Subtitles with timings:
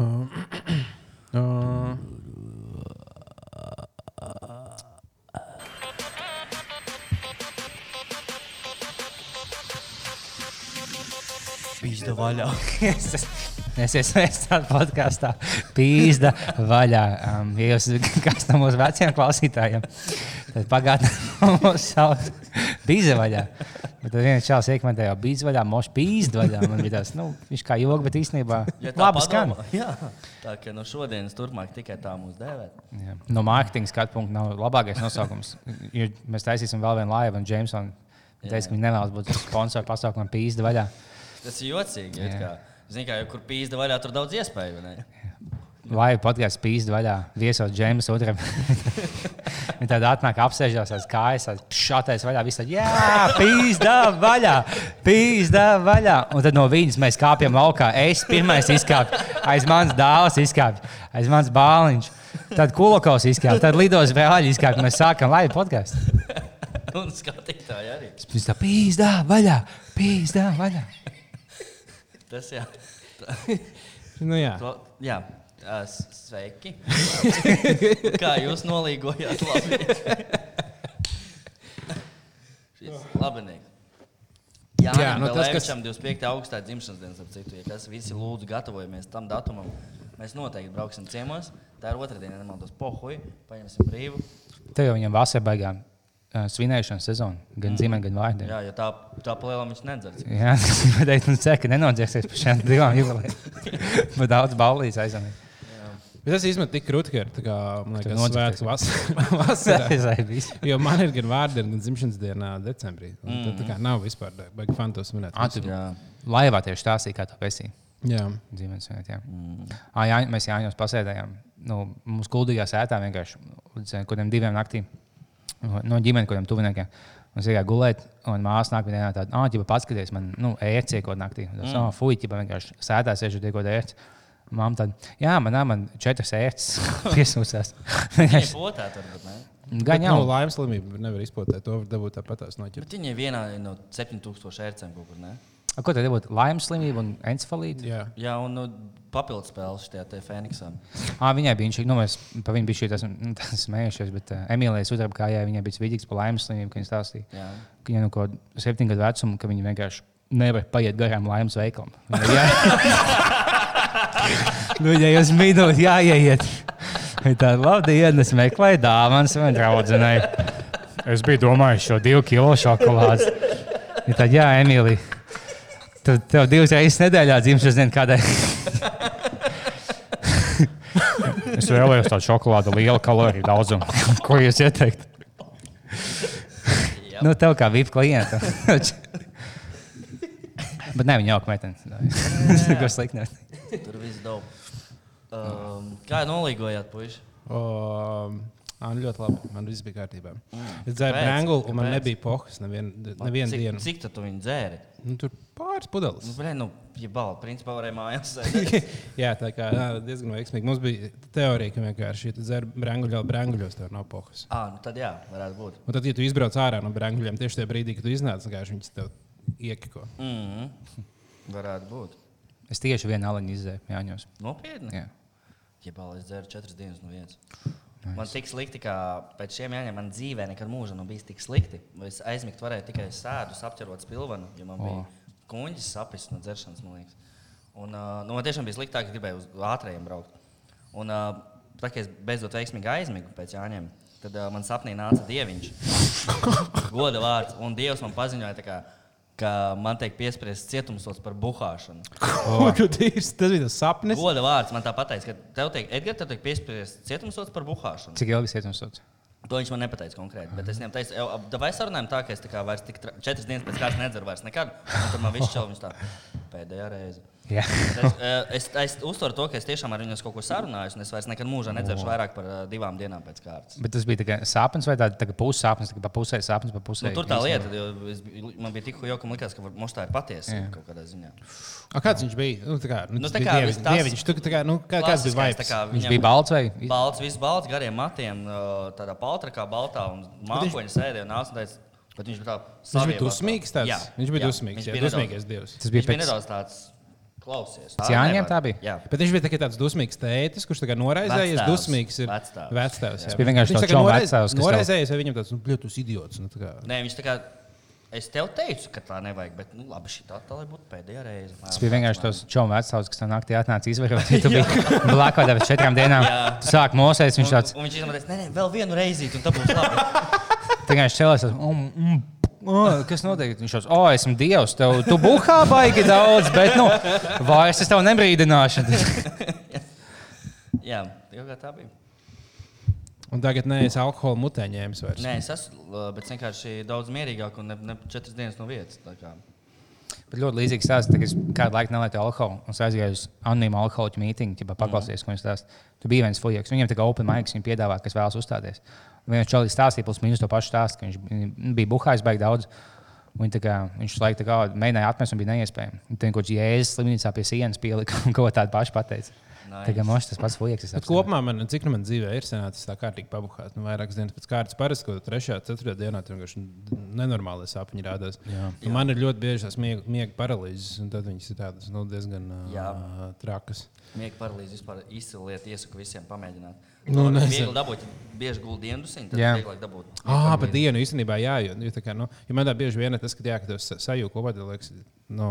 [0.00, 0.24] Uh,
[11.80, 12.48] Pīzda vaļā.
[13.80, 15.30] Es esmu tādā podkāstā,
[15.76, 16.32] pīzda
[16.68, 17.04] vaļā.
[17.28, 19.84] Um, ja jūs esat no mūsu veciem klausītājiem,
[20.50, 21.12] tad pagātnē
[21.62, 22.26] mūs sauc
[22.88, 23.44] pīzda vaļā.
[24.10, 26.60] Bet tad viens čels iekomentēja, jau pīzda vaļā, mošs pīzda vaļā.
[26.66, 29.52] Man bija tas, nu, viņš kā joks, bet īstenībā Ja labi skan.
[29.76, 29.92] Jā,
[30.42, 32.80] tā kā no šodienas turpmāk tikai tā mūs dēvēt.
[33.04, 33.14] Jā.
[33.30, 35.52] No mārketinga skatu punkta nav labākais nosaukums.
[35.94, 37.94] Jo mēs taisīsim vēl vienu laivu, un Jamesons
[38.42, 40.88] teica, ka viņi nevēlas būt sponsori pasaukumam pīzda vaļā.
[41.44, 42.26] Tas ir jocīgi.
[42.26, 42.56] It kā.
[42.90, 44.82] Zini, kā jau kur pīzda vaļā, tur daudz iespēju.
[45.90, 48.38] Vai podkāsts pīzda vaļā, viesot Džeimas otram.
[49.80, 52.44] Viņa tāda atnāk, apsēžās aiz kājas, šātais vaļā.
[52.46, 52.86] Visi tādi, jā,
[53.38, 54.54] pīzda vaļā,
[55.06, 56.16] pīzda vaļā.
[56.36, 57.90] Un tad no viņas mēs kāpjam laukā.
[58.02, 60.84] Es pirmais izkāpu, aiz manas dāvas izkāpu,
[61.16, 62.10] aiz manas bāliņš.
[62.54, 64.84] Tad kulokaus izkāpu, tad lidos brāļi izkāpu.
[64.84, 65.98] Mēs sākam laivu podkāstu.
[67.00, 68.12] Un skatītāji arī.
[68.30, 69.60] Viņš tā pīzda vaļā,
[69.94, 70.84] pīzda vaļā.
[72.30, 72.64] Tas jā.
[74.20, 74.54] nu, jā.
[74.60, 75.22] To, jā.
[75.60, 76.74] Sveiki.
[78.20, 79.42] Kā jūs nolīgojāt?
[83.20, 83.58] Labi.
[84.80, 86.24] Jā, Jā, nu tas, tas, kas- kas 25.
[86.30, 87.52] augustā dzimšanas dienas ap citu.
[87.58, 89.66] Ja kas visi lūdzu gatavojamies tam datumam,
[90.16, 91.50] mēs noteikti brauksim ciemos.
[91.82, 93.18] Tā ir otrdiena, nemaldos, pohuj,
[93.50, 94.22] paņemsim brīvu.
[94.76, 98.48] Tev jau viņam vasarā beigām uh, svinēšanas sezona, gan zīmē, gan vārdā.
[98.48, 98.88] Jā, jo tā,
[99.28, 100.24] tā palielam viņš nedzers.
[100.24, 103.36] Jā, tas ir pateikt, nu, ceru, ka nenodzēsies par šiem divām jubilejām.
[104.16, 105.28] Bet daudz ballīs aizvien.
[106.20, 106.84] Bet tas īstenībā tik
[107.46, 108.60] tā Tu liekas, nodzerties.
[108.60, 109.86] svētku vasarā.
[110.68, 113.14] Jo man ir gan vārdiena, gan dzimšanas diena decembrī.
[113.24, 115.32] Un Tad tā kā nav vispār baigi fantos minēt.
[115.32, 115.82] Atu, Jā.
[116.28, 117.72] laivā tieši stāstīja, kā to pesīja.
[118.08, 118.26] Jā.
[118.52, 119.20] Dzīves svētā.
[119.28, 119.72] Mm.
[120.08, 121.32] Jā, mēs Jāņos pasēdējām.
[121.68, 123.40] Nu, mums kuldīgā sētā vienkārši
[123.76, 124.86] līdz eh, kaut kādiem diviem naktīm
[125.60, 126.92] no ģimenes, kaut kādiem tuviniekiem.
[127.34, 131.20] Mums ir gulēt, un māsa nāk vienā tādā, ah, ģipa, paskaties, man, nu, ērts iekot
[131.20, 131.44] naktī.
[131.52, 131.76] Tas, mm.
[131.78, 133.94] oh, fuj, ģipa, vienkārši sētā sēžot iekot ērts.
[134.50, 136.72] Māma tad, jā, man, ā, man četras ērts
[137.14, 137.74] piesūsās.
[138.16, 139.38] Viņa ir potēta, varbūt ne?
[139.86, 140.16] Gan jau.
[140.18, 141.62] Nu, laimes slimība nevar izpotēt.
[141.62, 142.88] To var dabūt tāpat tās noķert.
[142.88, 145.36] Bet viņa ir vienā no 7000 ērcēm kaut kur, ne?
[145.76, 147.86] A, Ko tad būtu laimes slimība un encefalīte?
[147.86, 148.00] Jā.
[148.18, 148.64] Jā, un nu,
[149.14, 150.72] papildus spēles šajā te Fēniksā.
[151.20, 154.34] À, viņai bija šī, nu, mēs par viņu bija šī tas, nu, tas smējušies, bet
[154.34, 157.28] uh, Emīlijas uzdevuma kājā viņai bija vidīgs par laimes slimību, ka viņa stāstīja.
[157.38, 157.46] Jā.
[157.84, 160.04] Ka viņa no kaut kāda septiņu gadu vecuma, ka viņa vienkārši
[160.42, 161.94] nevar paiet garām laimes veikalam.
[164.80, 166.44] Nu, ja jūs mīnāt, jāiet.
[167.20, 170.20] Viņa tāda labi diena, es meklēju dāvanas man draudzenei.
[171.10, 173.26] Es biju domājis šo divu kilo šokolādes.
[174.06, 175.00] Viņa tāda, jā, Emīlija.
[176.00, 178.18] Tu tev divas reizes nedēļā dzimšanas diena kādai.
[181.58, 183.84] es vēlējos tādu šokolādu, lielu kaloriju daudzumu.
[184.24, 185.04] Ko jūs ieteiktu?
[187.10, 187.20] Jā.
[187.26, 188.40] Nu, tev kā VIP klienta.
[190.96, 191.98] Bet ne, viņa jauka meitene.
[192.50, 193.20] Tas neko slikti.
[193.20, 193.80] ne.
[193.84, 194.70] Tur viss daudz.
[195.30, 197.20] Um, kā nolīgojāt, puiši?
[197.50, 197.60] O,
[198.80, 199.50] ā, nu, ļoti labi.
[199.54, 200.32] Man viss bija kārtībā.
[200.82, 201.26] Es dzēru Kāpēc?
[201.28, 203.82] brāngulu, un man nebija pohas nevienu nevien cik, dienu.
[203.84, 204.80] Cik tu tu viņu dzēri?
[205.06, 206.26] Nu, tur pāris pudeles.
[206.26, 206.66] Nu, blē, nu,
[206.98, 208.34] ja balva, principā varēja mājās.
[209.22, 210.66] Jā, tā kā jā, diezgan veiksmīgi.
[210.66, 214.44] Mums bija teorija, ka vienkārši, ja tu dzer brānguļu, brānguļos, tev nav pohas.
[214.50, 215.80] Ā, nu tad jā, varētu būt.
[215.86, 218.76] Un tad, ja tu izbrauc ārā no brānguļiem, tieši tajā brīdī, kad tu iznāc, vienkārši
[218.76, 219.08] viņas tev
[219.58, 220.06] iekiko.
[220.18, 221.04] Mm -hmm.
[221.54, 222.16] Varētu būt.
[222.70, 224.26] Es tieši vienu aliņu izdzēru Jāņos.
[224.40, 224.94] Nopietni.
[224.94, 225.06] Jā.
[225.84, 227.38] Ja balva, es dzēru četras dienas no vietas.
[228.00, 228.92] Man tik slikti, ka
[229.36, 231.82] pēc šiem jāņem, man dzīvē nekad mūžā nav bijis tik slikti.
[232.06, 235.06] Es aizmigt varēju tikai sēdus, apķerot spilvenu, jo man bija O.
[235.52, 237.16] kuņģis sapnis no dzeršanas, man liekas.
[237.74, 240.32] Un, uh, nu, man tiešām bija sliktāk, ka gribēju uz ātrējiem braukt.
[240.96, 241.42] Un, uh,
[241.80, 243.90] tā kā es beidzot veiksmīgi aizmigu pēc jāņem,
[244.24, 245.68] tad uh, man sapnī nāca dieviņš.
[246.96, 247.58] Goda vārds.
[247.60, 248.80] Un dievs man paziņoja, kā,
[249.40, 252.04] ka man tiek piespriests cietumsots par buhāšanu.
[252.50, 252.70] Oh.
[252.72, 254.18] tas bija tas sapnis.
[254.18, 258.16] Goda vārds man tā pateica, ka tev tiek, Edgars, tev tiek piespriests cietumsots par buhāšanu.
[258.18, 258.80] Cik ilgi jums?
[259.50, 260.54] To viņš man nepateica konkrēti.
[260.56, 263.14] Bet es viņam teicu, jau vai sarunājam tā, ka es tā kā vairs tik tra-
[263.24, 264.72] četras dienas pēc kārtas nedzeru vairs nekad.
[264.86, 265.90] Tad man viss čels tā
[266.52, 267.22] pēdējā reize.
[267.50, 267.64] Jā.
[267.66, 271.02] Es, eh, es, es uztveru to, ka es tiešām ar viņu kaut ko sarunājis, un
[271.04, 273.78] es vairs nekad mūžā nedzeršu vairāk par eh, divām dienām pēc kārtas.
[273.82, 277.08] Bet tas bija tikai sapnis vai tāds tā pussapnis, tā kā pusē sapnis, pa pusē.
[277.08, 278.22] Nu, tur tā lieta, jo es,
[278.60, 280.70] man bija tik jau, ka man likās, ka mums tā ir patiesa Jā.
[280.76, 281.32] kaut kādā ziņā.
[281.90, 282.62] A, kāds viņš bija?
[282.68, 284.22] Nu, tā kā, nu, Nu, tas tā kā viss tas- dieviņš.
[284.28, 285.66] Tu, tā kā, nu, kā, kāds bija vibes?
[285.66, 286.64] kā Viņš viņam- bija balts vai?
[286.86, 288.44] Balts, viss balts, gariem matiem,
[288.94, 291.78] tādā paltrakā, baltā un mākoņa sēdēja un nāca un teica,
[292.16, 292.60] bet viņš bija tā
[292.94, 293.74] Viņš bija dusmīgs.
[293.74, 294.06] Tāds.
[294.16, 294.86] Viņš bija dusmīgs.
[294.86, 295.74] viņš bija dievs.
[295.74, 296.78] Tas Viņš bija bija pēc, nedaudz tāds
[297.40, 297.94] Klausies.
[297.96, 298.76] Pēc Jāņiem tā bija?
[298.84, 298.96] Jā.
[299.10, 301.56] Bet viņš bija tikai tāds dusmīgs tētis, kurš tagad noraizējies.
[301.56, 301.70] Vecstāvs.
[301.72, 302.74] Dusmīgs ir Vecstāvs.
[302.76, 303.24] vecstāvs.
[303.26, 303.36] jā.
[303.38, 306.38] Biju vienkārši Viņš tāds tā tev- Noraizējies, vai viņam tāds, nu, bļūt, tas idiots.
[306.44, 306.74] Nu, tā kā.
[306.86, 307.38] Nē, viņš tā kā.
[308.10, 311.20] Es tev teicu, ka tā nevajag, bet nu, labi, šī tā, tā lai būtu pēdējā
[311.22, 311.54] reize.
[311.62, 314.26] Tas bija vienkārši tas čomu vecāks, kas tam naktī atnāca izvarot.
[314.34, 314.64] Ja tu biji
[315.06, 316.26] blakā pēc četrām dienām,
[316.58, 319.44] tu sāk mosēs, viņš tāds Un, un viņš izmantoja, nē, nē, vēl vienu reizi, un
[319.46, 320.02] tā būs labi.
[320.90, 321.44] vienkārši cēlās.
[321.54, 322.18] Um, um,
[322.60, 323.54] Oh, kas notiek?
[323.56, 326.88] Viņš jau oh, esmu dievs, tev tu buhā baigi daudz, bet, nu,
[327.48, 328.84] vairs es tev nebrīdināšu.
[330.90, 331.88] Jā, jau kā tā bija.
[333.30, 335.22] Un tagad neesi alkohola mutē ņēmis vairs.
[335.22, 335.86] Nē, es esmu,
[336.16, 338.98] bet vienkārši daudz mierīgāk un ne, ne četras dienas no vietas.
[339.04, 339.36] tā kā.
[340.30, 343.78] Bet ļoti līdzīgs stāsts, kad es kādu laiku nelietu alkoholu un es aizgāju uz anonīmu
[343.84, 345.78] alkoholiķu mītīņu, ja paklausījos, ko viņš stāsta.
[346.02, 348.82] Tu biji viens fujaks, viņam tikai open mics, viņi piedāvā, kas vēlas uzstāties.
[349.26, 352.42] Un Viens čalis stāstīja, plus mīnus to pašu stāstu, ka viņš bija- bija buhājis baigi
[352.42, 352.66] daudz.
[353.38, 356.00] Un Viņa, tā kā, viņš laiku kā mēģināja atmest, un bija neiespējami.
[356.18, 359.30] Tur kaut kādā jēzus slimnīcā pie sienas pielika un ko tādu pašu pateica.
[359.70, 359.86] Nice.
[359.86, 361.06] Tā kā mošs tas pats apsveicu.
[361.06, 363.76] kopumā man, cik nu man dzīvē ir sanācis tā kārtīgi pabuhāt.
[363.78, 366.62] Nu, vairākas dienas pēc kārtas parasti, ko trešajā, ceturtajā dienā tur vienkārši
[367.14, 368.40] nenormāli sapņi rādās.
[368.50, 372.02] Un Man ir ļoti bieži tās miega, miega paralīzes, un tad viņas ir tādas nu,
[372.10, 372.88] diezgan Jā.
[372.90, 373.84] uh, trakas.
[374.18, 375.70] Miega paralīze vispār izcila lieta.
[375.70, 376.89] Iesaku visiem pamēģināt.
[377.10, 377.66] Nu, Nu, nezinu.
[377.66, 378.02] viegli dabūt,
[378.40, 379.52] bieži gulēt dienas, tad Jā.
[379.58, 380.20] vieglāk dabūt.
[380.24, 383.16] Ah, pa dienu īstenībā jā, jo, jo, tā kā, nu, jo man tā bieži vien
[383.16, 384.92] ir tas, ka, jā, ka tev sa- sajūta kopā, tad liekas,
[385.28, 385.48] nu,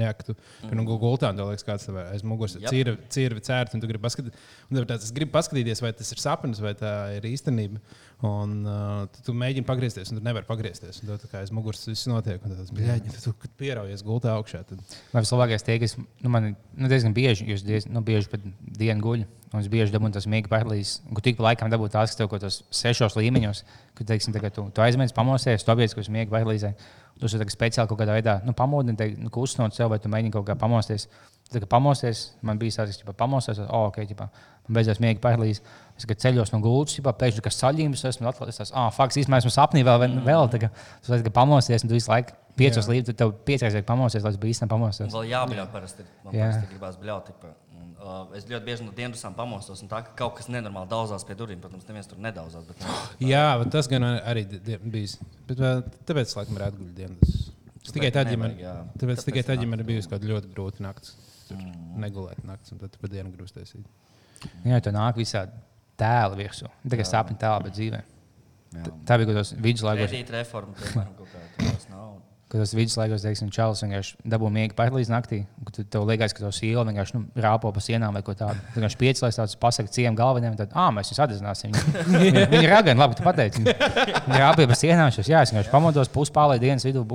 [0.00, 1.00] jā, ka pirms mm.
[1.02, 4.80] gultā, tad liekas, kāds tev aiz muguras ir cirvi cērt, un tu gribi paskatīties, un
[4.86, 7.82] tāds, es gribu paskatīties, vai tas ir sapnis, vai tā ir īstenība.
[8.20, 10.98] Un uh, tu, tu mēģini pagriezties, un tu nevari pagriezties.
[11.00, 14.60] Un tev kā aiz muguras viss notiek, un tas bļaļ, tu, kad pieraujies gultā augšā.
[14.68, 14.82] Tad...
[15.14, 19.06] Man vislabākais tie, kas nu, man nu, diezgan bieži, jūs diez, nu, bieži pat dienu
[19.06, 19.24] guļ.
[19.50, 21.00] Un es bieži dabūju tos mīklu paralīzes.
[21.08, 23.64] Un tik pa laikam dabūju tās, kas tev kaut kādos sešos līmeņos,
[23.98, 26.74] kad teiksim, tagad tu, tu aizmirsti pamosties, tu apgādājies, ka uz mīklu paralīzē.
[27.20, 30.36] Tu esi speciāli kaut kādā veidā nu, pamodini, te, nu, kustinot sev, vai tu mēģini
[30.36, 31.08] kaut kā pamosties.
[31.50, 34.28] Tad, kad pamosties, man bija tāds, ka pamosties, oh, ok, ģipā,
[34.68, 35.64] man beidzās mīklu paralīze.
[35.98, 38.70] Es tikai ceļos no gultas, jau pēkšņi kā saļņības, esmu atklājis.
[38.70, 40.70] Ah, fakts, īstenībā esmu sapnī vēl, vēl, vēl tā kā,
[41.02, 44.32] tu esi pamosties, un tu visu laiku piecos līdzi, tad tev piecreiz vajag pamosties, lai
[44.34, 45.10] tu biji īstenībā pamosties.
[45.14, 46.06] Vēl jābļauj parasti.
[46.24, 46.46] Man Jā.
[46.46, 47.32] parasti gribās bļaut.
[47.32, 47.52] tipa.
[47.80, 51.20] Un, Uh, es ļoti bieži no dienas pamostos, un tā ka kaut kas nenormāli daudzās
[51.28, 51.58] pie durvīm.
[51.60, 52.64] Protams, neviens tur nedaudzās.
[52.64, 52.94] Bet, nu,
[53.32, 54.46] Jā, bet tas gan arī
[54.80, 55.18] bijis.
[55.48, 55.60] Bet,
[56.08, 57.34] tāpēc, laikam, ir atguļ dienas.
[57.84, 60.48] Tas tikai tad, ja man, tāpēc, Tāpēc tikai tad, ja man ir bijusi kāda ļoti
[60.54, 61.12] grūta naktis.
[61.50, 61.66] Tur
[62.00, 63.84] negulēt naktis, un tad pa dienu grūst taisīt.
[64.64, 65.52] Jā, tur nāk visādi
[66.00, 66.70] tēli virsū.
[66.88, 68.00] Tā kā sapņu tēli, bet dzīvē.
[68.78, 68.84] jā.
[69.08, 72.10] Tā bija kaut kādos viduslaikos, Kredīt reforma, piemēram, kaut kāda.
[72.50, 75.44] Kad tas viduslaikos, teiksim, čalis vienkārši dabūja mīklu pāri līdz naktī.
[75.68, 78.58] kad Tev liekas, ka tos iela vienkārši nu, rāpo pa sienām vai ko tādu.
[78.74, 81.76] Tad viņš piecēlās tāds pasakot ciem galveniem, tad, ah, mēs jūs atdedzināsim.
[82.10, 83.62] Viņi, viņi ir ragani, labi, tu pateici.
[83.62, 87.06] Viņi rāpīja pa sienām, šos, jā, es vienkārši pamodos puspālē dienas vidū,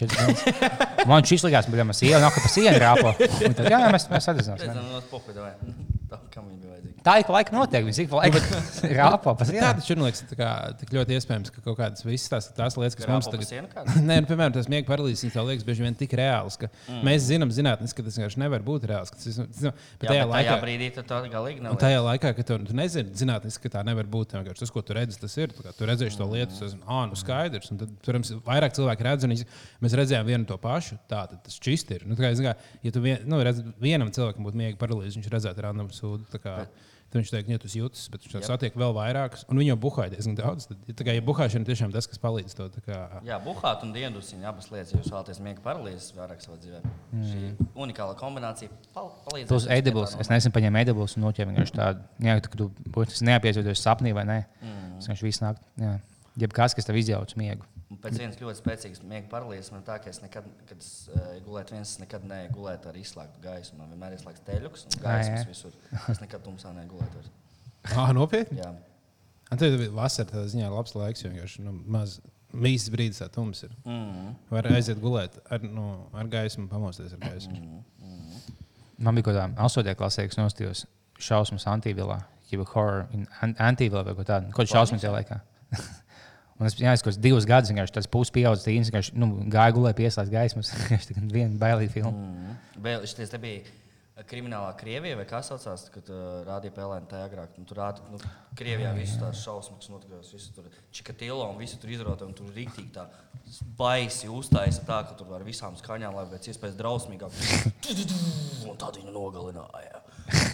[0.00, 1.04] četras dienas.
[1.08, 3.12] Man šis likās, ka mēs iela nāk pa sienu rāpo.
[3.20, 4.70] Un Tad, jā, jā, mēs, mēs atdedzināsim.
[4.70, 5.52] Reizēm no pohuļa vai
[6.10, 6.96] tā, kam viņi vajadzīgi.
[7.04, 8.44] Tā ik pa laikam notiek, viņi ik pa laikam
[9.00, 9.78] rāpo pa Jā, sienām.
[9.78, 10.48] tas ir liekas, tā kā,
[10.82, 13.94] tik ļoti iespējams, ka kaut kādas visas tās, tās lietas, kas mums tagad sienu kādu?
[14.08, 17.00] Nē, nu, piemēram, tas miega paralīzes, viņas tev liekas bieži vien tik reāls, ka mm.
[17.08, 19.12] mēs zinām, zinātnē, ka tas vienkārši nevar būt reāls.
[19.14, 21.78] ka Tas, nu, bet Jā, tajā bet tajā laikā, brīdī tu tā galīgi un nav.
[21.80, 24.36] tajā laikā, kad tu, tu nezini, zinātnē, ka tā nevar būt.
[24.36, 25.54] vienkārši Tas, ko tu redzi, tas ir.
[25.56, 27.72] Tu, kā tu redzēji to lietu, tas ir ah, nu skaidrs.
[27.72, 29.48] Un tad, protams, vairāk cilvēki redz, un viņi-
[29.84, 30.98] mēs redzējām vienu to pašu.
[31.10, 32.04] Tā tad tas čist ir.
[32.08, 32.54] Nu, tā kā, kā,
[32.84, 36.28] ja tu vien, nu, redz, vienam cilvēkam būtu miega paralīze, viņš redzētu random sūdu.
[37.10, 39.40] Tad viņš teica, ka tu jūtas, bet viņš satiek vēl vairākus.
[39.50, 40.68] Un viņi jau buhāja diezgan daudz.
[40.70, 42.68] Tad, tā kā ja buhāšana tiešām tas, kas palīdz to.
[42.70, 46.60] tā Kā, Jā, buhāt un diendusiņa abas lietas, ja jūs vēlaties miega paralīzes vairāk savā
[46.62, 46.82] dzīvē.
[47.10, 47.24] Mm.
[47.26, 49.50] Šī unikāla kombinācija pal palīdz.
[49.50, 50.14] Tos edibles.
[50.22, 54.14] Es nesen paņēmu edibles un noķēru vienkārši tādu, jā, tā, ka tu būtu neapiezīties sapnī
[54.14, 54.38] vai nē.
[54.62, 54.88] Mm.
[55.00, 55.58] Tas vienkārši viss nāk.
[55.82, 55.96] Jā.
[56.38, 57.66] Jebkas, kas tev izjauc miegu.
[57.90, 61.32] Un Pēc vienas ļoti spēcīgas miega paralīzes man tā, ka es nekad, kad es uh,
[61.42, 63.74] gulēju viens, es nekad negulēju ar izslēgtu gaisu.
[63.80, 65.48] Man vienmēr ir slēgts teļuks un gaismas jā.
[65.48, 65.74] visur.
[66.12, 67.24] Es nekad tumsā negulēju.
[67.96, 68.60] ah, nopietni!
[68.62, 68.70] Jā.
[69.50, 72.20] Tad bija vasara, tā ziņā labs laiks, jo vienkārši nu, maz
[72.54, 73.74] mīzes brīdis, tā tums ir.
[73.82, 74.36] Mm.
[74.54, 77.82] Var aiziet gulēt ar, nu, ar gaismu, pamosties ar gaismu.
[79.00, 79.94] Man bija kaut kāda 8.
[79.98, 80.84] klasē, kas nostājos
[81.18, 82.20] šausmas antīvilā,
[82.52, 83.08] jau horror,
[83.42, 84.52] an- antīvilā vai ko tādu.
[84.54, 85.40] Kaut kā šausmas tajā laikā.
[86.60, 90.72] Un es kādus divus gadus vienkārši tāds puspieaudzis tīns, vienkārši nu, gāju gulēt, pieslēdz gaismas.
[91.08, 92.12] Tā viena bailīga filma.
[92.12, 92.58] Mm.
[92.84, 97.56] Vēl šis te bija eh, kriminālā Krievija, vai kā saucās, kad uh, rādīja PLNT agrāk.
[97.56, 98.20] Nu, tur rāda, nu,
[98.60, 102.92] Krievijā visu tās šausmas, notikās, visu tur čikatilo un visu tur izrota, un tur rīktīgi
[102.98, 103.06] tā
[103.80, 107.40] baisi uztaisa tā, ka tur ar visām skaņām, lai pēc iespējas drausmīgāk.
[108.68, 110.04] Un tad viņu nogalināja.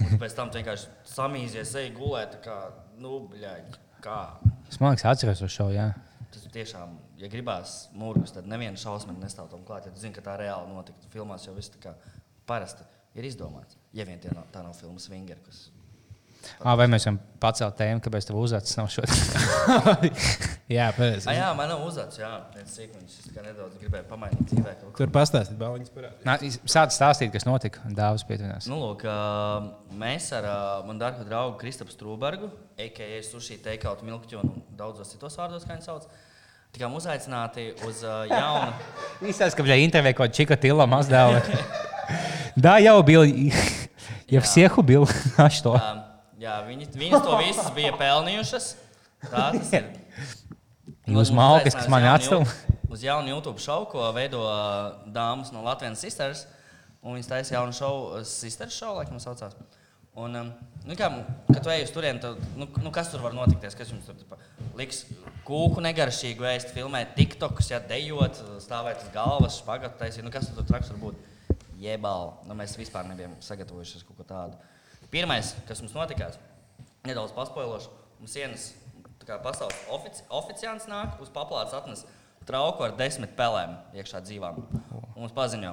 [0.06, 2.60] Un pēc tam vienkārši samīzies, ej gulēt, tā kā,
[3.02, 3.75] nu, bļaļ,
[4.06, 4.20] kā.
[4.75, 5.76] Liekas, atceros to šovu.
[5.76, 5.92] jā.
[6.35, 9.87] Tas tiešām, ja gribās mūrgus, tad neviena šausma nestāv tam klāt.
[9.87, 11.94] Ja tu zini, ka tā reāli notika, filmās jau viss tā kā
[12.46, 12.85] parasti.
[13.16, 13.78] ir izdomāts.
[13.96, 15.70] Ja vien tā nav filma Swinger, kas
[16.62, 20.13] Ah, vai mēs varam pacelt tēmu, kāpēc tev uzacis nav šodien?
[20.72, 21.25] Jā, pareizi.
[21.29, 23.15] Ah, jā, man nav uzzināts, jā, viens sīkums.
[23.17, 24.74] Es tikai nedaudz gribēju pamainīt dzīvē.
[24.79, 24.93] kaut ko.
[25.00, 26.25] Tur pastāstīt, baliņas parādīt.
[26.27, 26.36] Nā,
[26.70, 27.81] Sāc stāstīt, kas notika.
[27.98, 28.67] Dāvis pietuvinās.
[28.70, 29.15] Nu, lūk, ā,
[30.01, 33.22] mēs ar ā, manu dārgo draugu Kristapu Strūbergu, a.k.a.
[33.25, 36.05] Sushi Takeout Milkķu un daudzos citos vārdos, kā viņi sauc,
[36.77, 38.77] tikām uzaicināti uz ā, jaunu.
[39.34, 41.41] Īstais, ka bija intervija kaut kāda čika tila mazdēva.
[42.58, 43.25] Da, jau bija.
[44.31, 45.75] Ja всех убил, а что?
[45.75, 46.04] ā,
[46.40, 48.71] Jā, viņi, viņas to visas bija pelnījušas.
[49.31, 49.87] Tā tas ir.
[51.16, 52.45] Jūs malkas, kas atstāv?
[52.45, 54.40] Jū- Uz jaunu YouTube šovu, ko veido
[55.12, 56.45] dāmas no Latvijas Sisters.
[57.02, 59.57] Un viņas taisa jaunu šovu, Sisters šovu, laikam saucās.
[60.16, 60.33] Un,
[60.87, 61.11] nu, kā,
[61.50, 63.75] kad tu ej uz turieni, tad nu, nu, kas tur var notikties?
[63.76, 64.38] Kas jums tur tipa,
[64.78, 65.02] liks
[65.45, 70.25] kūku negaršīgu ēst, filmēt TikTokus, ja dejot, stāvēt uz galvas, spagatu taisīt?
[70.25, 71.59] Nu, kas tur traks var būt?
[71.83, 72.33] Jebāli.
[72.49, 74.57] Nu, mēs vispār nebijām sagatavojušies kaut ko tādu.
[75.16, 76.35] Pirmais, kas mums notikās,
[77.08, 77.88] nedaudz paspoilošu,
[78.20, 78.66] mums sienas
[79.42, 82.02] pasaules ofici oficiāls nāk uz paplātes atnes
[82.46, 84.58] trauku ar desmit pelēm iekšā dzīvām.
[85.16, 85.73] Un mums paziņo,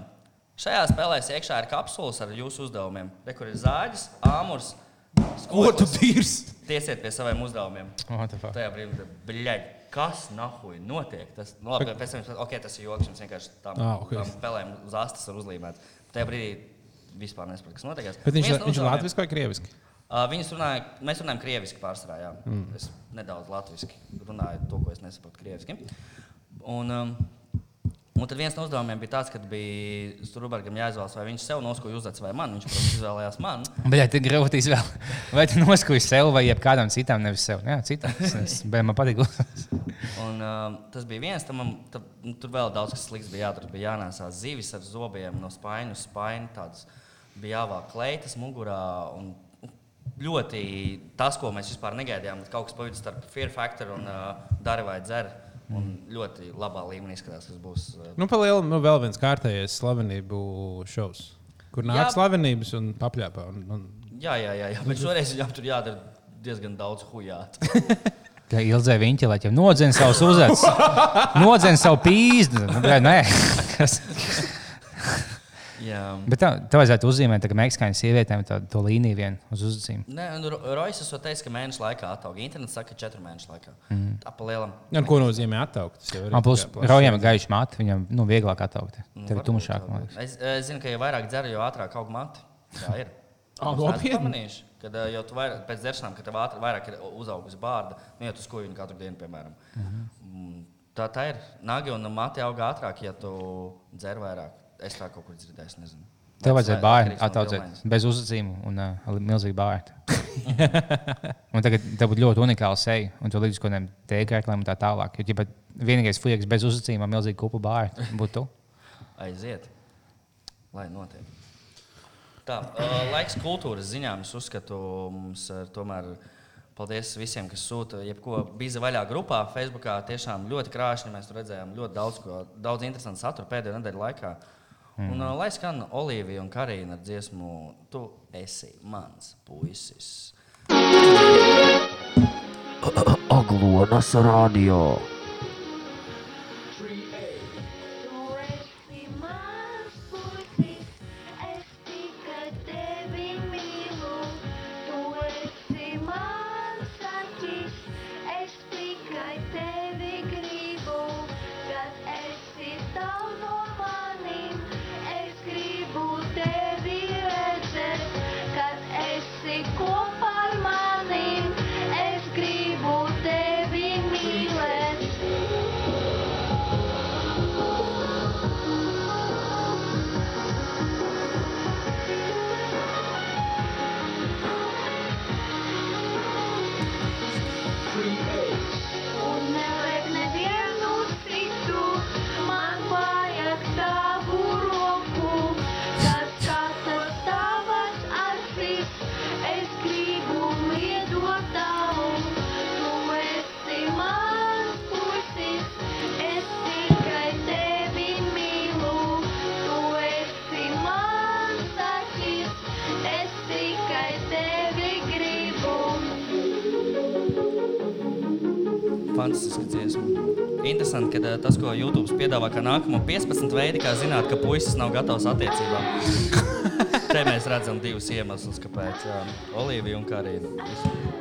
[0.64, 3.12] šajā spēlē iekšā ir kapsulas ar jūsu uzdevumiem.
[3.28, 4.72] Re, kur ir zāģis, āmurs,
[5.98, 6.34] tīrs?
[6.70, 7.92] Tiesiet pie saviem uzdevumiem.
[8.56, 11.36] Tajā brīdī, bļaļ, kas nahuj notiek?
[11.36, 14.16] Tas, nu, labi, pēc tam, jūs- ok, tas ir joks, jums vienkārši tam, Ah, ok.
[14.16, 15.84] tam spēlēm uz astes var uzlīmēt.
[16.16, 16.54] Tajā brīdī
[17.20, 18.12] vispār nesapratu, kas notiek.
[18.26, 19.74] Bet viņš, viņš ir latviešu vai krieviski?
[20.14, 22.20] Uh, viņas runāja, mēs runājam krieviski pārsvarā.
[22.22, 22.34] Jā.
[22.46, 22.66] Mm.
[22.78, 23.88] Es nedaudz latviešu
[24.28, 25.78] runāju to, ko es nesaprotu krieviski.
[26.70, 27.14] Un, um,
[28.14, 31.98] un tad viens no uzdevumiem bija tāds, ka bija Strunbergam jāizvēlas, vai viņš sev noskoja
[31.98, 32.54] uzdevums vai man.
[32.60, 33.66] Viņš, protams, izvēlējās man.
[33.90, 35.18] Bet tā ir grūti izvēlēties.
[35.40, 37.64] Vai tu noskuji sev vai kādam citam, nevis sev?
[37.66, 38.14] Jā, citam.
[38.22, 39.24] Es- Bet man patīk.
[40.24, 43.48] Un, um, tas bija viens, tam, man- tam, nu, tur vēl daudz kas slikts bija
[43.48, 43.72] jādara.
[43.72, 46.52] Bija jānēsā zivis ar zobiem no spaiņu uz spaiņu.
[46.54, 46.86] Tāds,
[47.42, 48.82] bija jāvāk kleitas mugurā.
[49.18, 49.34] Un,
[50.24, 50.60] Ļoti
[51.18, 55.00] tas, ko mēs vispār negaidījām, kaut kas pavadīts starp Fear Factor un uh, Dari vai
[55.02, 55.32] Dzer.
[55.74, 57.86] Un ļoti labā līmenī izskatās, kas būs.
[57.98, 60.38] Uh, Nu, pa lielu, nu, vēl viens kārtējais slavenību
[60.92, 61.24] šovs,
[61.74, 62.10] kur nāk Jā.
[62.14, 63.48] slavenības un papļāpā.
[63.50, 63.86] Un, un...
[64.22, 66.14] jā, jā, jā, jā, bet šoreiz viņam tur jādara
[66.46, 67.58] diezgan daudz hujāt.
[68.54, 70.66] Tā ilgzē viņa, lai jau nodzēna savus uzacis.
[71.42, 72.68] Nodzēna savu pīzdu.
[72.70, 73.22] Nu, Nē,
[73.78, 73.98] kas.
[75.84, 76.02] jā.
[76.30, 80.02] Bet tev, tev vajadzētu uzzīmēt, tā, ka meksikāņu sievietēm to, to līniju vienu uz uzacīm.
[80.08, 82.42] Nē, nu, Rojas jau teica, ka mēnešu laikā atauga.
[82.44, 83.74] Internets saka, ka četru mēnešu laikā.
[83.90, 84.18] Mm.
[84.24, 84.76] Tā pa lielam.
[84.90, 86.12] Ja, un ko nozīmē attaukt?
[86.34, 87.22] Man plus tā jēdziens.
[87.24, 89.00] gaiši mati, viņam nu, vieglāk attaukt.
[89.14, 89.90] Nu, Tev ir tumšāk.
[90.18, 92.44] Es, es zinu, ka jo vairāk dzeru, jo ātrāk aug mati.
[92.82, 93.12] Tā ir.
[93.64, 94.18] Nopietni?
[94.18, 97.96] pamanījuši, Kad eh, jau tu vairāk, pēc dzeršanām, kad tev ātri, vairāk ir uzaugusi bārda,
[98.18, 99.54] nu, ja tu skoji viņu katru dienu, piemēram.
[99.78, 100.64] Mm,
[100.94, 101.40] Tā, tā ir.
[101.66, 103.32] Nagi un mati aug ātrāk, ja tu
[103.98, 104.60] dzer vairāk.
[104.84, 106.06] Es tā kaut kur dzirdēju, es nezinu.
[106.44, 109.94] Tev vajadzēja bāri attaudzēt bez uzacīm un uh, ar milzīgu bāri.
[111.56, 114.76] un tagad tev būtu ļoti unikāla seja, un tu līdz kaut kādiem tēkrēkliem un tā
[114.80, 115.22] tālāk.
[115.22, 115.46] Jo, ja
[115.88, 118.44] vienīgais flieks bez uzacīm ar milzīgu kupu bāri būtu tu.
[119.24, 119.70] Aiziet,
[120.76, 121.24] lai notiek.
[122.44, 124.26] Tā, uh, laiks kultūras ziņām.
[124.26, 124.76] Es uzskatu,
[125.14, 126.10] mums ir tomēr
[126.76, 129.46] paldies visiem, kas sūta jebko bija vaļā grupā.
[129.54, 134.04] Facebookā tiešām ļoti krāšņi mēs tur redzējām ļoti daudz, ko, daudz interesantu saturu pēdējo nedēļu
[134.04, 134.34] laikā.
[134.98, 135.12] Mm.
[135.12, 140.34] Un, uh, lai skan Olivija un Karina ar dziesmu, tu esi mans puisis.
[143.30, 145.13] Aglonas radio.
[219.24, 220.04] Fantastiska dziesma.
[220.68, 224.76] Interesanti, ka eh, tas, ko YouTube piedāvā kā nākamo 15 veidi, kā zināt, ka puisis
[224.80, 225.84] nav gatavs attiecībām.
[227.14, 229.18] Te mēs redzam divus iemeslus, kāpēc jā,
[229.60, 230.50] Olivija un Karina.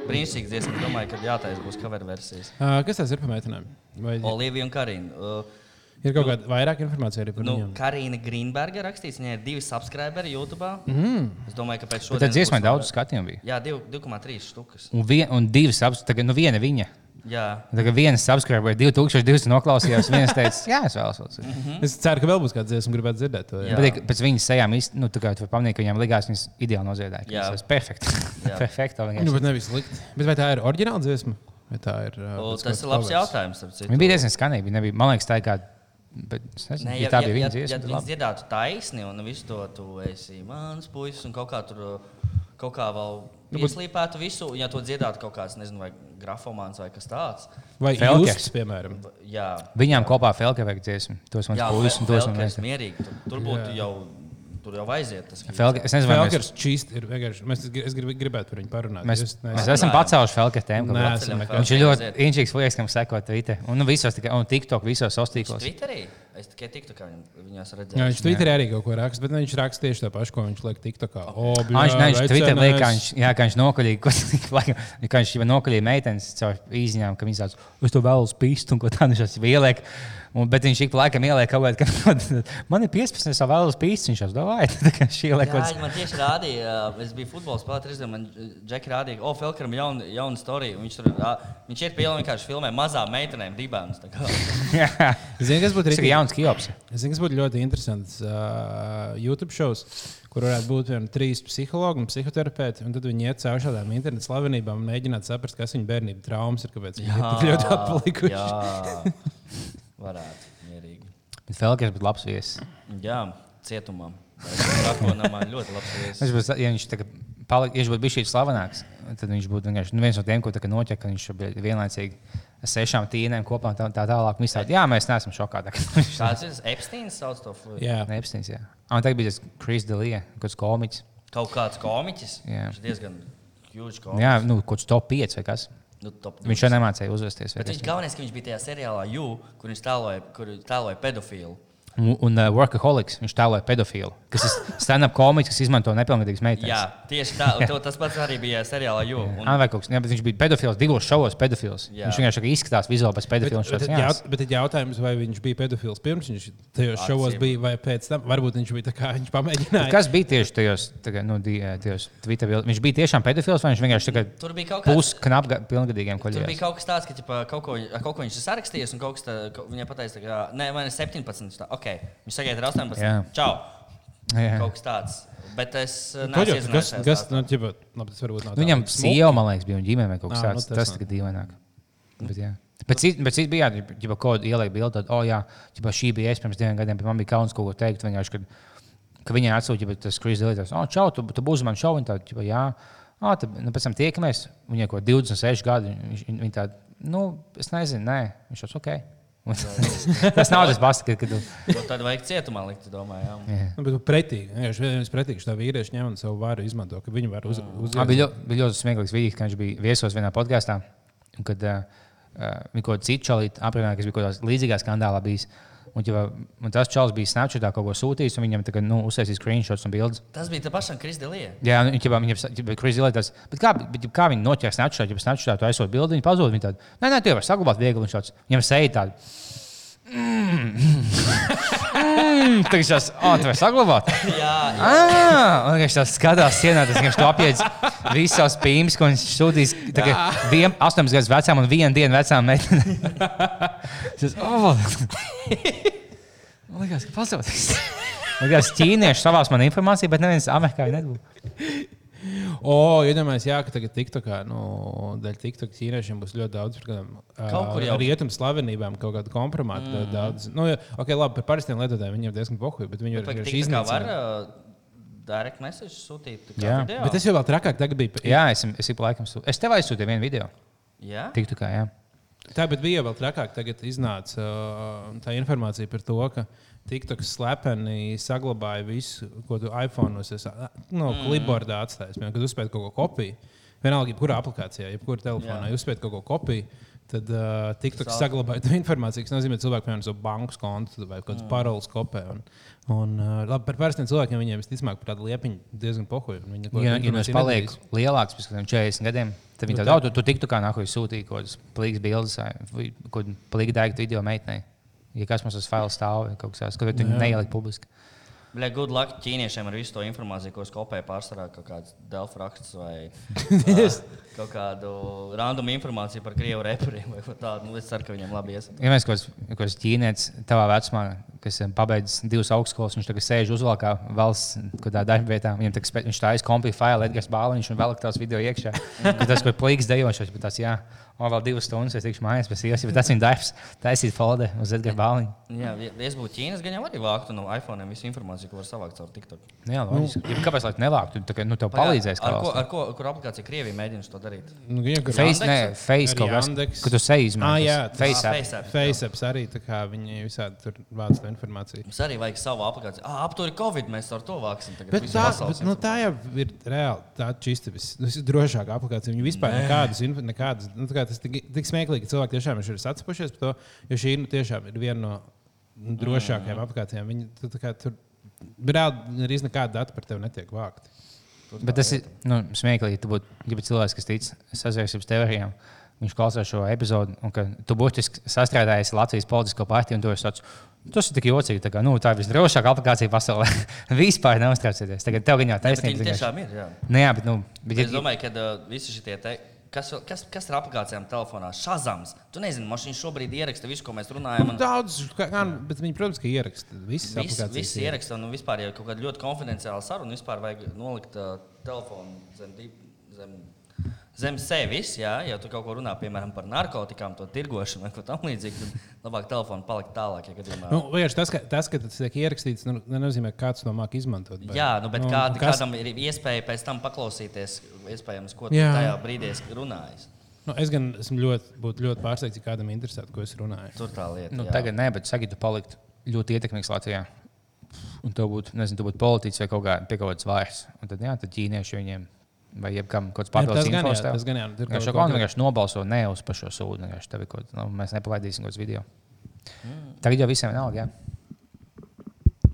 [0.09, 0.79] Brīnišķīgs dziesmas.
[0.83, 2.51] Domāju, ka jātaisa būs cover versijas.
[2.59, 3.67] Uh, kas tas ir par meitenēm?
[4.03, 5.13] Vai Olivija un Karina.
[5.15, 5.61] Uh,
[6.03, 7.75] ir kaut kāda vairāk informācija arī par Nu, viņiem?
[7.79, 10.73] Karina Grīnberga rakstīts, viņai ir divi subscriberi YouTube.
[10.91, 11.29] Mm.
[11.51, 12.25] Es domāju, ka pēc šodienas.
[12.25, 13.45] tad dziesmai daudz skatījumu bija.
[13.53, 14.89] Jā, div- 2,3 štukas.
[14.97, 16.89] Un, vien, un divas apziņas, tagad nu viena viņa.
[17.31, 20.09] Jā, Tagad viena subscribe vai 2200 noklausījās.
[20.11, 21.37] Viens teica, jā, es vēlos.
[21.39, 21.77] Mm.
[21.87, 23.61] Es ceru, ka vēl būs kāds dziesma, gribētu dzirdēt to.
[23.63, 23.77] Jā.
[23.77, 23.79] Jā.
[23.79, 26.89] Bet pēc viņas sejām īsti, nu, tā kā tu pamanīt, ka viņām likās, viņas ideāli
[26.89, 27.29] noziedēja.
[27.31, 27.45] Jā.
[27.55, 28.11] Tas ir perfekti.
[28.51, 28.57] Jā.
[28.59, 30.01] Perfekto Nu, bet nevis slikti.
[30.17, 31.37] Bet vai tā ir oriģināla dziesma?
[31.71, 32.19] Vai tā ir?
[32.19, 33.63] Uh, tas ir labs jautājums.
[33.63, 33.93] starp citu.
[33.93, 34.75] Viņa bija diezgan skanīga.
[34.75, 35.61] Nebija, man liekas, tā ir kā.
[36.13, 37.73] Bet, es nezinu, Nē, ja, ja, tā ja, bija ja, viņa ja, dziesma.
[37.73, 38.09] ja viņš labi.
[38.11, 42.03] dziedātu taisni un visu to tu esi mans puisis un kaut kā tur
[42.61, 43.23] kaut kā vēl
[43.61, 45.91] ieslīpētu visu, ja to dziedātu kaut kāds, nezinu, vai
[46.23, 47.49] grafomāns vai kas tāds.
[47.83, 48.97] Vai jūs, piemēram?
[49.29, 51.17] Jā, Viņām kopā Felka vajag dziesmu.
[51.33, 52.65] Tos mans jā puisis un tos man meita.
[52.65, 53.07] mierīgi.
[53.09, 53.91] Tur, tur būtu jau,
[54.63, 55.43] tur jau aiziet tas.
[55.51, 57.45] Felka, es nezinu, čīst ir vienkārši.
[57.51, 59.09] Mēs, es gribu, gribētu par viņu parunāt.
[59.09, 60.95] mēs, Es mēs esam pacēluši Felka tēmu.
[60.95, 61.07] Nē.
[61.51, 63.59] Viņš ir ļoti inčīgs liekas, kam seko Twitter.
[63.67, 65.61] Un nu, visos tikai, un TikTok, visos sos tīklos.
[65.67, 66.05] Twitterī?
[66.33, 68.05] Es tikai tiktu, kā viņam- viņās Jā, redzēju.
[68.09, 70.81] viņš Twitterī arī kaut ko raksta, bet viņš raksta tieši to pašu, ko viņš liek
[70.81, 71.25] TikTokā.
[71.37, 74.11] O, Ah, Viņš ne, viņš Twitter liek, ka viņš, jā, ka viņš nokaļīja, ko,
[75.13, 78.81] ka viņš jau nokaļīja meitenes caur īziņām, ka viņas tāds, es to vēlos pīst un
[78.81, 79.85] ko tādu viņš ieliek.
[80.33, 83.47] Un, bet viņš ik pa laikam ieliek kaut kādu, ka man ir 15, es jau
[83.51, 85.19] vēlos pīst, viņš jau domāja, ka viņš
[85.83, 88.25] man tieši rādīja, es biju futbola spēlētājs, redzēju, man
[88.65, 90.79] Džeki rādīja, o, Felkaram jauna jaun storija.
[90.81, 91.11] Viņš tur
[91.69, 95.13] viņš iet pie iela un vienkārši filmē mazām meitenēm kā.
[95.43, 96.09] Zini, kas būtu ir rītīgi?
[96.23, 96.69] Jauns kiops.
[96.93, 99.85] Es zinu, kas būtu ļoti interesants uh, YouTube šovs,
[100.33, 102.87] kur varētu būt piemēram trīs psihologi un psihoterapeiti.
[102.87, 106.67] Un tad viņi iet cauri šādām internetu slavenībām un mēģināt saprast, kas viņu bērnību traumas
[106.67, 108.33] ir, kāpēc viņi ir tik ļoti atpalikuši.
[108.33, 109.43] Jā,
[110.07, 110.53] varētu.
[110.71, 111.11] Mierīgi.
[111.43, 112.63] Bet Felkers būtu labs viesis.
[113.03, 113.25] Jā,
[113.67, 114.17] cietumam.
[114.43, 116.25] Drakonam ļoti labs viesis.
[116.25, 117.13] Viņš ja viņš tagad
[117.51, 118.87] palik, ja viņš būtu bijis šī slavenāks,
[119.21, 123.09] tad viņš būtu vienkārši nu, viens no tiem, ko noķer, ka viņš bija vienlaicīgi sešām
[123.11, 124.41] tīnēm kopā un tā, tā tālāk.
[124.55, 125.65] Tād, Jā, mēs neesam šokā.
[126.21, 127.83] Tāds ir Epsteins sauc to fluidu.
[127.85, 128.61] Jā, Epsteins, jā.
[128.93, 131.05] Un tagad bija tas Kris Delija, kas komiķis.
[131.33, 132.41] Kaut kāds komiķis.
[132.49, 132.69] Jā.
[132.85, 133.17] Diezgan
[133.73, 134.23] huge komiķis.
[134.23, 135.69] Jā, nu, kaut kāds top 5 vai kas.
[136.03, 137.55] Nu, top Viņš jau nemācīja uzvesties.
[137.55, 141.55] Bet viņš galvenais, ka viņš bija tajā seriālā You, kur viņš tēloja, kur tēloja pedofilu.
[141.95, 146.71] Un, un uh, Workaholics, viņš tēloja pedofilu, kas ir stand-up komiķis, kas izmanto nepilngadīgas meitenes.
[146.73, 147.51] Jā, tieši tā.
[147.69, 149.19] to- Tas pats arī bija seriālā You.
[149.43, 151.35] Un, vai kaut kas, jā, bet viņš bija pedofils divos šovos.
[151.39, 151.89] Pedofils.
[151.93, 152.07] Jā.
[152.09, 153.63] Viņš vienkārši tā kā izskatās vizuāli pēc Bet, pedofila.
[153.63, 156.47] bet, šāds, bet, jā, jaut, bet jautājums, vai viņš bija pedofils pirms viņš
[156.79, 158.23] tajos šovos bija vai pēc tam?
[158.23, 159.91] Varbūt viņš bija tā kā viņš pamēģināja.
[159.91, 162.49] Kas bija tieši tajos, tagad, nu, tajos Twitter?
[162.63, 164.95] Viņš bija tiešām pedofils vai viņš vienkārši tagad Tur bija kaut kāds.
[164.95, 168.39] pusknap pilngadīgiem Tur bija kaut kas tāds, ka ķipa, kaut, ko, ar kaut ko viņš
[168.39, 171.59] ir sarakstījis, un kaut kas tāds- viņai pateica, ka, nē, man ir 17.
[171.59, 171.99] Tā, okay.
[172.27, 173.03] Viņš sagaida ar 18.
[173.03, 173.25] Jā.
[173.35, 173.82] Čau!
[174.33, 174.59] Jā.
[174.61, 175.19] Kaut kas tāds.
[175.57, 177.05] Bet es eh, Ko neesmu jau- Kas, iezinājis.
[177.05, 180.19] kas, nu, labi, tas varbūt nav tā Viņam sieva, man liekas, bija un ģimene vai
[180.19, 180.69] kaut kas nu, tāds.
[180.71, 181.51] tas Tas tikai dīvaināk.
[182.23, 182.53] Bet, jā.
[182.87, 185.43] Bet cits, bet bija, ja kaut kāda ielika bilde, tad, oh, jā,
[185.77, 188.03] ģipa, šī bija es pirms diviem gadiem, bet man bija kauns kaut ko teikt.
[188.03, 188.47] Vienkārši, kad,
[189.29, 192.19] ka viņai atsūtīja tas Kris Dilītājs, oh, čau, tu, tu būsi man šovu, un tā,
[192.19, 192.65] ģipa, jā.
[193.23, 195.93] Ah, tad, nu, pēc tam tiekamies, viņai kaut 26 gadi.
[196.11, 197.21] Viņš, viņa tāda, nu,
[197.61, 198.19] es nezinu, nē,
[198.51, 198.91] viņš tāds, ok.
[200.37, 201.39] Tas nav tas pats, kad, tu.
[201.67, 203.25] To tad vajag cietumā likt, domāju.
[203.27, 203.57] Jā.
[203.57, 203.65] Jā.
[203.75, 204.69] Nu, bet pretīgi.
[204.79, 207.97] Viens pretīgi, ka tā vīrieši ņem un savu varu izmanto, ka viņi var uz, uz,
[207.99, 210.79] Ah, bija, ļoti, bija ļoti smieklīgs video, kad viņš bija viesos vienā podkāstā.
[211.41, 211.83] un Kad uh,
[212.39, 215.49] uh, viņš kaut kādā citā čalī aprunāja, kas bija kaut kādā līdzīgā skandālā bijis.
[215.93, 216.23] Un, ja,
[216.65, 219.93] un tas čalis bija Snapchatā kaut ko sūtījis, un viņam tagad nu, uztaisīja screenshots un
[219.93, 220.23] bildes.
[220.33, 221.51] Tas bija tas pašam Kristelija.
[221.67, 223.33] Jā, nu, viņam bija krīze lietas.
[223.53, 226.55] Bet kā, bet, kā viņi noķēra Snapchatā, ja Snapchatā tu aizsūti bildi, viņi pazūd.
[226.55, 228.07] Viņi tādi, nē, nē, jau vari saglabāt viegli.
[228.07, 229.29] Viņš tāds, viņam seja tāda.
[231.93, 234.09] Mm, Tagad tāds, oh, tu vari saglabāt.
[234.27, 234.87] Jā, jā.
[234.89, 237.63] Ah, un viņš tāds skatās, sienā, tas viņš to apiedz
[238.17, 239.75] visas savas pīmes, ko viņš sūtīs.
[239.95, 242.89] Tagad vien, 18 gadus vecām un vienu dienu vecām meitenēm.
[244.43, 244.79] Oh.
[246.73, 247.73] Man liekas, ka pasaules.
[248.39, 251.21] Man liekas, ķīnieši savās man informāciju, bet neviens Amerikā nebūs.
[252.63, 254.59] O, iedomājieties, jā, ka tagad TikTokā, nu,
[255.23, 257.09] dēļ TikTok ķīniešiem būs ļoti daudz par kādām
[257.51, 259.91] Kaut kur jau- rietumu slavenībām, kaut kādu kompromātu.
[259.91, 260.11] Mm.
[260.13, 260.49] Daudz.
[260.55, 264.13] Nu, ok, labi, par parastiem lietotājiem viņiem diezgan pohuļi, bet viņi Bet var iznīcināt.
[264.13, 264.73] uh,
[265.27, 266.53] direct message sūtīt?
[266.59, 266.83] Jā.
[266.87, 267.01] video?
[267.03, 268.23] Bet tas jau vēl trakāk tagad bija.
[268.25, 268.93] Jā, es, es
[269.31, 269.45] sūtu.
[269.51, 270.49] Es tev aizsūtīju vienu video.
[271.03, 271.31] Jā?
[271.35, 271.89] Tiktu kā, jā.
[272.57, 273.53] Tā, bet bija vēl trakāk.
[273.55, 276.47] Tagad iznāca uh, tā informācija par to, ka
[276.91, 280.39] TikToks slepeni saglabāja visu, ko tu iPhone esi
[280.91, 281.27] no mm.
[281.27, 282.19] klibordā atstājis.
[282.19, 283.37] Piemēram, Kad uzspēj kaut ko kopiju,
[283.85, 286.67] vienalga, jebkurā aplikācijā, jebkurā telefonā, jūs spējat kaut ko kopiju.
[287.13, 288.23] Tad uh, TikTok Sāk.
[288.23, 291.89] saglabāja to informāciju, kas nozīmē, ka cilvēki piemēram savu bankas kontu vai kaut kādas paroles
[291.93, 292.23] kopē.
[292.33, 292.41] Un,
[292.95, 296.47] un, uh, labi, par parastiem cilvēkiem viņiem visticamāk par tādu liepiņu diezgan pohuļu.
[296.47, 299.93] Viņi neko Ja, ja mēs paliek lielāks pēc kādiem 40 gadiem, tad viņi Nu, tādu
[299.93, 302.39] tā- auto, tu tiktu kā nākamais sūtīja kaut kādas plīgas bildes
[302.73, 304.63] vai kaut kādu plīgu dēļu video meitnei.
[305.19, 307.89] Ja kas mums uz faila stāv, vai kaut kas tāds, tad viņi neieliek publiski.
[308.53, 312.43] Bļa, good luck ķīniešiem ar visu to informāciju, ko es kopēju pārsvarā kaut kāds Delfa
[312.43, 313.07] raksts vai
[313.49, 313.87] ā,
[314.37, 314.91] kaut kādu
[315.41, 317.71] random informāciju par krievu reperiem vai ko tādu.
[317.71, 318.69] Nu, es ceru, ka viņiem labi ies.
[318.77, 319.25] Ja mēs kaut
[319.57, 321.05] kāds ķīnietis tavā vecumā,
[321.41, 326.05] kas ir pabeidzis divas augstskolas, viņš tagad sēž uzvalkā valsts kādā darbvietā, viņam tagad spē-
[326.11, 328.75] viņš taisa kompiju failu, Edgars Bāliņš un vēl tās video iekšā.
[329.33, 330.77] Tas, ko plīks dejošais, bet tas, jā,
[331.19, 334.51] o, vēl divas stundas, es tikšu mājās pēc ies, bet tas viņa darbs, taisīt folder
[334.63, 335.33] uz Edgars Bāliņu.
[335.53, 338.65] Jā, ja es būtu Ķīnas, gan jau arī vāktu no iPhone visu informāciju, ko var
[338.69, 339.39] savākt caur TikTok.
[339.67, 340.23] Nu, Jā, loģiski.
[340.33, 341.21] Ja, kāpēc lai tu nevāktu?
[341.23, 344.49] Tu, tā nu, tev palīdzēs Ar ko, ar ko, kur aplikācija Krievija mēģina to darīt?
[344.67, 346.49] Nu, kur- Face, nē, face kaut kas,
[346.83, 347.53] ka tu seji izmanto.
[347.53, 348.41] Ah, jā, face Ah, app.
[348.43, 348.71] FaceApp.
[348.73, 351.85] FaceApp arī tā kā viņi visādi tur vāc to informāciju.
[351.87, 353.05] Mums arī vajag savu aplikāciju.
[353.05, 354.77] Ah, apturi Covid, mēs ar to vāksim.
[354.81, 357.03] tagad Bet tā, bet, nu, tā jau ir reāli.
[357.19, 359.13] Tā čista vis- nu, visdrošākā aplikācija.
[359.15, 360.01] Viņa vispār nekādas,
[360.33, 363.53] nekādas nu, tā kā tas tik, tik smieklīgi, ka cilvēki tiešām ir atsepušies par to,
[363.91, 365.13] jo šī nu, tiešām ir viena no
[365.77, 366.65] nu, drošākajām mm.
[366.65, 367.13] aplikācijām.
[367.13, 367.95] Viņi tu, kā, tur
[368.59, 370.91] reāli arī nekāda data par tevi netiek vākta.
[371.61, 373.01] Bet tas ir nu, smieklīgi.
[373.03, 375.55] Tu būtu ja cilvēks, kas tic sazvērstības teorijām.
[376.03, 380.01] Viņš klausās šo epizodi, un ka tu būtiski sastrādājies Latvijas politisko partiju.
[380.93, 381.61] Tas ir tik jocīgi.
[381.63, 383.47] Tā, kā, nu, tā ir visdrošākā aplikācija pasaulē.
[384.01, 385.05] Vispār neuztraucieties.
[385.07, 386.01] Tagad tev viņa taisnība.
[386.01, 386.19] vienkārši.
[386.19, 386.57] tiešām ir.
[386.59, 386.67] Jā.
[386.89, 389.37] Nu, jā, bet, nu, bet, Es ja, domāju, ka uh, visi šie te.
[389.73, 391.49] Kas, kas, kas ir aplikācijām telefonā?
[391.57, 392.11] Šazams.
[392.35, 394.51] Tu nezini, man viņš šobrīd ieraksta visu, ko mēs runājam.
[394.51, 394.59] Nu, Un...
[394.61, 397.55] daudz, kā, kā, bet viņi, protams, ka ieraksta visas Visi, aplikācijas.
[397.57, 402.19] visi ieraksta, un vispār, ja kaut kāda ļoti konfidenciāla saruna, vispār vajag nolikt uh, telefonu
[402.37, 402.53] zem,
[403.17, 403.33] zem,
[404.19, 404.95] zem sevis.
[405.01, 409.09] Jā, ja tu kaut ko runā, piemēram, par narkotikām, to tirgošanu vai ko tamlīdzīgu, tad
[409.09, 410.29] labāk telefonu palikt tālāk.
[410.31, 410.71] Ja gadījumā...
[410.73, 413.97] Nu, vienkārši tas, ka, tas, ka tas tiek ierakstīts, nu, nenozīmē, ka kāds to māk
[413.99, 414.43] izmantot.
[414.45, 417.61] bet- Jā, nu, bet nu, kād, kas- kādam ir iespēja pēc tam paklausīties,
[417.97, 418.73] iespējams, ko tu Jā.
[418.77, 420.09] tajā brīdī esi runājis.
[420.43, 423.77] Nu, es gan esmu ļoti, būtu ļoti pārsteigts, ja kādam interesē, ko es runāju.
[423.79, 424.35] Tur tā lieta.
[424.35, 424.55] nu, jā.
[424.57, 425.77] tagad nē, bet saki, tu palikt
[426.11, 427.05] ļoti ietekmīgs Latvijā.
[428.03, 430.65] Un tev būtu, nezinu, tu būtu politiķis vai kaut kā kaut kāds vairs.
[430.83, 432.09] Un tad, jā, tad ķīnieši viņiem
[432.61, 435.39] vai jebkam kaut kāds papildus tas gan jā, tas gan jā, šo ko- kontu vienkārši
[435.41, 436.89] nobalso ne uz pašu sūdu.
[437.09, 438.85] tevi kaut- Nu, mēs nepalaidīsim kaut kādus video.
[440.03, 440.85] Tagad jau visiem vienalga.
[440.85, 440.89] Jā.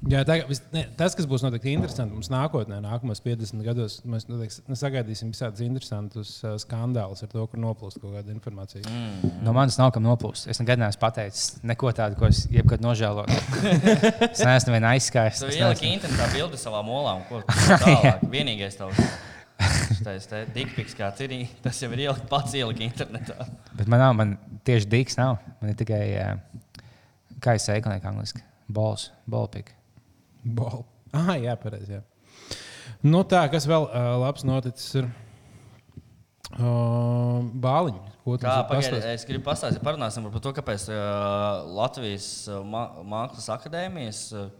[0.08, 4.24] Jā, tā, vis, ne, tas, kas būs noteikti interesanti mums nākotnē, nākamos 50 gados, mēs
[4.30, 8.86] noteikti nu, sagaidīsim visādus interesantus uh, skandālus ar to, kur noplūst kaut kāda informācija.
[8.88, 9.42] Mm.
[9.44, 10.48] No manis nav kam noplūst.
[10.48, 13.36] Es nekad neesmu pateicis neko tādu, ko es jebkad nožēlotu.
[14.32, 14.88] es neesmu nevienu
[15.50, 17.42] es ieliki neesmu- internetā bildi savā molā, un ko
[17.84, 18.24] tālāk?
[18.32, 18.96] Vienīgais tavs.
[19.58, 21.34] Tas ir dikpiks, kāds ir.
[21.64, 23.48] Tas jau ir ielikt pats ielikt internetā.
[23.74, 25.38] Bet man nav, man tieši dīks nav.
[25.60, 26.02] Man ir tikai,
[27.42, 28.44] kā es teiktu, angliski.
[28.68, 29.72] Bols, bolpik.
[30.44, 30.84] Bol.
[31.16, 32.02] Ah, jā, pareizi.
[33.04, 35.08] Nu, tā, kas vēl uh, labs noticis ir
[36.58, 38.02] uh, bāliņi.
[38.24, 40.98] Ko tu Kā, pagaidi, es gribu pastāstīt parunāsim par to, kāpēc uh,
[41.78, 44.50] Latvijas uh, Mākslas akadēmijas uh,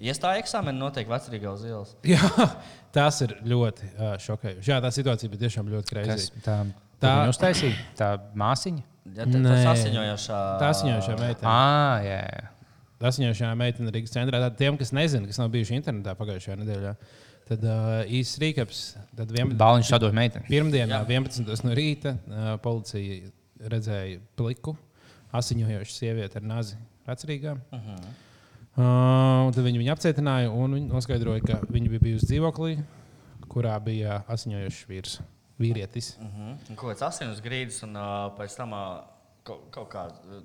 [0.00, 1.94] iestāja eksāmeni notiek vecrīgā uz ielas.
[2.14, 2.48] Jā,
[2.92, 4.70] tas ir ļoti uh, šokējoši.
[4.70, 6.42] Jā, tā situācija bija tiešām ļoti Kas kreisa.
[6.44, 6.58] tā,
[6.96, 7.76] Tā- tā uztaisīja?
[7.98, 8.82] Tā māsiņa.
[9.14, 10.38] Ja, tā ir asiņojošā.
[10.60, 11.46] Tā asiņojošā meitene.
[11.50, 12.48] Ah, jā, jā.
[12.98, 14.40] Tas viņa šajā meitene Rīgas centrā.
[14.40, 16.92] Tad tiem, kas nezina, kas nav bijuši internetā pagājušajā nedēļā,
[17.50, 18.80] tad uh, īsts rīkaps.
[19.18, 19.58] Tad 11.
[19.60, 20.46] Bāliņš sadod meiteni.
[20.48, 20.52] Jā.
[20.54, 21.44] Pirmdienā, 11.
[21.68, 23.28] no rīta, uh, policija
[23.72, 24.74] redzēja pliku,
[25.36, 27.58] asiņojošu sievieti ar nazi vecrīgā.
[27.70, 28.08] Uh -huh.
[28.76, 32.76] Uh, tad viņi viņu apcietināja un viņi noskaidroja, ka viņa bija bijusi dzīvoklī,
[33.52, 35.20] kurā bija asiņojošs vīrs,
[35.60, 36.14] vīrietis.
[36.20, 36.74] Uh -huh.
[36.74, 39.00] Kaut kāds asiņas grīdas, un uh, pēc tam uh,
[39.44, 40.20] kaut, kaut kāda.
[40.28, 40.44] uh,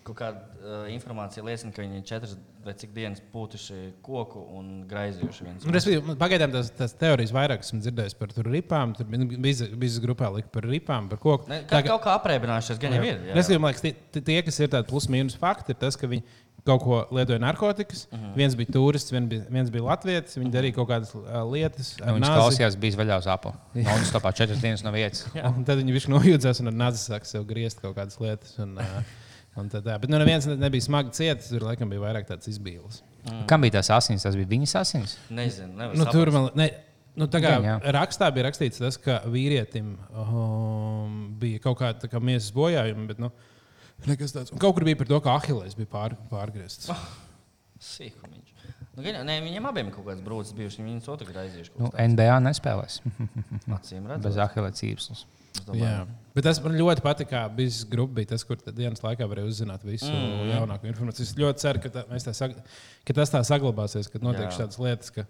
[0.00, 2.30] Kaut kāda uh, informācija liecina, ka viņi četras
[2.64, 6.14] vai cik dienas pūtuši koku un graizījuši viens otru.
[6.16, 8.94] Pagaidām tās, tās teorijas vairāk esmu dzirdējis par tur ripām.
[8.96, 11.50] Tur bija grupā lika par ripām, par koku.
[11.52, 13.20] Ne, kā, kaut kā aprēķinājušies, gan jau ir.
[13.28, 13.36] jā.
[13.42, 16.24] Es domāju, ka tie, tie, kas ir tādi plus-mínus fakti, ir tas, ka viņi
[16.64, 18.06] kaut ko lietoja narkotikas.
[18.10, 18.34] Uh -huh.
[18.36, 20.36] Viens bija turists, viens bija, viens bija latvietis.
[20.36, 21.96] Viņi darīja kaut kādas uh, lietas.
[21.96, 22.36] Viņš nāzi.
[22.40, 23.52] klausījās, bija vaļā uz apli.
[23.74, 25.26] Un viņš topā četras dienas no vietas.
[25.56, 28.58] Un tad viņi vienkārši nojūdzās un ar nāzi sāk sev griezt kaut kādas lietas.
[28.58, 29.02] Un, uh,
[29.56, 29.98] un tad, tā.
[30.00, 31.48] Bet nu, neviens ne- nebija smagi cietis.
[31.48, 33.02] Tur laikam bija vairāk tāds izbīlis.
[33.46, 34.22] Kam bija tās asins?
[34.22, 35.18] Tas bija viņas asins.
[35.30, 36.70] Nezinu, Nu, tur man ne,
[37.16, 37.80] nu, tā kā Gan, jā.
[37.92, 43.06] rakstā bija rakstīts, tas, ka vīrietim um, bija kaut kāda tā kā miesas bojājuma.
[43.06, 43.30] Bet, nu,
[44.08, 44.52] nekas tāds.
[44.54, 46.88] Un kaut kur bija par to, ka Ahilēs bija pār, pārgriezts.
[47.80, 48.54] Sīkumiņš.
[48.96, 50.54] Nu, gan jau- ne, viņiem abiem ir kaut kāds brūcis.
[50.56, 51.76] Viņi viņus otru aizījuši.
[51.78, 53.00] Nu, NBA nespēlēs
[53.76, 54.74] Acīm bez redzot.
[54.80, 55.24] cīpslas.
[55.50, 56.06] Es domāju, Jā.
[56.34, 59.50] Bet tas man ļoti patīk, kā bija grupa, bija tas, kur tad dienas laikā varēja
[59.50, 60.50] uzzināt visu mm.
[60.52, 61.26] Jaunāko informāciju.
[61.26, 62.54] Es ļoti ceru, ka, tā, mēs tā sag,
[63.04, 64.52] ka tas tā saglabāsies, ka notiek Jā.
[64.60, 65.26] šādas lietas, ka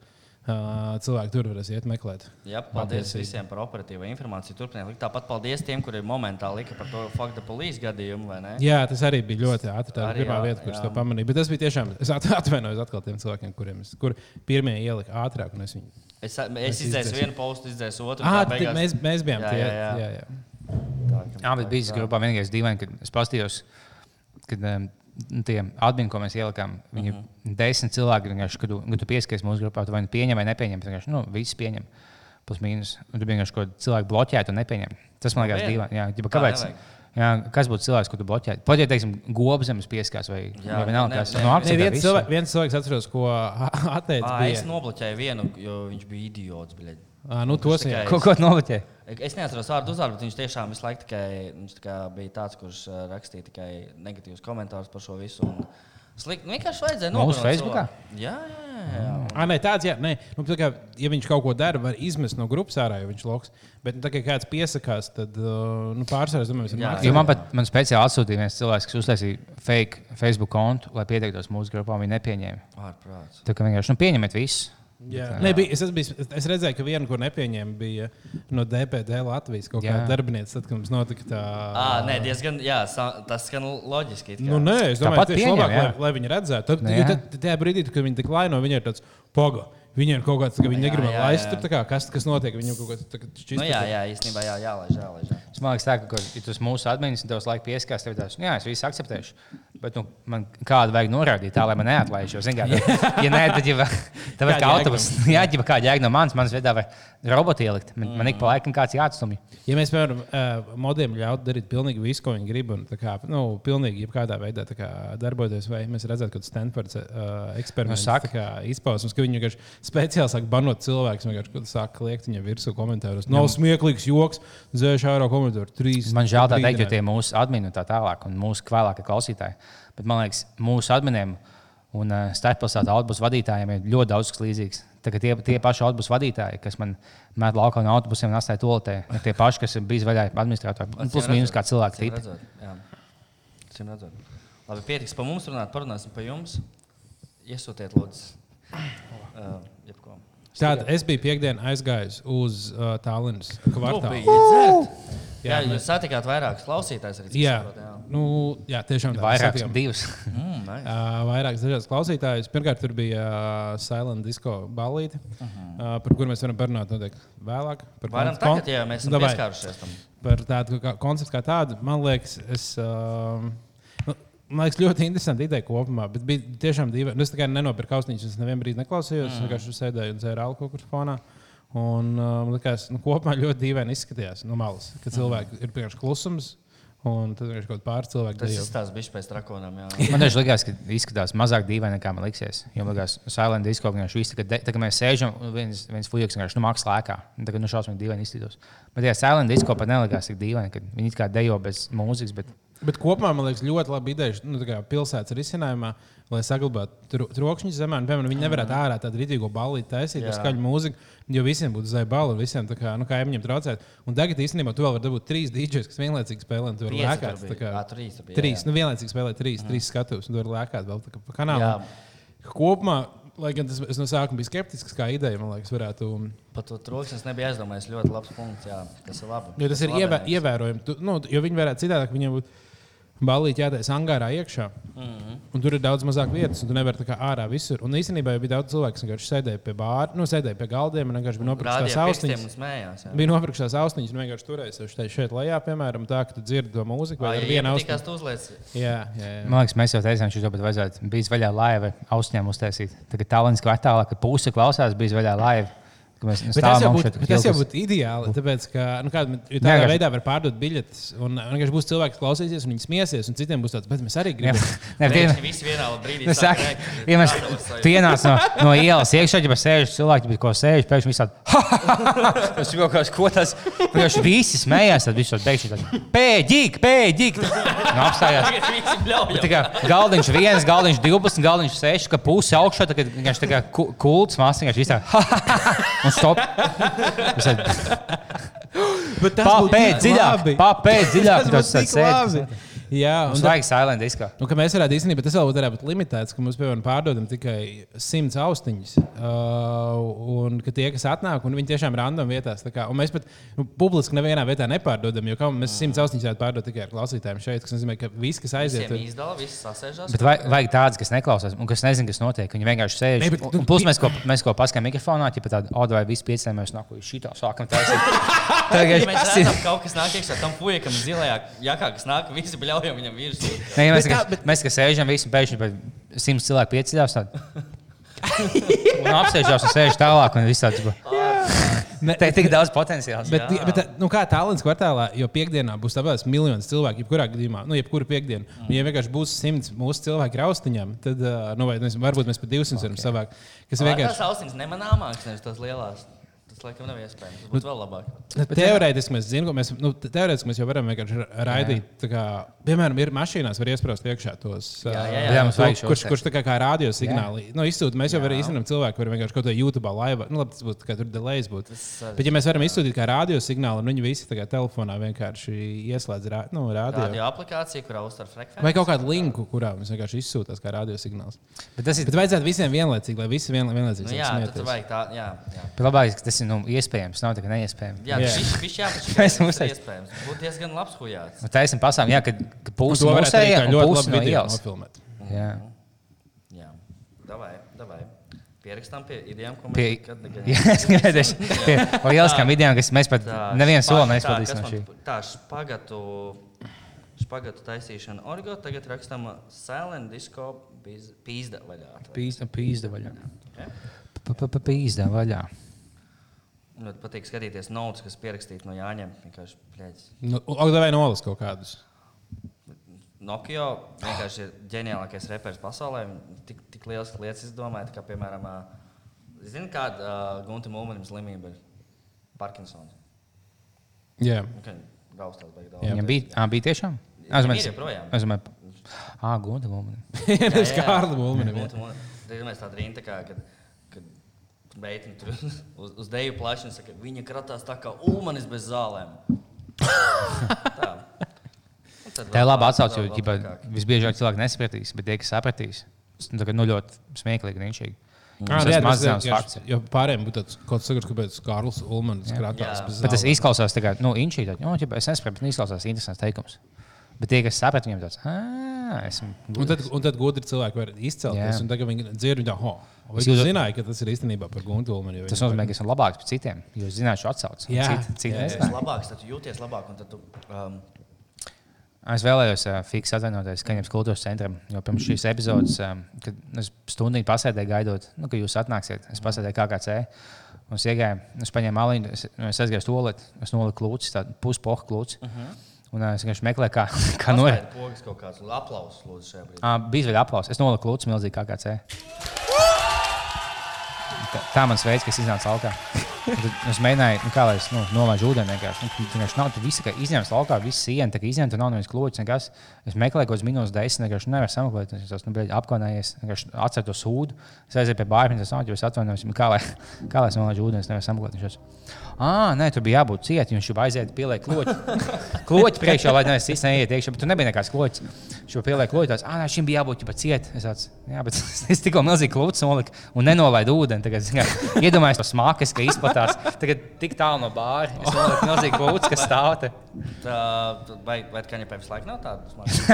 [0.48, 2.24] cilvēki tur varēs iet meklēt.
[2.48, 3.20] Jā, paldies Patiesība.
[3.22, 4.56] visiem par operatīvo informāciju.
[4.56, 4.98] Turpiniet likt.
[5.02, 8.26] Tāpat paldies tiem, kuri momentāli lika par to faktu polijas gadījumu.
[8.30, 8.54] vai ne?
[8.64, 9.92] Jā, tas arī bija ļoti ātri.
[9.98, 10.82] Tā bija pirmā jā, vieta, kurš jā.
[10.86, 11.26] to pamanīja.
[11.28, 11.92] Bet tas bija tiešām.
[12.00, 14.16] Es at- atvainojos atkal tiem cilvēkiem, kuriem es, kur
[14.48, 15.52] pirmie ielika ātrāk.
[15.62, 15.90] Es viņu...
[16.20, 18.24] Es, es Mēs izdzēsu vienu postu, izdzēsu otru.
[18.28, 19.60] ah, beigās- mēs, mēs bijām Jā, tie.
[19.60, 19.92] jā, jā.
[20.00, 20.24] jā, jā.
[21.10, 23.62] Tā, Jā, bet bija grupā vienīgais dīvaini, kad es paskatījos,
[24.48, 24.84] kad um,
[25.44, 27.18] tie atbildīgi, ko mēs ielikām, viņi Mhm.
[27.18, 27.56] uh -huh.
[27.56, 30.80] desmit cilvēki, kad tu, kad tu pieskaries mūsu grupā, tu vai nu pieņem vai nepieņem.
[30.80, 31.84] Vienkārši, nu, visi pieņem.
[32.46, 32.96] Plus mīnus.
[33.12, 34.96] Un tu vienkārši kaut kādu cilvēku bloķētu un nepieņem.
[35.20, 35.72] Tas man liekas Vienu?
[35.72, 36.14] dīvaini.
[36.30, 36.64] Kāpēc?
[36.64, 36.74] nevajag.
[37.16, 38.62] Jā, kas būtu cilvēks, ko tu bloķētu?
[38.64, 42.04] Pat ja, teiksim, gobzemes pieskās vai, Jā, vai vienalga, ne- kas ne- no akcentē viens,
[42.04, 43.24] cilvēks, viens cilvēks atceros, ko
[43.98, 44.30] atteicis.
[44.30, 46.76] Bija- Es nobloķēju vienu, jo viņš bija idiots.
[46.78, 46.96] Bļaļ.
[47.30, 48.06] Ā, nu, tos tikai-.
[48.08, 48.78] Ko, ko novoķē?
[49.18, 52.84] Es neatceros vārdu uzvārdu, bet viņš tiešām visu laiku tikai, tā kā bija tāds, kurš
[53.10, 55.42] rakstīja tikai negatīvus komentārus par šo visu.
[55.44, 55.66] un
[56.20, 56.46] Slikti.
[56.48, 57.84] Nu, vienkārši vajadzēja Mūsu nogalināt Facebookā?
[58.20, 58.88] Jā, jā, jā.
[58.96, 59.12] jā.
[59.30, 60.14] Ah, nē, tāds, jā, nē.
[60.36, 63.24] Nu, tā kā, ja viņš kaut ko dara, var izmest no grupas ārā, ja viņš
[63.28, 63.52] loks.
[63.84, 67.30] Bet, nu, tā kā kāds piesakās, tad nu, pārsvarā, es domāju, Jā, varam Jo man
[67.30, 72.00] pat man speciāli atsūtīja viens cilvēks, kas uztaisīja fake Facebook kontu, lai pieteiktos mūsu grupā.
[72.02, 72.84] Viņi nepieņēma.
[72.90, 73.40] Ārprāts.
[73.46, 74.79] Tā kā vienkārši nu, pieņemiet visu.
[75.08, 75.30] Jā.
[75.40, 78.10] Nē, bija, es, es, biju, es redzēju, ka viena, kur nepieņēma, bija
[78.52, 80.08] no DPD Latvijas kaut kāda Jā.
[80.10, 81.40] darbiniece, tad, kad mums notika tā.
[81.40, 82.82] À, nē, diezgan, jā,
[83.30, 84.36] tas skan loģiski.
[84.44, 85.86] Nu, nē, es domāju, ka tieši pieņem, labāk, jā.
[85.88, 86.68] lai, lai viņi redzētu.
[86.68, 87.06] Tad, Nu, jā.
[87.14, 89.70] tad, tajā brīdī, kad viņi tik laino, viņi ir tāds poga.
[89.98, 92.54] Viņiem ir kaut kāds, ka viņi negrib laist tur, kā, kas, kas notiek.
[92.54, 95.32] Viņam kaut kāds tāds Nu, jā, jā, īstenībā jā, jālaiž, jālaiž.
[95.32, 95.38] Jā.
[95.50, 98.68] Es domāju, ka, ja tas mūsu administrācijas tev laikam pieskās, tev tāds, nu, jā, es
[98.70, 99.34] visu akceptēšu.
[99.80, 102.36] Bet nu, man kādu vajag norādīt, tā lai man neatlaiž.
[102.36, 102.66] Jo, zini kā,
[103.24, 105.06] ja nē, tad jau tā kā jēga autobus.
[105.34, 106.90] Jā, jau kāda jēga no manas, manas vietā var
[107.32, 107.94] robotu ielikt.
[107.96, 109.38] Man, man ik pa laikam kāds jāatstumj.
[109.64, 110.42] Ja mēs, piemēram, ā,
[110.80, 114.66] modiem ļautu darīt pilnīgi visu, ko viņi grib, un tā kā, nu, pilnīgi jebkādā veidā
[114.68, 118.30] kā, darboties, vai mēs redzētu, ka Stanfords uh, eksperiments Nu, saka.
[118.32, 122.74] kā izpausmes, ka viņi vienkārši speciāli sāk banot cilvēkus, vienkārši kad sāk kliegt viņam virsū
[122.76, 123.28] komentāros.
[123.32, 124.42] Nav smieklīgs joks,
[124.76, 125.72] zēš ārā komentāru.
[125.76, 129.06] Trīs, Man žēl tā teikt, jo tie mūsu admini un tā tālāk, un mūsu vēlākie
[129.06, 129.56] klausītāji.
[129.96, 131.36] Bet man liekas, mūsu adminiem
[131.96, 134.82] un uh, starppilsētu autobusu vadītājiem ir ļoti daudz kas līdzīgs.
[135.00, 136.92] Kā tie, tie paši autobusu vadītāji, kas man
[137.40, 140.92] met laukā no autobusiem un atstāja toaletē, ir tie paši, kas ir bijis vaļā administratori.
[141.00, 142.10] Un Plus mīnus kā cilvēki.
[144.68, 146.58] Labi, pietiks par mums runāt, parunāsim par jums.
[147.48, 148.39] Iesūtiet, lūdzu,
[148.74, 149.58] uh.
[150.60, 154.18] Tātad es biju piekdienā aizgājis uz uh, Tallinas kvartālu.
[155.40, 157.30] Jā, Jā, jūs satikāt vairākus klausītājus arī.
[157.40, 157.92] Jā, saprotu, jā.
[158.12, 158.24] nu,
[158.68, 159.22] jā tiešām tā.
[159.24, 160.02] Vairākas, divas.
[160.28, 160.82] Mm, nice.
[160.84, 162.50] Uh, vairākas dažādas klausītājas.
[162.52, 165.70] Pirmkārt, tur bija uh, Silent Disco balīti, uh -huh.
[165.78, 167.86] uh, par kuru mēs varam parunāt noteikti vēlāk.
[168.02, 169.32] Par Varam tagad, ja mēs esam Davai.
[169.32, 169.96] pieskārušies tam.
[170.22, 171.78] par tādu konceptu kā tādu.
[171.80, 173.48] Man liekas, es, uh,
[174.50, 177.18] man liekas, ļoti interesanti ideja kopumā, bet bija tiešām dīvaini.
[177.18, 179.30] Nu, es tikai nenopirku austiņas, es nevienu brīdi neklausījos.
[179.30, 179.36] Mm.
[179.36, 181.18] Es vienkārši sēdēju un dzēru alkoholu kaut kur fonā.
[181.70, 186.00] Un uh, man liekas, nu, kopumā ļoti dīvaini izskatījās no malas, ka cilvēki ir vienkārši
[186.00, 186.56] klusums.
[187.06, 189.76] Un tad vienkārši kaut kāda pāris cilvēku Tas izstāsta bišķi pēc drakonām.
[189.80, 189.86] Jā.
[190.12, 192.66] Man liekas, likās, ka izskatās mazāk dīvaini nekā man liksies.
[192.74, 195.86] Jo man liekas, Silent Disco vienkārši viss, kad, de, tā, kad mēs sēžam, un viens,
[195.88, 197.16] viens fujiks vienkārši nu, mākslā lēkā.
[197.40, 198.60] Un Tagad nu šausmīgi dīvaini izskatos.
[198.92, 202.36] Bet jā, Silent Disco pat nelikās tik dīvaini, kad viņi kā dejo bez mūzikas.
[202.36, 202.52] Bet...
[202.80, 204.56] Bet kopumā man liekas, ļoti labi ideja nu,
[204.88, 205.90] pilsētas risinājumā,
[206.32, 207.98] lai saglabātu tro, trokšņus zemē.
[208.00, 210.96] Un, piemēram, viņi nevarētu ārā tādu rītīgo balīti taisīt, ar skaļu mūziku,
[211.36, 213.84] jo visiem būtu zvaigžņu balva, visiem tā kā, nu, kaimiņiem traucēt.
[214.08, 216.70] Un tagad īstenībā tu vēl vari dabūt trīs dīdžus, kas vienlaicīgi spēlē.
[216.72, 217.36] un lēkāt.
[217.42, 217.60] tur bija.
[217.60, 220.88] kā- Ā, trīs bija, Trīs, nu vienlaicīgi spēlē trīs, trīs skatus, un tu vari lēkāt
[220.88, 221.60] vēl kā pa kanālu.
[221.60, 221.82] Jā.
[222.48, 222.96] Kopumā,
[223.40, 226.08] lai gan tas no sākuma biju skeptisks, kā ideja, man liekas, varētu.
[226.56, 227.90] Par to troksni es nebiju aizdomājies.
[227.92, 228.66] Ļoti labs punkts.
[228.68, 229.52] Jā, tas ir labi.
[229.60, 230.82] Jo tas ir labi, ievē, ievērojami.
[230.88, 232.48] Tu, nu, jo viņi varētu citādāk, viņiem būtu
[233.20, 234.70] balīti jātaisa angārā iekšā.
[234.96, 235.18] Mm Mhm.
[235.18, 235.36] -hmm.
[235.54, 237.78] Un tur ir daudz mazāk vietas, un tu nevari tā kā ārā visur.
[237.82, 241.08] Un īstenībā jau bija daudz cilvēku, kas vienkārši sēdēja pie bāra, nu, sēdēja pie galdiem
[241.10, 242.56] un vienkārši bija nopirkuši tās Rādīja pirkstiem austiņas.
[243.04, 243.14] jā.
[243.16, 246.70] Bija nopirkuši tās austiņas, un vienkārši turējušies šeit, šeit lejā, piemēram, tā, ka tu dzirdi
[246.72, 247.20] to mūziku.
[247.26, 248.04] Vai ar ja vienu iepatikās, austiņu?
[248.04, 248.50] tu uzliec.
[248.74, 249.48] Jā, jā, jā.
[249.48, 252.90] Man liekas, mēs jau teicām, ka šis vajadzētu bijis vaļā laiva austiņām uztaisīt.
[253.10, 255.68] Tagad tālākas kvartālā, kad puse klausās, bija vaļā laiva.
[256.20, 257.10] Ka mēs nu, Bet tas, jau būtu,
[257.56, 258.32] būtu ideāli.
[258.36, 261.00] Tāpēc, ka nu, kāda, jo tādā Vienkārši- veidā var pārdot biļetes.
[261.18, 264.02] Un un vienkārši būs cilvēki, kas klausīsies, un viņi smiesies, un citiem būs tāds, bet
[264.04, 264.60] mēs arī gribam.
[265.00, 266.90] Nē, Pēkšņi visi vienā brīdī saku, rēkt.
[267.08, 267.80] ja mēs Tādos sajūta.
[267.80, 268.34] tu ienāc no,
[268.68, 271.32] no ielas iekšā, ja sēž cilvēki, bet ko sēž, pēkšņi viss tāds-
[272.60, 273.54] tas ir kaut kas, ko tas-
[273.96, 275.84] pēkšņi visi smējās, tad viss pēkšņi tāds-
[276.16, 277.40] pēdīgi, pēdīgi.
[277.40, 278.50] Nu, apstājās.
[279.40, 283.62] Tagad kā galdiņš viens, galdiņš 12, galdiņš 6, ka puse augšā, tad vienkārši tā kā
[283.72, 285.04] ku- kults vienkārši izsaka,
[286.10, 286.42] un stop.
[287.36, 287.64] Es tādu,
[289.20, 291.48] Bet tas tik dziļāk, papēt dziļāk.
[291.52, 292.44] Tas tik labi.
[292.90, 294.28] Jā, un Mums vajag silent diskā.
[294.40, 297.86] Nu, ka mēs varētu īstenībā, tas vēl varētu būt limitēts, ka mums, piemēram, pārdodam tikai
[298.02, 298.96] simts austiņas.
[299.14, 302.64] Uh, un ka tie, kas atnāk, un viņi tiešām random vietās.
[302.66, 306.26] tā Kā, un mēs pat nu, publiski nevienā vietā nepārdodam, jo kā mēs simts austiņas
[306.26, 307.62] varētu pārdot tikai ar klausītājiem šeit.
[307.64, 310.10] Tas nozīmē, ka visi, kas aiziet, Visiem izdala, visi sasēžās.
[310.16, 312.50] Bet vajag, vajag tādas, kas neklausās un kas nezina, kas notiek.
[312.58, 313.24] Viņi vienkārši sēž.
[313.24, 316.04] Ne, bet Un- un Plus mēs ko, mēs ko paskatām mikrofonā, ja tāda audio vai
[316.08, 318.00] viss piecēlēmies, nāk, uz šī tā sākam taisīt.
[318.70, 322.28] Ja mēs Tagad, redzam, ka kaut kas nāk iekšā tam puikam zilajā jakā, kas nāk,
[322.36, 323.52] visi bļaujam viņam virsū.
[323.86, 325.70] ja mēs, Bet tā- bet, mēs, kas sēžam, visi pēkšņi
[326.20, 327.18] simts cilvēku pieceļās.
[327.20, 327.78] tad-
[329.00, 330.82] Un apsēžās un sēž tālāk, un viss tāds-
[332.00, 333.28] Ne- te ir tik daudz potenciāls.
[333.32, 333.64] Bet, Jā.
[333.68, 338.06] bet nu, kā tālens kvartālā, jo piekdienā būs tāpēc miljonus cilvēku, jebkurā gadījumā, nu, jebkura
[338.08, 338.44] piekdiena.
[338.64, 341.20] Un, ja vienkārši būs simts mūsu cilvēku raustiņām, tad,
[341.60, 343.36] nu, vai, nezinu, varbūt mēs pat 200 varam savākt.
[343.68, 344.16] Kas Vienkārši vienkārši.
[344.16, 346.06] tās austiņas nemanāmākas, nevis tās lielās.
[346.60, 347.38] Tas laikam nav iespējams.
[347.40, 348.08] Tas būtu vēl labāk.
[348.36, 351.86] Nu, Teorētiski mēs zinām, ka mēs, nu, te- teorētiski mēs jau varam vienkārši ra- raidīt.
[352.02, 352.24] tā Kā,
[352.68, 354.68] piemēram, ir mašīnās, var iesprāst iekšā tos.
[354.84, 355.32] Jā, jā, jā.
[355.38, 356.10] Jā, to, kurš, te.
[356.12, 357.96] kurš tā kā, kā radio signāli nu, izsūta.
[357.96, 360.84] Mēs jau varam īstenībā cilvēku, kuriem vienkārši kaut kādā YouTube laivā, nu, labi, tas būtu
[360.90, 361.48] kā tur delays.
[361.48, 361.72] Būtu.
[361.72, 364.98] sarežģīti, Bet, ja mēs varam izsūtīt kā radio signālu, un viņi visi tā kā telefonā
[365.00, 365.56] vienkārši
[365.96, 367.06] ieslēdz ra, nu, radio.
[367.08, 368.62] Radio aplikācija, kurā uztver frekvenci.
[368.68, 371.38] Vai kaut kādu linku, kurā mums vienkārši izsūtās kā radio signāls.
[371.78, 374.66] Bet tas ir Bet vajadzētu visiem vienlaicīgi, lai visi vien, vienlaicīgi Nu, jā, smieties.
[374.66, 375.26] vajag tā, jā.
[375.54, 375.66] jā.
[375.86, 377.22] labāk, ka tas ir nu, iespējams.
[377.24, 378.04] Nav tā, ka neiespējams.
[378.06, 378.30] Jā, Jā.
[378.34, 379.18] tas viņš jāpašķir.
[379.20, 380.14] Mēs Tas ir iespējams.
[380.26, 381.44] Būtu diezgan labs hujāts.
[381.46, 384.14] Un taisam pasām, jā, ka, ka Un pusi to varētu arī mūsējā kā un labi
[384.14, 384.58] no video ielas.
[385.30, 385.50] Jā.
[386.58, 386.72] Jā,
[387.28, 388.00] davai, davai.
[388.60, 391.22] Pierakstām pie idejām, ko mēs nekad jā, es gribēju
[391.64, 391.76] pie
[392.12, 393.24] lieliskām idejām, kas mēs pat
[393.56, 394.80] nevienu soli neizpildīsim no šī.
[395.06, 396.00] Tā, špagatu,
[397.22, 400.50] špagatu taisīšana orgo, tagad rakstam silent disco
[400.84, 402.04] pīzda vaļā.
[402.12, 403.14] Pīzda, pīzda vaļā.
[404.60, 405.42] Pīzda vaļā.
[406.80, 409.10] Man patīk skatīties notis, kas pierakstīti no Jāņiem.
[409.26, 410.04] Vienkārši, pļēdz.
[410.24, 411.74] Nu, ak, vai nolas kaut kādus.
[413.20, 413.66] Nokia
[414.00, 416.06] vienkārši ir ģeniālākais reperis pasaulē.
[416.08, 418.46] Viņi Tik, tik liels lietas izdomāja, kā piemēram,
[419.44, 421.60] zini, kāda uh, Gunta Mulmanim slimība ir
[422.40, 422.96] Parkinsons.
[424.24, 424.40] Jā.
[424.62, 424.80] Okay,
[425.20, 425.84] Gaustās beig daudz.
[425.84, 426.96] Viņam bija, ā, bija tiešām?
[427.28, 428.08] Viņam ir joprojām.
[428.16, 428.56] Es domāju,
[429.20, 429.96] ah, gunda gumba.
[430.56, 431.76] Tas kā Kārlis Bulmanis.
[432.30, 433.40] Tad mēs tādu rindu, kā, kad,
[434.78, 435.32] meitene tur
[435.82, 439.16] uz, uz deju plaši un saka, viņa kratās tā kā ulmanis bez zālēm.
[439.80, 440.90] tā.
[442.10, 443.36] Tā ir laba tā- atsauce, jo ģipa,
[443.72, 445.84] visbiežāk cilvēki nesapratīs, bet tie, kas sapratīs,
[446.18, 447.94] tas nu, tagad, nu, ļoti smieklīgi.
[448.40, 449.56] Jā, Tas ir maz tas zināms ir- fakts.
[449.68, 452.30] Jo pārējiem būtu tāds kaut kas kāpēc Kārlis Ulmans
[452.86, 455.84] bez Bet tas izklausās tā kā, nu, inčī, tad, nu, ģipa, es nesaprotu, bet izklausās
[455.84, 456.56] interesants teikums.
[457.20, 459.28] Bet tie, kas saprat, viņiem tāds, ah, esmu.
[459.52, 461.36] Un tad, un tad gudri cilvēki var izcelties.
[461.36, 461.60] Jā.
[461.60, 462.80] Un tagad viņi dzird, viņa oh,
[463.12, 465.18] vai Es jūs zināja, ka tas ir īstenībā par Guntu Ulmanu.
[465.22, 467.70] jo Tas nozīmē, ka esmu labāks par citiem, jo es zināšu atsauci.
[467.74, 467.88] Jā.
[467.90, 468.70] Citi, citi Jā, jā.
[468.72, 469.90] labāks, tad jūties labāk.
[469.90, 470.80] un Tad tu, um,
[472.14, 476.70] Es vēlējos uh, fiksēt, atvainoties Kaņepes kultūras centram, jo pirms šīs epizodes, um, kad es
[476.88, 479.96] stundu pasēdēju gaidot, nu, ka jūs atnāksiet, es pasēdēju KKC.
[480.70, 484.14] Un es iegāju, es paņēmu aliņu, es, nu, es aizgāju uz toaleti, es noliku klūcis,
[484.14, 485.18] tādu puspohu klūci.
[485.20, 485.52] Uh -huh.
[485.92, 486.86] Un es vienkārši meklēju, kā,
[487.18, 487.64] kā norit.
[487.66, 489.60] Paspēj pogas kaut kāds aplausus, lūdzu, šajā brīdī.
[489.60, 490.50] Uh, bija vēl aplausos.
[490.50, 492.69] Es noliku klūci milzīgi KKC.
[494.54, 495.74] Tā, mans veids, kas iznāca laukā.
[496.70, 498.54] Es mēģināju, nu, kā lai es nu, nolaidu ūdeni.
[498.54, 498.86] vienkārši.
[498.86, 502.22] Nu, vienkārši nav, tur viss izņemts laukā, viss siena, tā kā izņemta, nav neviens klūcis.
[502.22, 502.50] Nekas.
[502.88, 504.94] Es meklēju kaut kādas minūtes, desmit, vienkārši nevaru sameklēt.
[504.98, 506.14] Es esmu nu, apkaunējies,
[506.54, 507.36] atceru to sūdu.
[507.70, 509.60] Es aizēju pie bārpienas, es nāku, es atvainojos, nu, kā lai,
[510.12, 511.40] kā lai es nolaidu ūdeni, es nevaru sameklēt.
[511.40, 511.58] Viņš
[512.20, 514.74] ah, nē, tur bija jābūt ciet, viņš jau aiziet, pieliek kloķi.
[515.48, 518.04] kloķi priekšā, lai neviens cits neiet iekšā, bet tur nebija nekāds kloķis.
[518.50, 520.50] Šo pieliek kloķi, ah, nē, šim bija jābūt jau ciet.
[520.56, 521.38] Es tāds, jā, bet
[521.72, 524.04] es tikko milzīgi klūcis noliku un nenolaidu ūdeni.
[524.04, 524.46] Tagad, zin kā,
[524.82, 526.19] iedomājos to smakas, ka izplatās.
[526.60, 527.90] Tagad tik tālu no bāra.
[528.00, 529.68] Es noliku milzīgi klūcis, kas stāv te.
[530.24, 530.36] Tā,
[531.06, 532.42] vai vai kaņepē visu laiku nav tāda?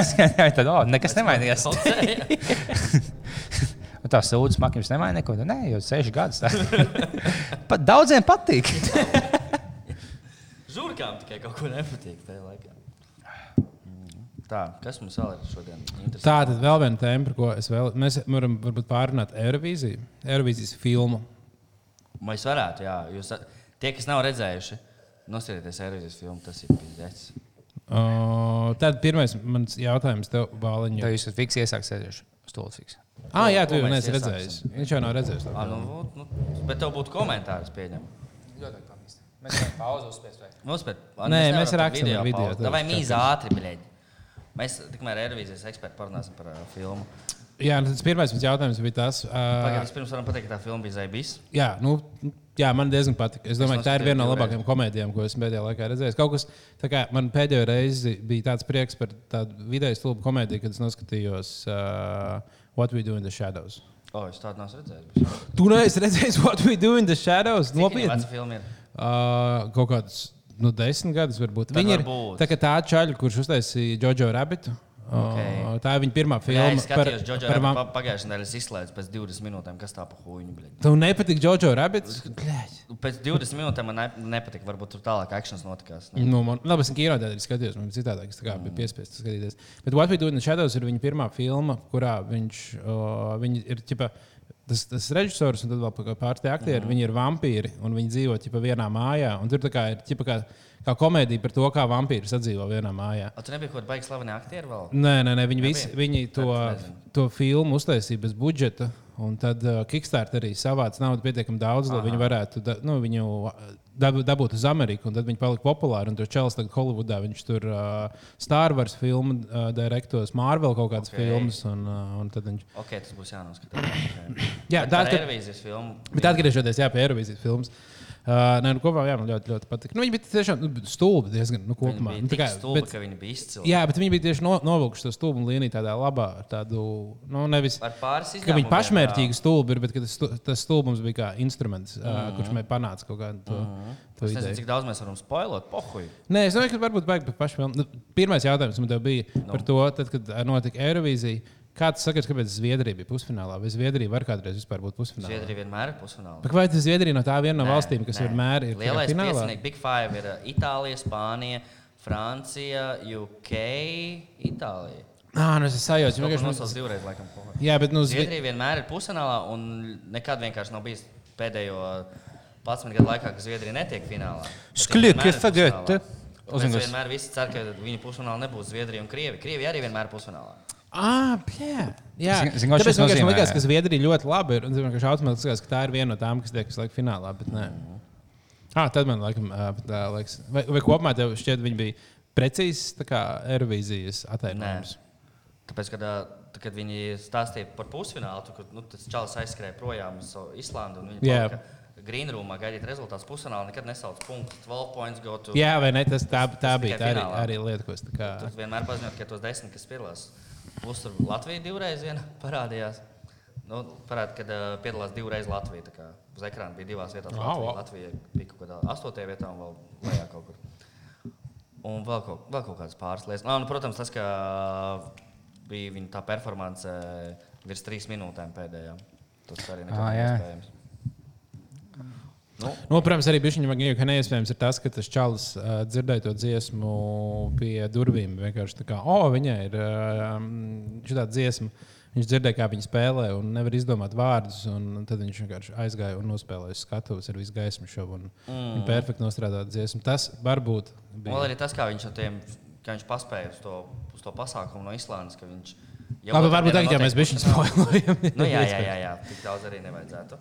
[0.59, 1.63] Tad, oh, nekas nemainījās.
[4.07, 5.33] Un tā sūdzes makam nemainīja neko.
[5.43, 6.39] Nē, jau seši gadus.
[7.71, 8.67] Pat daudziem patīk.
[10.71, 12.71] Žurkām tikai kaut ko nepatīk tajā laikā.
[14.47, 15.81] Tā, kas mums vēl ir šodien?
[15.81, 16.23] interesanti?
[16.23, 17.89] Tā tad vēl viena tēma, par ko es vēl.
[17.99, 21.19] Mēs varam varbūt pārrunāt Eirovīziju, Eirovīzijas filmu.
[22.25, 22.97] Mēs varētu, jā.
[23.17, 23.33] Jūs,
[23.83, 24.79] tie, kas nav redzējuši,
[25.33, 27.27] nosierieties Eiropas filmu, tas ir pīzdēts.
[27.87, 31.05] Uh, tad pirmais mans jautājums tev, Bāliņa.
[31.05, 32.23] Tad jūs esat fiks.
[32.47, 32.97] Stūlis fiks.
[33.35, 34.57] Ah, jā, tu jau mēs neesi redzējis.
[34.71, 35.47] Viņš jau nav redzējis.
[35.49, 36.27] to Ah, nu, vot, nu,
[36.69, 38.05] bet tev būtu komentārs pieņem.
[38.63, 39.23] Ļoti pamīst.
[39.43, 40.41] Mēs varam pauzu uzspiest.
[40.43, 40.51] vai?
[40.67, 41.01] Nospēt,
[41.33, 43.25] Nē, mēs rakstam ar video, tev Vai uz mīz čatiem.
[43.33, 43.91] ātri, biļeļi.
[44.57, 47.05] Mēs tikmēr Eirovīzijas eksperti parunāsim par uh, filmu.
[47.63, 49.23] Jā, nu, tas pirmais jautājums bija tas.
[49.25, 51.39] Uh, Pagaidām, pirms varam pateikt, ka tā filma bija Zaibis.
[51.57, 51.95] jā, nu,
[52.61, 53.47] jā, man diezgan patīk.
[53.49, 56.19] Es domāju, ka tā ir viena no labākajām komēdijām, ko esmu pēdējā laikā redzējis.
[56.19, 56.45] Kaut kas,
[56.85, 61.53] kā man pēdējo reizi bija tāds prieks par tādu vidēju stulbu komēdiju, kad es noskatījos
[61.73, 63.81] uh, What We Do in the Shadows.
[64.13, 65.43] O, es tādu neesmu redzējis.
[65.57, 67.73] Tu neesi redzējis What We Do in the Shadows?
[67.77, 68.61] Nopietni.
[68.97, 70.21] Uh, kaut kāds
[70.61, 71.73] nu, desmit gadus, varbūt.
[71.73, 72.41] Tad Viņa ir varbūt.
[72.41, 74.73] tā, kā tā čaļa, kurš uztaisīja Jojo Rabbitu.
[75.07, 75.79] Okay.
[75.85, 76.67] Tā ir viņa pirmā Jā, filma.
[76.75, 80.19] es skatījos, ka par Džordžs vam- pagājušajā nedēļā izslēdz pēc 20 minūtēm, kas tā pa
[80.25, 80.71] huīņu.
[80.83, 82.23] Tev nepatīk Jojo Rabbits?
[83.05, 84.67] Pēc 20 minūtēm man ne, nepatika.
[84.67, 86.11] Varbūt tur tālāk akcents notikās.
[86.13, 86.27] Ne?
[86.27, 88.27] Nu, man, labi, es kino tādā skatījos, man citādi.
[88.27, 89.59] Es kā biju piespiests skatīties.
[89.87, 93.85] Bet What We Do in the Shadows ir viņa pirmā filma, kurā viņš uh, ir.
[93.87, 94.11] Ķipa,
[94.67, 96.89] Tas, tas režisors un tie aktieri, mm.
[96.91, 99.37] viņi ir vampīri un viņi dzīvo ķipa, vienā mājā.
[99.39, 100.39] un Tur tā kā ir ķipa, kā,
[100.87, 103.33] kā komēdija par to, kā vampīri sadzīvo vienā mājā.
[103.35, 104.93] A, tu nebija kaut kāda baigta slavena aktiera vēl?
[104.95, 106.53] Nē, nē, nē viņi, visi, viņi to,
[107.17, 108.93] to filmu uztaisīja bez budžeta.
[109.17, 113.23] Un tad uh, Kickstarter arī savāca naudu pietiekami daudz, lai viņi varētu da, nu, viņu
[113.49, 113.55] uh,
[113.97, 115.09] dab, dabūt uz Ameriku.
[115.09, 116.13] Tad viņi palika populāri.
[116.13, 120.93] Un tur Čels tagad Holivudā viņš tur uh, Star Wars filmu uh, direktos, Marvel kaut
[120.93, 121.17] kādas Ok.
[121.17, 121.33] okay.
[121.33, 121.63] filmas.
[121.65, 122.69] Un, uh, un viņš...
[122.85, 124.07] Ok, tas būs jānoskatās.
[124.77, 125.17] Jā, tā ir.
[125.23, 125.97] Eirovīzijas filmu.
[126.13, 127.73] Bet atgriežoties jā, pie Eirovīzijas filmas.
[127.73, 127.96] Uh,
[128.27, 129.93] nē, nu, kopumā jā, man ļoti, ļoti patīk.
[129.95, 132.17] Nu, viņi bija tiešām nu, stulbi diezgan nu, kopumā.
[132.19, 133.71] bija Nu, stulba, bet- ka viņi bija izcili.
[133.71, 136.81] Jā, bet viņi bija tieši no, novilkuši to stulbu līniju tādā labā, tādu,
[137.31, 137.79] nu, nevis.
[138.01, 142.03] Pāris Ka viņi pašmērķīgi stulbi ir, bet tas, tas stulbums bija kā instruments, mm.
[142.03, 142.33] -hmm.
[142.33, 143.95] uh, kurš man panāca kaut kādu to, mm -hmm.
[144.17, 144.57] Es nezinu, ideju.
[144.57, 145.67] cik daudz mēs varam spoilot.
[145.69, 146.07] Pohuj.
[146.33, 147.69] Nē, es domāju, ka varbūt vajag pat pašu.
[147.69, 147.85] Nu,
[148.17, 149.51] pirmais jautājums man bija no.
[149.51, 151.43] par to, tad, kad notika Eirovīzija.
[151.77, 153.59] Kāds saka, kāpēc Zviedrija bija pusfinālā?
[153.61, 155.29] Vai Zviedrija var kādreiz vispār būt pusfinālā?
[155.29, 156.39] Zviedrija vienmēr ir pusfinālā.
[156.45, 158.29] Bet vai tas Zviedrija no tā viena no Nē, valstīm, kas nē.
[158.29, 159.45] vienmēr ir Lielais finālā?
[159.61, 161.61] Big Five ir uh, Itālija, Spānija,
[162.07, 162.87] Francija,
[163.19, 163.53] UK,
[164.49, 165.05] Itālija.
[165.37, 167.29] Nā, nu es sajūtu, ka viņš nosaucu divreiz, laikam.
[167.61, 168.23] Jā, bet nu, Zvi...
[168.23, 169.67] Zviedrija vienmēr ir pusfinālā, un
[170.15, 171.03] nekad vienkārši nav bijis
[171.37, 171.83] pēdējo
[172.65, 174.49] 11 gadu laikā, ka Zviedrija netiek finālā.
[176.47, 179.43] Bet viņi Skļuki, vienmēr visi cer, ka viņu pusfinālā nebūs Zviedrija un Krievija.
[179.43, 180.55] Krievija arī vienmēr ir pusfinālā.
[180.97, 181.87] Ah, jā,
[182.19, 182.37] jā.
[182.47, 183.33] Zin- zin, Tāpēc man vienkārši nozīmē?
[183.35, 184.67] likās, ka Zviedrija ļoti labi ir.
[184.69, 186.97] Un es vienkārši automātiski likās, ka tā ir viena no tām, kas tiek uz laiku
[186.97, 187.33] finālā.
[187.37, 187.67] Bet nē,
[188.75, 189.51] ah, tad man laikam,
[189.87, 190.41] tā liekas.
[190.53, 191.95] Vai, vai kopumā tev šķiet, viņi bija
[192.37, 193.21] precīzi tā kā
[193.57, 194.97] Eirovīzijas attēlojums?
[195.67, 196.13] Tāpēc, kad, ā,
[196.55, 201.03] tad, kad viņi stāstīja par pusfinālu, tad nu, tas čalis aizskrēja projām uz savu Islandu.
[201.03, 201.49] un Viņi Jā.
[201.51, 204.61] palika Greenroomā gaidīt rezultātus pusfinālā, nekad nesauc punktus.
[204.69, 205.57] 12 points go to.
[205.59, 206.05] Jā, vai ne?
[206.07, 208.29] Tas, tā, tā bija tā arī, arī lieta, ko es tā kā.
[208.45, 210.29] Tur vienmēr paziņot, ka tos desmit, kas piedalās.
[210.83, 212.05] Plus tur Latvija divreiz
[212.45, 213.03] parādījās.
[213.67, 215.89] Nu, parāda, kad uh, piedalās divreiz Latvija.
[215.89, 217.33] tā kā Uz ekrāna bija divās vietās.
[217.33, 217.73] Ah, Latvija.
[217.79, 219.77] Latvija bija kaut kādā astotajā vietā un vēl
[220.11, 220.59] lejā kaut kur.
[221.87, 223.47] Un vēl kaut, vēl kaut kādas pāris lietas.
[223.47, 224.25] Nu, protams, tas, ka
[225.71, 226.93] bija viņa tā performance
[227.67, 228.97] virs trīs minūtēm pēdējā.
[229.49, 230.27] Tas arī jā.
[230.35, 230.76] iespējams.
[232.63, 236.95] Nu, Nu, protams, arī bija viņa neiespējams tas, ka tas čalis uh, dzirdēja to dziesmu
[237.59, 238.39] pie durvīm.
[238.41, 240.39] Vienkārši tā kā, oh, viņai ir uh,
[241.07, 241.93] šī dziesma.
[242.17, 244.63] Viņš dzirdēja, kā viņa spēlē, un nevar izdomāt vārdus.
[244.73, 248.17] un Tad viņš vienkārši aizgāja un nospēlēja skatuves ar visu gaismu šovu.
[248.17, 248.87] Un, mm.
[248.89, 250.01] Perfekti nostrādāt dziesmu.
[250.07, 251.35] Tas varbūt Un bija.
[251.35, 252.41] vēl arī tas, kā viņš, tiem,
[252.87, 253.83] kā viņš paspēja uz to,
[254.17, 255.37] uz to pasākumu no Islandes.
[255.37, 255.75] viņš
[256.33, 258.33] Labi, varbūt tagad mēs bijām spoilējami.
[258.39, 260.39] Nu, jā, jā, jā, jā, tik daudz arī nevajadzētu.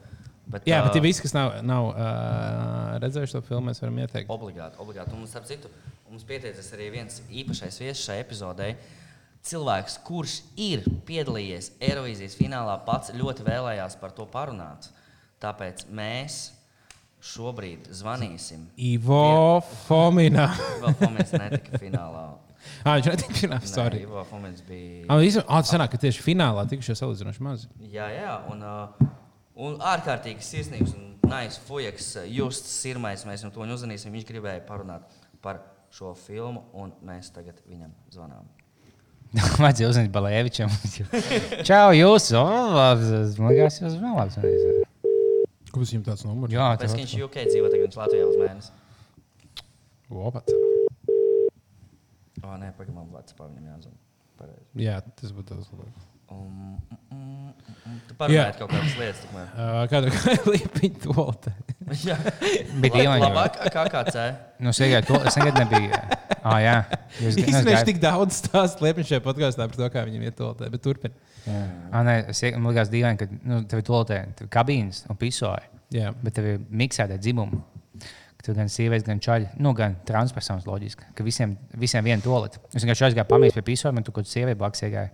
[0.55, 3.97] Bet, jā, bet ā, tie visi, kas nav, nav uh, redzējuši to filmu, mēs varam
[3.99, 4.29] ieteikt.
[4.31, 5.15] Obligāti, obligāti.
[5.17, 5.71] Un, starp citu,
[6.07, 8.69] mums pieteicis arī viens īpašais viesis šai epizodē.
[9.45, 14.87] Cilvēks, kurš ir piedalījies Eirovīzijas finālā, pats ļoti vēlējās par to parunāt.
[15.43, 16.39] Tāpēc mēs
[17.25, 18.63] šobrīd zvanīsim.
[18.93, 20.47] Ivo Fomina.
[20.81, 22.23] Vēl Fomins netika finālā.
[22.85, 23.59] ah, viņš netika finālā.
[23.59, 24.01] Nē, Sorry.
[24.07, 25.05] Ivo Fomins bija.
[25.11, 27.67] Ah, tas sanāk, ka tieši finālā tikušies salīdzinoši maz.
[27.91, 29.13] Jā, jā, un, uh,
[29.55, 33.23] un ārkārtīgi sirsnīgs un nice fujaks, uh, Justs Sirmais.
[33.27, 34.13] Mēs viņam to uzzinājām.
[34.15, 35.07] Viņš gribēja parunāt
[35.43, 35.61] par
[35.95, 38.47] šo filmu, un mēs tagad viņam zvanām.
[39.63, 40.71] Vajadzēja uzzināt Balēvičam.
[41.67, 42.31] Čau, jūs!
[42.37, 44.39] O, Man liekas, jūs vēl labs.
[45.75, 46.55] Kāpēc viņam tāds numurs?
[46.55, 48.71] Jā, tas viņš UK dzīvo, tagad viņš Latvijā uz mēnesi.
[50.15, 50.55] Opats.
[52.45, 54.01] O, nē, pagaidām, man Latvijā viņam jāzvan.
[54.79, 56.14] Jā, tas būtu tas labāk.
[56.31, 57.53] Um, mm, mm,
[57.85, 57.99] mm.
[58.09, 59.21] Tu parunāji kaut kādas lietas.
[59.25, 59.47] tikmēr.
[59.55, 61.51] Uh, Kāda ir līnija tolta?
[62.01, 62.15] Jā,
[62.81, 64.23] Bija dīvaini, labāk kā KC.
[64.65, 65.99] Nu, sieviete, to es nekad nebiju.
[66.45, 66.73] Ah, jā,
[67.17, 70.35] jūs Es nezinu, gāju- tik daudz stāstu liepni šajā podkāstā par to, kā viņam iet
[70.37, 71.15] toltē, bet turpini.
[71.49, 75.17] Ah, nē, es man liekas, dīvaini, ka nu, tev ir tolotē, tev ir kabīnes un
[75.17, 75.65] pisoji,
[75.97, 76.11] Jā.
[76.21, 77.63] bet tev ir miksēta dzimuma.
[78.45, 82.61] Tur gan sievietes, gan čaļi, nu, gan transpersonas loģiski, ka visiem, visiem viena tolete.
[82.77, 85.09] Es vienkārši aizgāju pamīst pie pisoja, man tur kaut kāda sieviete blakus iegāja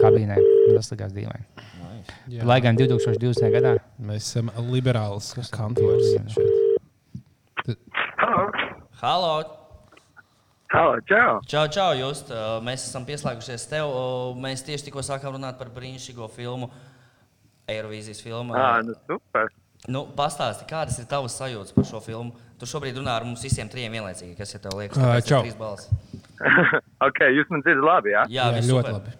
[0.00, 0.36] kabīnē.
[0.76, 1.46] Tas likās dīvaini.
[2.32, 2.44] Jā.
[2.48, 3.48] Lai gan 2020.
[3.54, 3.76] gadā.
[4.02, 6.12] Mēs esam liberāls kantors.
[6.34, 7.78] šeit.
[9.02, 9.42] Halo!
[10.72, 11.40] Halo, čau!
[11.46, 12.30] Čau, čau, Just.
[12.32, 13.90] Uh, Mēs esam pieslēgušies tev.
[13.92, 16.70] Uh, Mēs tieši tikko sākām runāt par brīnišķīgo filmu,
[17.68, 18.56] Eirovīzijas filmu.
[18.56, 19.50] Ā, nu super!
[19.90, 22.32] Nu, pastāsti, kādas ir tavas sajūtas par šo filmu?
[22.60, 25.40] Tu šobrīd runā ar mums visiem trijiem vienlaicīgi, kas ir tev liekas, čau.
[25.42, 25.90] trīs balss.
[27.08, 28.22] ok, jūs man dzirdat labi, jā?
[28.30, 28.94] Jā, Jā, viss ļoti super.
[29.00, 29.16] labi.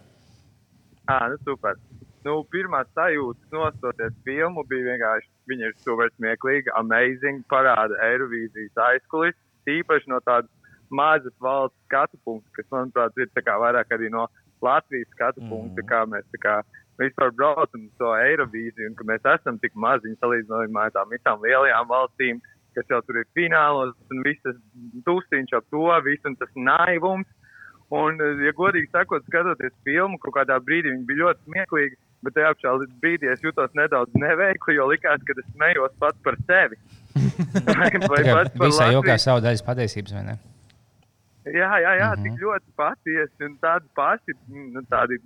[1.11, 1.78] Ā, nu super.
[2.22, 9.34] Nu, pirmā sajūta nostoties filmu bija vienkārši, viņa ir super smieklīga, amazing, parāda Eirovīzijas aizkulis,
[9.66, 10.50] tīpaši no tādas
[10.94, 13.32] mazas valsts skatu punkta, kas, manuprāt, ir
[13.64, 14.28] vairāk arī no
[14.62, 16.61] Latvijas skatu punkta, kā mēs kā
[17.00, 21.42] vispār braucam uz to Eirovīziju, un ka mēs esam tik maziņi salīdzinājumā ar tām visām
[21.42, 22.42] lielajām valstīm,
[22.76, 24.59] kas jau tur ir finālos, un visas
[25.09, 27.26] tūstiņš ap to, viss tas naivums.
[27.93, 32.53] Un, ja godīgi sakot, skatoties filmu, kaut kādā brīdī viņa bija ļoti smieklīga, bet tajā
[32.57, 32.72] pašā
[33.03, 36.78] brīdī es jutos nedaudz neveikli, jo likās, ka es smējos pats par sevi.
[37.68, 40.38] vai, vai pats par Visā jokā savu daļu patiesības, vai ne?
[41.43, 42.24] Jā, jā, jā mm -hmm.
[42.24, 45.18] tik ļoti patiesi un tādi paši nu, tādi,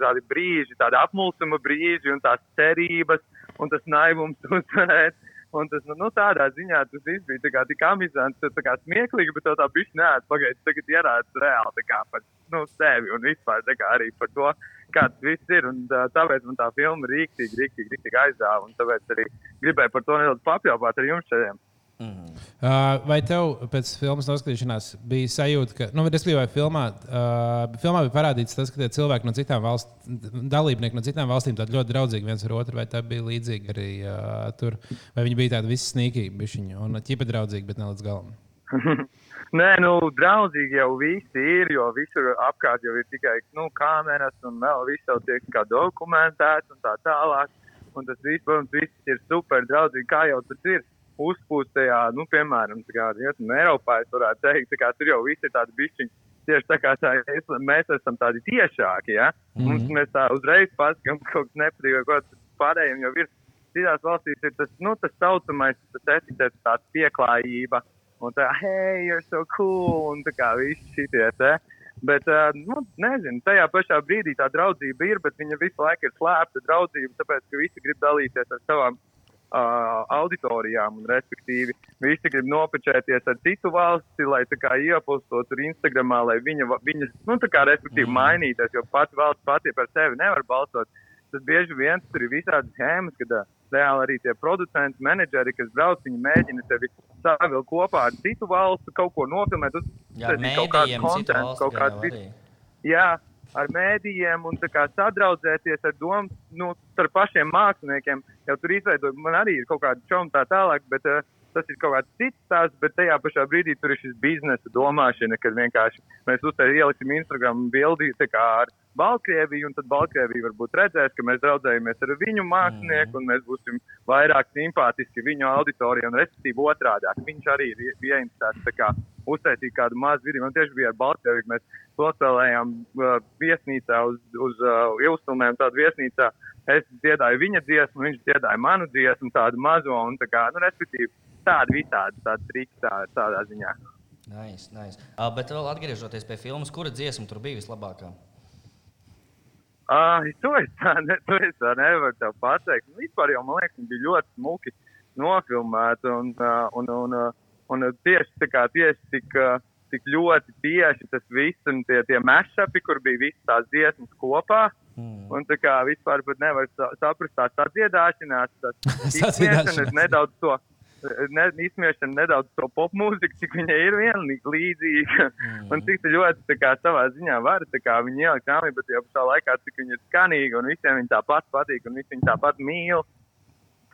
[0.00, 3.20] tādi brīži, tādi apmulsuma brīži un tās cerības
[3.58, 5.14] un tas naivums uzvarēt.
[5.56, 8.74] Un tas nu, nu, tādā ziņā tas viss bija tā kā, tik amizants, tā kā
[8.82, 13.14] smieklīgi, bet tev tā bišķi nē, pagaidi, tagad ierāds reāli tā kā par nu, sevi
[13.16, 14.50] un vispār tā kā arī par to,
[14.96, 15.70] kāds viss ir.
[15.70, 18.68] Un, tā, tāpēc man tā filma rīktīgi, rīktīgi, rīktīgi aizdāva.
[18.68, 19.24] Un tāpēc arī
[19.64, 21.64] gribēju par to nedaudz papļāpāt ar jums šodien.
[22.58, 28.14] Uh, Vai tev pēc filmas noskatīšanās bija sajūta, ka, nu, respektīvi, filmā, uh, filmā bija
[28.16, 30.18] parādīts tas, ka tie cilvēki no citām valstīm,
[30.50, 34.50] dalībnieki no citām valstīm ļoti draudzīgi viens ar otru, vai tā bija līdzīga arī uh,
[34.58, 34.74] tur,
[35.14, 38.34] vai viņi bija tādi visi snīkīgi, bišķiņi, un ķipa draudzīgi, bet ne līdz galam.
[39.58, 44.58] Nē, nu, draudzīgi jau visi ir, jo visur apkārt jau ir tikai nu, kameras un
[44.66, 47.54] vēl viss jau tiek kā dokumentēts un tā tālāk.
[47.96, 50.82] Un tas viss, protams, viss ir super draudzīgi, kā jau tas ir
[51.18, 55.74] uzpūstajā, nu, piemēram, kā Rietumē Eiropā, es varētu teikt, kā tur jau viss ir tādi
[55.78, 56.10] bišķiņi.
[56.48, 59.32] Tieši tā kā tā, es, mēs esam tādi tiešāki, ja?
[59.32, 59.66] Mm -hmm.
[59.68, 62.24] Mums mēs tā uzreiz pasakām, ka kaut kas nepatīk, kas
[62.62, 63.28] pārējiem jau ir.
[63.76, 67.82] Citās valstīs ir tas, nu, tas saucamais, tas etiķets, tāds pieklājība.
[68.20, 71.58] Un tā, hei, you're so cool, un tā kā visi šitie te.
[72.02, 76.14] Bet, uh, nu, nezinu, tajā pašā brīdī tā draudzība ir, bet viņa visu laiku ir
[76.16, 78.98] slēpta draudzība, tāpēc, ka visi grib dalīties ar savām
[79.50, 81.74] auditorijām, un respektīvi
[82.04, 87.12] visi grib nopečēties ar citu valsti, lai tā kā iepostot tur Instagramā, lai viņa, viņas,
[87.26, 88.18] nu, tā kā respektīvi mm.
[88.18, 90.88] mainīties, jo pati valsts pati par sevi nevar balsot.
[91.28, 93.32] Tad bieži vien tur ir visādi schēmas, kad
[93.72, 96.88] reāli arī tie producenti, menedžeri, kas brauc, viņi mēģina tevi
[97.24, 102.08] savilkt kopā ar citu valstu, kaut ko nofilmēt, uztaisīt kaut kādu citu valstu kaut kādu
[102.08, 102.22] arī.
[102.88, 103.10] jā,
[103.56, 108.22] ar mēdījiem un sadraudzēties ar domu, nu, ar pašiem māksliniekiem.
[108.48, 111.22] Jau tur izveidot, man arī ir kaut kāda čoma tā tālāk, bet uh,
[111.56, 115.38] tas ir kaut kāds cits stāsts, bet tajā pašā brīdī tur ir šis biznesa domāšana,
[115.42, 121.26] kad vienkārši mēs uztaisām ieliksim Instagram bildi ar Baltkrieviju, un tad Baltkrievija varbūt redzēs, ka
[121.28, 123.78] mēs draudzējamies ar viņu mākslinieku, un mēs būsim
[124.10, 127.20] vairāk simpātiski viņu auditorijai, un respektīvi otrādāk.
[127.28, 128.90] Viņš arī ir ie- ieinteresēts kā
[129.28, 130.44] uztaisīt kādu mazu video.
[130.46, 131.64] Man tieši bija ar Baltkrieviju, mēs
[131.98, 134.18] spēlējām uh, viesnīcā uz,
[134.48, 136.30] uz uh, ilgstumēm, tādu viesnīcā.
[136.68, 141.10] Es dziedāju viņa dziesmu, viņš dziedāja manu dziesmu, tādu mazo, un tā kā, nu, respektīvi,
[141.48, 143.72] tādi visādi, tādi triki tā, tādā ziņā.
[144.28, 145.00] Nice, nice.
[145.16, 148.12] Uh, bet vēl atgriežoties pie filmas, kura dziesma tur bija vislabākā?
[149.88, 152.88] Ah, to es tā, ne, to es tā nevaru tev pateikt.
[152.90, 154.74] Nu, vispār jau, man liekas, bija ļoti smuki
[155.18, 156.34] nofilmēti, un,
[156.76, 157.16] un, un,
[157.72, 159.38] un uh, tieši, tā kā, tieši tik,
[159.92, 164.68] tik ļoti tieši tas viss, un tie, tie mešapi, kur bija visas tās dziesmas kopā.
[164.98, 165.28] Mm.
[165.32, 170.56] Un tā kā vispār pat nevar sa- saprast tā sadziedāšanās, tas izsmiešana, nedaudz to,
[171.34, 175.26] ne, izsmiešana nedaudz to popmūziku, cik viņa ir vienlīdz līdzīga.
[175.28, 175.68] Mm.
[175.74, 179.82] Un cik ļoti kā savā ziņā var, viņa ielikt rāmī, bet jau pašā laikā, cik
[179.82, 183.04] viņa ir skanīga un visiem viņa tāpat patīk un visi viņa tāpat mīl.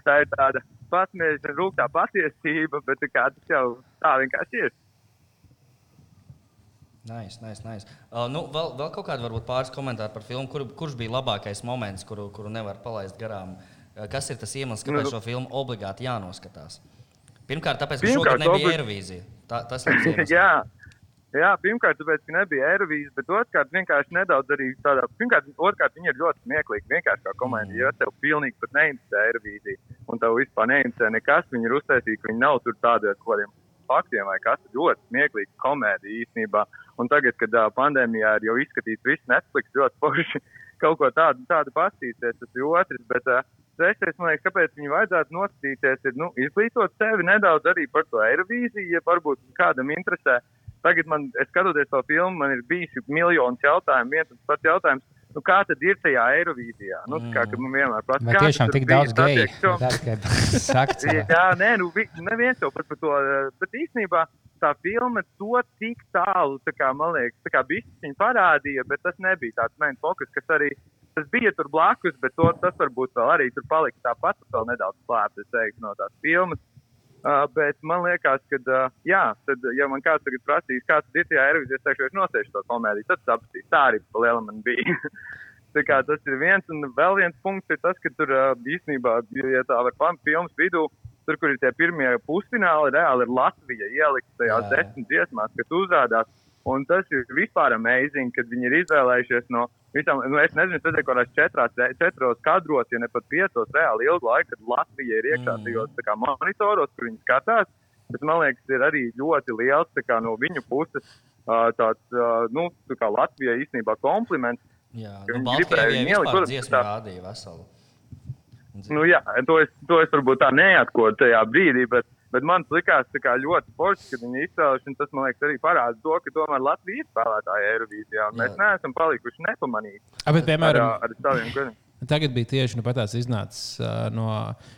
[0.04, 0.60] Tā ir tāda
[0.92, 3.66] pasmiešana, rūktā patiesība, bet kā tas jau
[4.04, 4.74] tā vienkārši ir.
[7.04, 7.88] Nice, nice, nice.
[8.08, 11.60] Uh, nu, vēl, vēl kaut kāda varbūt pāris komentāru par filmu, kur, kurš bija labākais
[11.68, 13.58] moments, kuru, kuru nevar palaist garām.
[13.58, 13.74] Uh,
[14.10, 16.80] Kas ir tas iemesls, kāpēc Nu, šo filmu obligāti jānoskatās?
[17.50, 19.22] Pirmkārt, tāpēc, ka Pirmkārt, šogad nebija obli- Eirovīzija.
[19.50, 20.30] Tā, tas ir iemesls.
[20.32, 20.46] jā,
[21.36, 25.04] jā, pirmkārt, tāpēc, ka nebija Eirovīzijas, bet otrkārt, vienkārši nedaudz arī tādā.
[25.20, 26.88] Pirmkārt, otrkārt, viņi ir ļoti smieklīgi.
[26.94, 29.82] Vienkārši kā komēdija, jo tev pilnīgi pat neinteresē Eirovīzija.
[30.08, 31.50] Un tev vispār neinteresē nekas.
[31.52, 33.52] Viņi ir uztaisīti, ka viņi nav tur tādiem kādiem
[33.90, 34.62] faktiem vai kas.
[34.72, 36.62] Ļoti smieklīgi komēdija īstenībā.
[37.02, 40.40] Un tagad, kad uh, pandēmijā ir jau izskatīts viss Netflix, ļoti forši
[40.82, 43.04] kaut ko tādu, tādu pastīties, tas ir otrs.
[43.12, 43.42] Bet, uh,
[43.78, 48.20] Trešais, man liekas, kāpēc viņi vajadzētu noskatīties, ir nu, izglītot sevi nedaudz arī par to
[48.22, 50.38] Eirovīziju, ja varbūt kādam interesē.
[50.84, 54.12] Tagad, man, es skatoties to filmu, man ir bijis miljonus jautājumu.
[54.12, 55.02] Viens pats jautājums,
[55.34, 56.98] nu, kā tad ir tajā Eirovīzijā?
[57.08, 59.46] Nu, tā kā, man vienmēr prasa, kā tiešām tik daudz geju?
[59.64, 59.76] šo-?
[61.32, 63.14] Jā, nē, nu, vi- neviens jau par, par to.
[63.16, 64.26] eh, Bet īstenībā
[64.64, 69.16] tā filma to tik tālu, tā kā, man liekas, tā kā bišķiņa parādīja, bet tas
[69.22, 70.72] nebija tāds main fokus, kas arī.
[71.14, 74.96] Tas bija tur blakus, bet to, tas varbūt vēl arī tur palika tāpat, vēl nedaudz
[75.04, 76.62] slēpts, es teiktu, no tās filmas.
[77.24, 81.24] Uh, bet man liekas, ka, uh, jā, tad, ja man kāds tagad prasīs, kāds ir
[81.30, 84.58] tajā Eirovizijā, es teikšu, es nosēšu to komēdiju, tad sapratīšu, tā arī pa liela man
[84.66, 84.96] bija.
[85.74, 89.14] Tā kā tas ir viens, un vēl viens punkts ir tas, ka tur uh, īstenībā,
[89.54, 90.84] ja tā var pamanīt, filmas vidū,
[91.26, 94.72] tur, kur ir tie pirmie pusfināli, reāli ir Latvija ielikta tajās Jā.
[94.76, 96.32] desmit dziesmās, kas uzrādās.
[96.64, 100.86] Un tas ir vispār amazing, kad viņi ir izvēlējušies no visām, nu, es nezinu, es
[100.86, 105.20] redzēju, kaut kādās četrās, četros kadros, ja ne pat piecos, reāli ilgu laiku, kad Latvija
[105.20, 105.64] ir iekšā Mm.
[105.66, 107.68] tajos tā kā, monitoros, kur viņi skatās.
[108.12, 111.04] Bet man liekas, ir arī ļoti liels kā, no viņu puses
[111.76, 112.00] tāds,
[112.52, 114.62] nu, tā kā Latvijai īstenībā kompliments.
[114.94, 117.64] Jā, nu, Baltkrievijai vispār dziesmu rādīja veselu.
[118.74, 123.06] Nu, jā, to es, to es varbūt tā neatkodu tajā brīdī, bet, bet man likās
[123.22, 124.88] kā ļoti forši, ka viņi izcēluši.
[124.90, 128.28] un Tas man liekas arī parāda to, ka tomēr Latvija ir spēlētāja Eirovīzijā.
[128.40, 131.80] Mēs neesam palikuši nepamanīti A, bet, ar, piemēram, ā, ar saviem gadiem.
[132.04, 134.26] Tagad bija tieši nu, patās iznācis uh, no,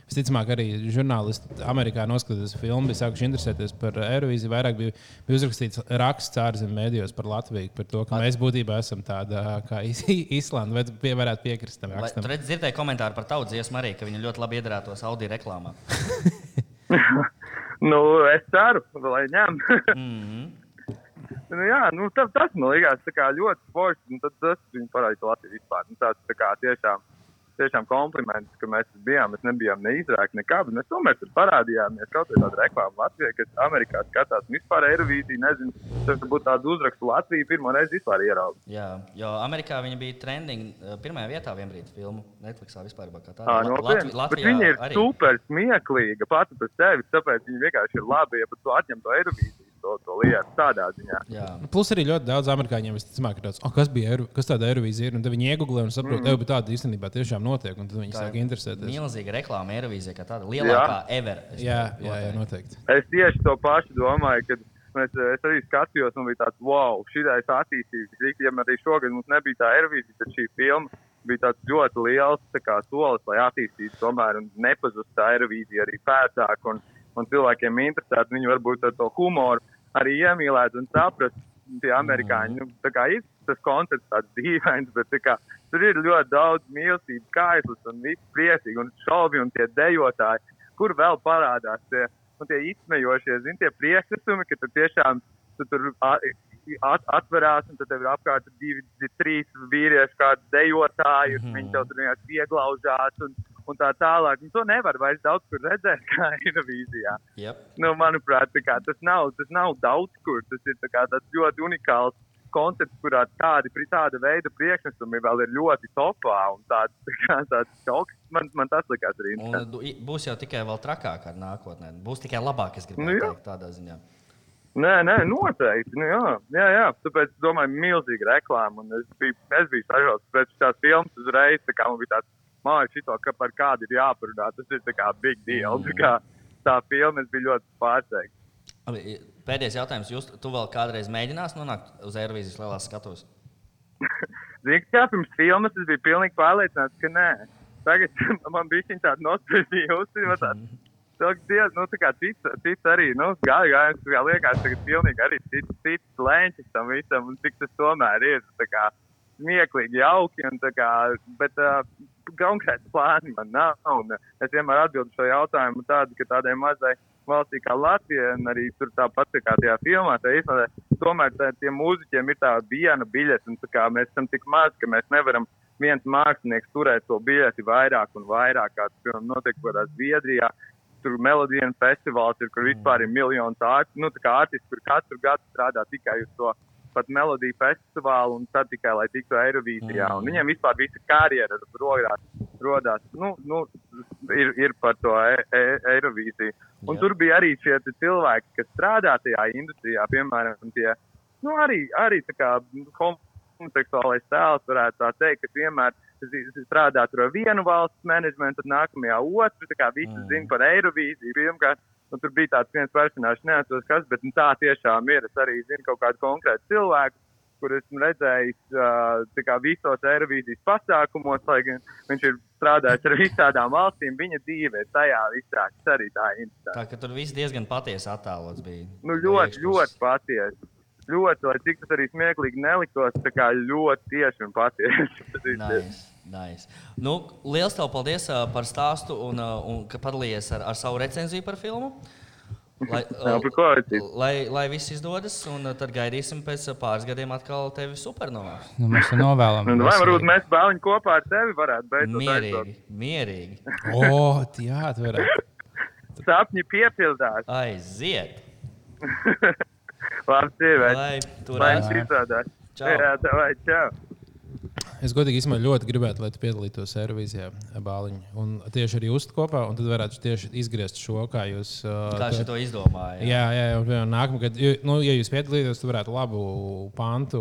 [0.07, 4.53] visticamāk, arī žurnālisti Amerikā noskatoties filmu, bija sākuši interesēties par Eirovīziju.
[4.53, 4.95] Vairāk bija,
[5.27, 9.83] bija uzrakstīts raksts ārzemju mēdījos par Latviju, par to, ka mēs būtībā esam tāda kā
[9.87, 10.77] Islanda.
[10.77, 12.23] Vai pie, varētu piekrist tam rakstam?
[12.23, 15.75] Tu redzi, dzirdēji komentāru par tavu dziesmu arī, ka viņa ļoti labi iedarētos Audi reklāmā.
[17.91, 18.01] nu,
[18.31, 19.59] es ceru, lai ņem.
[19.97, 20.47] Mm -hmm.
[21.51, 24.03] Nu, jā, nu, tas, tas man liekas tā kā ļoti forši.
[24.13, 25.85] un tad Tas viņa parādīja to Latviju vispār.
[25.91, 27.05] Nu, tāds tā kā tiešām.
[27.57, 29.31] Tiešām kompliments, ka mēs bijām.
[29.33, 32.11] Mēs nebijām neizrākti nekā, bet mēs tomēr tur parādījāmies.
[32.13, 35.73] Kaut kādā reklāmā Latvijā, kas Amerikā skatās, vispār Eirovīzija, nezinu,
[36.05, 38.75] tas būtu tāds uzraksts Latvija pirmo reizi vispār ieraudzīja.
[38.77, 38.89] Jā,
[39.23, 43.09] jo Amerikā viņa bija trending eh, pirmajā vietā vienbrīd filmu Netflixā vispār.
[43.17, 43.49] Kā tāda.
[43.49, 44.13] Ah, La- nopietni.
[44.21, 44.93] Latvi- Bet viņa ir arī.
[45.01, 49.17] super smieklīga pati par sevi, tāpēc viņa vienkārši ir labi, ja pat tu atņem to
[49.17, 51.21] Eirovīziju, to, to lietu tādā ziņā.
[51.33, 51.47] Jā.
[51.73, 55.11] Plus arī ļoti daudz amerikāņiem visticamāk ir tāds, oh, kas bija Eiro, kas tāda Eirovīzija
[55.11, 55.19] ir.
[55.19, 56.47] Un tad viņi iegūlē un saprot, ka mm.
[56.51, 57.77] tāda īstenībā tiešām notiek.
[57.79, 58.87] Un tad viņi Tā sāk interesēties.
[58.91, 61.45] Milzīga reklāma Eirovīzijā, kā tāda lielākā ever.
[61.55, 62.81] es Jā, teiktu, jā, jā, noteikti.
[62.97, 64.65] Es tieši to pašu domāju, kad
[64.97, 68.33] mēs, es arī skatījos, un bija tāds, wow, šī ir attīstība.
[68.45, 72.63] Ja arī šogad mums nebija tā Eirovīzija, tad šī filma bija tāds ļoti liels tā
[72.63, 76.69] kā, solis, lai attīstītu tomēr un nepazustu tā Eirovīzija arī pēcāk.
[76.73, 76.83] Un,
[77.17, 79.63] un cilvēkiem interesētu, viņi varbūt ar to humoru
[80.01, 81.39] arī iemīlēt un saprast.
[81.83, 85.35] Tie amerikāņi, nu, tā kā ir tas koncepts tāds dīvains, bet kā,
[85.73, 90.95] tur ir ļoti daudz mīlestības, skaitlis un viss priecīgi un šaubi un tie dejotāji, kur
[90.95, 92.05] vēl parādās tie,
[92.39, 95.25] nu, tie izsmejošie, zin, tie priekšnesumi, ka tu tiešām
[95.59, 98.83] tu tur at, atverās un tad tev ir apkārt divi,
[99.21, 103.37] trīs vīrieši, kādi dejotāji, un viņi tev tur vienkārši pieglaužās un,
[103.73, 104.43] un tā tālāk.
[104.45, 107.65] Un to nevar vairs daudz kur redzēt, kā Eirovīzijā Yep.
[107.83, 110.43] nu, manuprāt, kā, tas, nav, tas nav daudz kur.
[110.51, 112.17] Tas ir tā kā, tāds ļoti unikāls
[112.57, 116.39] koncepts, kurā tādi, tāda veida priekšnesumi vēl ir ļoti topā.
[116.55, 118.17] un Tāds, tā kā, tāds šoks.
[118.33, 119.37] Man, man tas likās arī.
[119.39, 119.73] Un
[120.09, 121.93] būs jau tikai vēl trakāk ar nākotnē.
[122.07, 123.33] Būs tikai labāk, es Nu, gribēju jā.
[123.33, 123.99] teikt, tādā ziņā.
[124.77, 125.95] Nē, nē, noteikti.
[125.97, 128.85] Nu, jā, jā, jā, tāpēc es domāju, milzīga reklāma.
[128.99, 131.63] Es biju, es biju sažēlis pēc tās filmas uzreiz.
[131.65, 132.29] Tā kā man bija tāds,
[132.67, 134.51] mākslinieks, šito, ka par kādu ir jāparunā.
[134.59, 135.79] Tas ir kā big deal.
[135.87, 136.13] Tā, kā,
[136.67, 137.67] tā filma es biju ļoti
[138.99, 140.11] i- Pēdējais jautājums.
[140.11, 143.23] Jūs tu vēl kādreiz mēģinās nonākt uz Eirovīzijas lielās skatuves?
[144.67, 147.29] Zini, kā pirms filmas es biju pilnīgi pārliecināts, ka nē.
[147.87, 150.43] Tagad man bija viņa tāda nostājīga uzsver.
[151.21, 154.81] Tāds dievs, nu, tā kā cits, cits arī, nu, gāja, gāja, tā kā liekas, ka
[154.89, 158.89] pilnīgi arī cits, cits lēņķis tam visam, un cik tas tomēr ir, tā kā
[159.39, 160.91] smieklīgi, jauki, un tā kā,
[161.41, 161.81] bet uh,
[162.35, 166.95] konkrēti plāni man nav, un es vienmēr atbildu šo jautājumu tādu, ka tādai mazai
[167.27, 171.51] valstī kā Latvija, un arī tur tāpat tā kā tajā filmā, tā īstenībā tomēr tā,
[171.61, 175.47] tiem mūziķiem ir tā viena biļete, un kā mēs esam tik maz, ka mēs nevaram
[175.83, 180.51] viens mākslinieks turēt to biļeti vairāk un vairāk, kā tas, piemēram, notiek kaut kādā Zviedrijā.
[181.05, 185.19] Tur melodija festivāls ir, kur vispār ir miljons ārstu, nu, tā kā artisti, kur katru
[185.23, 186.55] gadu strādā tikai uz to
[186.97, 190.09] pat melodiju festivālu un tad tikai, lai tiktu Eirovīzijā.
[190.19, 192.25] Un viņiem vispār visa karjera rodās,
[192.65, 193.63] rodās nu, nu,
[194.33, 195.65] ir, ir par to e e
[195.97, 196.57] Eirovīziju.
[196.87, 197.03] Un Jā.
[197.03, 200.93] tur bija arī šie cilvēki, kas strādā tajā industrijā, piemēram, tie,
[201.45, 202.51] nu, arī, arī tā kā
[203.01, 205.97] homoseksuālais tēls varētu tā teikt, kas vienmēr
[206.65, 210.29] strādā tur vienu valsts menedžmentu, tad nākamajā otru, tā kā visi mm.
[210.31, 211.37] zina par Eirovīziju.
[211.37, 211.83] Pirmkārt,
[212.13, 215.27] nu, tur bija tāds viens personāžs, neatceros kas, bet nu, tā tiešām ir.
[215.29, 217.19] Es arī zinu kaut kādu konkrētu cilvēku,
[217.61, 224.17] kur esmu redzējis uh, visos Eirovīzijas pasākumos, lai gan viņš ir strādājis ar visādām valstīm,
[224.21, 226.77] viņa dzīve ir tajā visā, arī tā ir interesanti.
[226.77, 228.89] Tā ka tur viss diezgan patiesi attēlots bija.
[229.03, 229.63] Nu, ļoti, iekšpuses.
[229.65, 230.73] ļoti patiesi.
[231.07, 235.27] Ļoti, lai cik tas arī smieklīgi neliktos, tā kā ļoti tieši un patiesi.
[235.47, 236.69] Nice, nice.
[236.97, 241.01] Nu, liels tev paldies uh, par stāstu un, uh, un ka padalījies ar, ar savu
[241.03, 241.93] recenziju par filmu.
[242.91, 243.01] Lai,
[243.57, 244.03] vajadzīt?
[244.21, 248.59] lai, lai viss izdodas, un uh, tad gaidīsim pēc uh, pāris gadiem atkal tevi supernovā.
[248.77, 249.71] Nu, mēs to novēlam.
[249.71, 252.21] Nu, vai varbūt mēs bāliņu kopā ar tevi varētu aizbraukt?
[252.21, 253.61] Mierīgi, mierīgi.
[253.97, 255.47] O, jā, tu varētu.
[256.27, 257.49] Sapņi piepildās.
[257.53, 258.43] Aiziet!
[260.27, 260.97] Labi, sievietes.
[261.63, 262.53] Lai tur izdodas.
[262.77, 262.93] Čau.
[262.93, 263.89] Jā, tā vai čau.
[265.07, 267.51] Es godīgi īstenībā ļoti gribētu, lai tu piedalītos Eirovīzijā,
[267.87, 268.25] Bāliņš.
[268.43, 271.77] Un tieši arī uzt kopā, un tad varētu tieši izgriezt šo, kā jūs.
[271.87, 273.21] Uh, Kā to- to izdomāja?
[273.23, 276.41] Jā, jā, jau piemēram, nākamā gada, nu, ja jūs piedalītos, tad varētu labu
[276.97, 277.41] pantu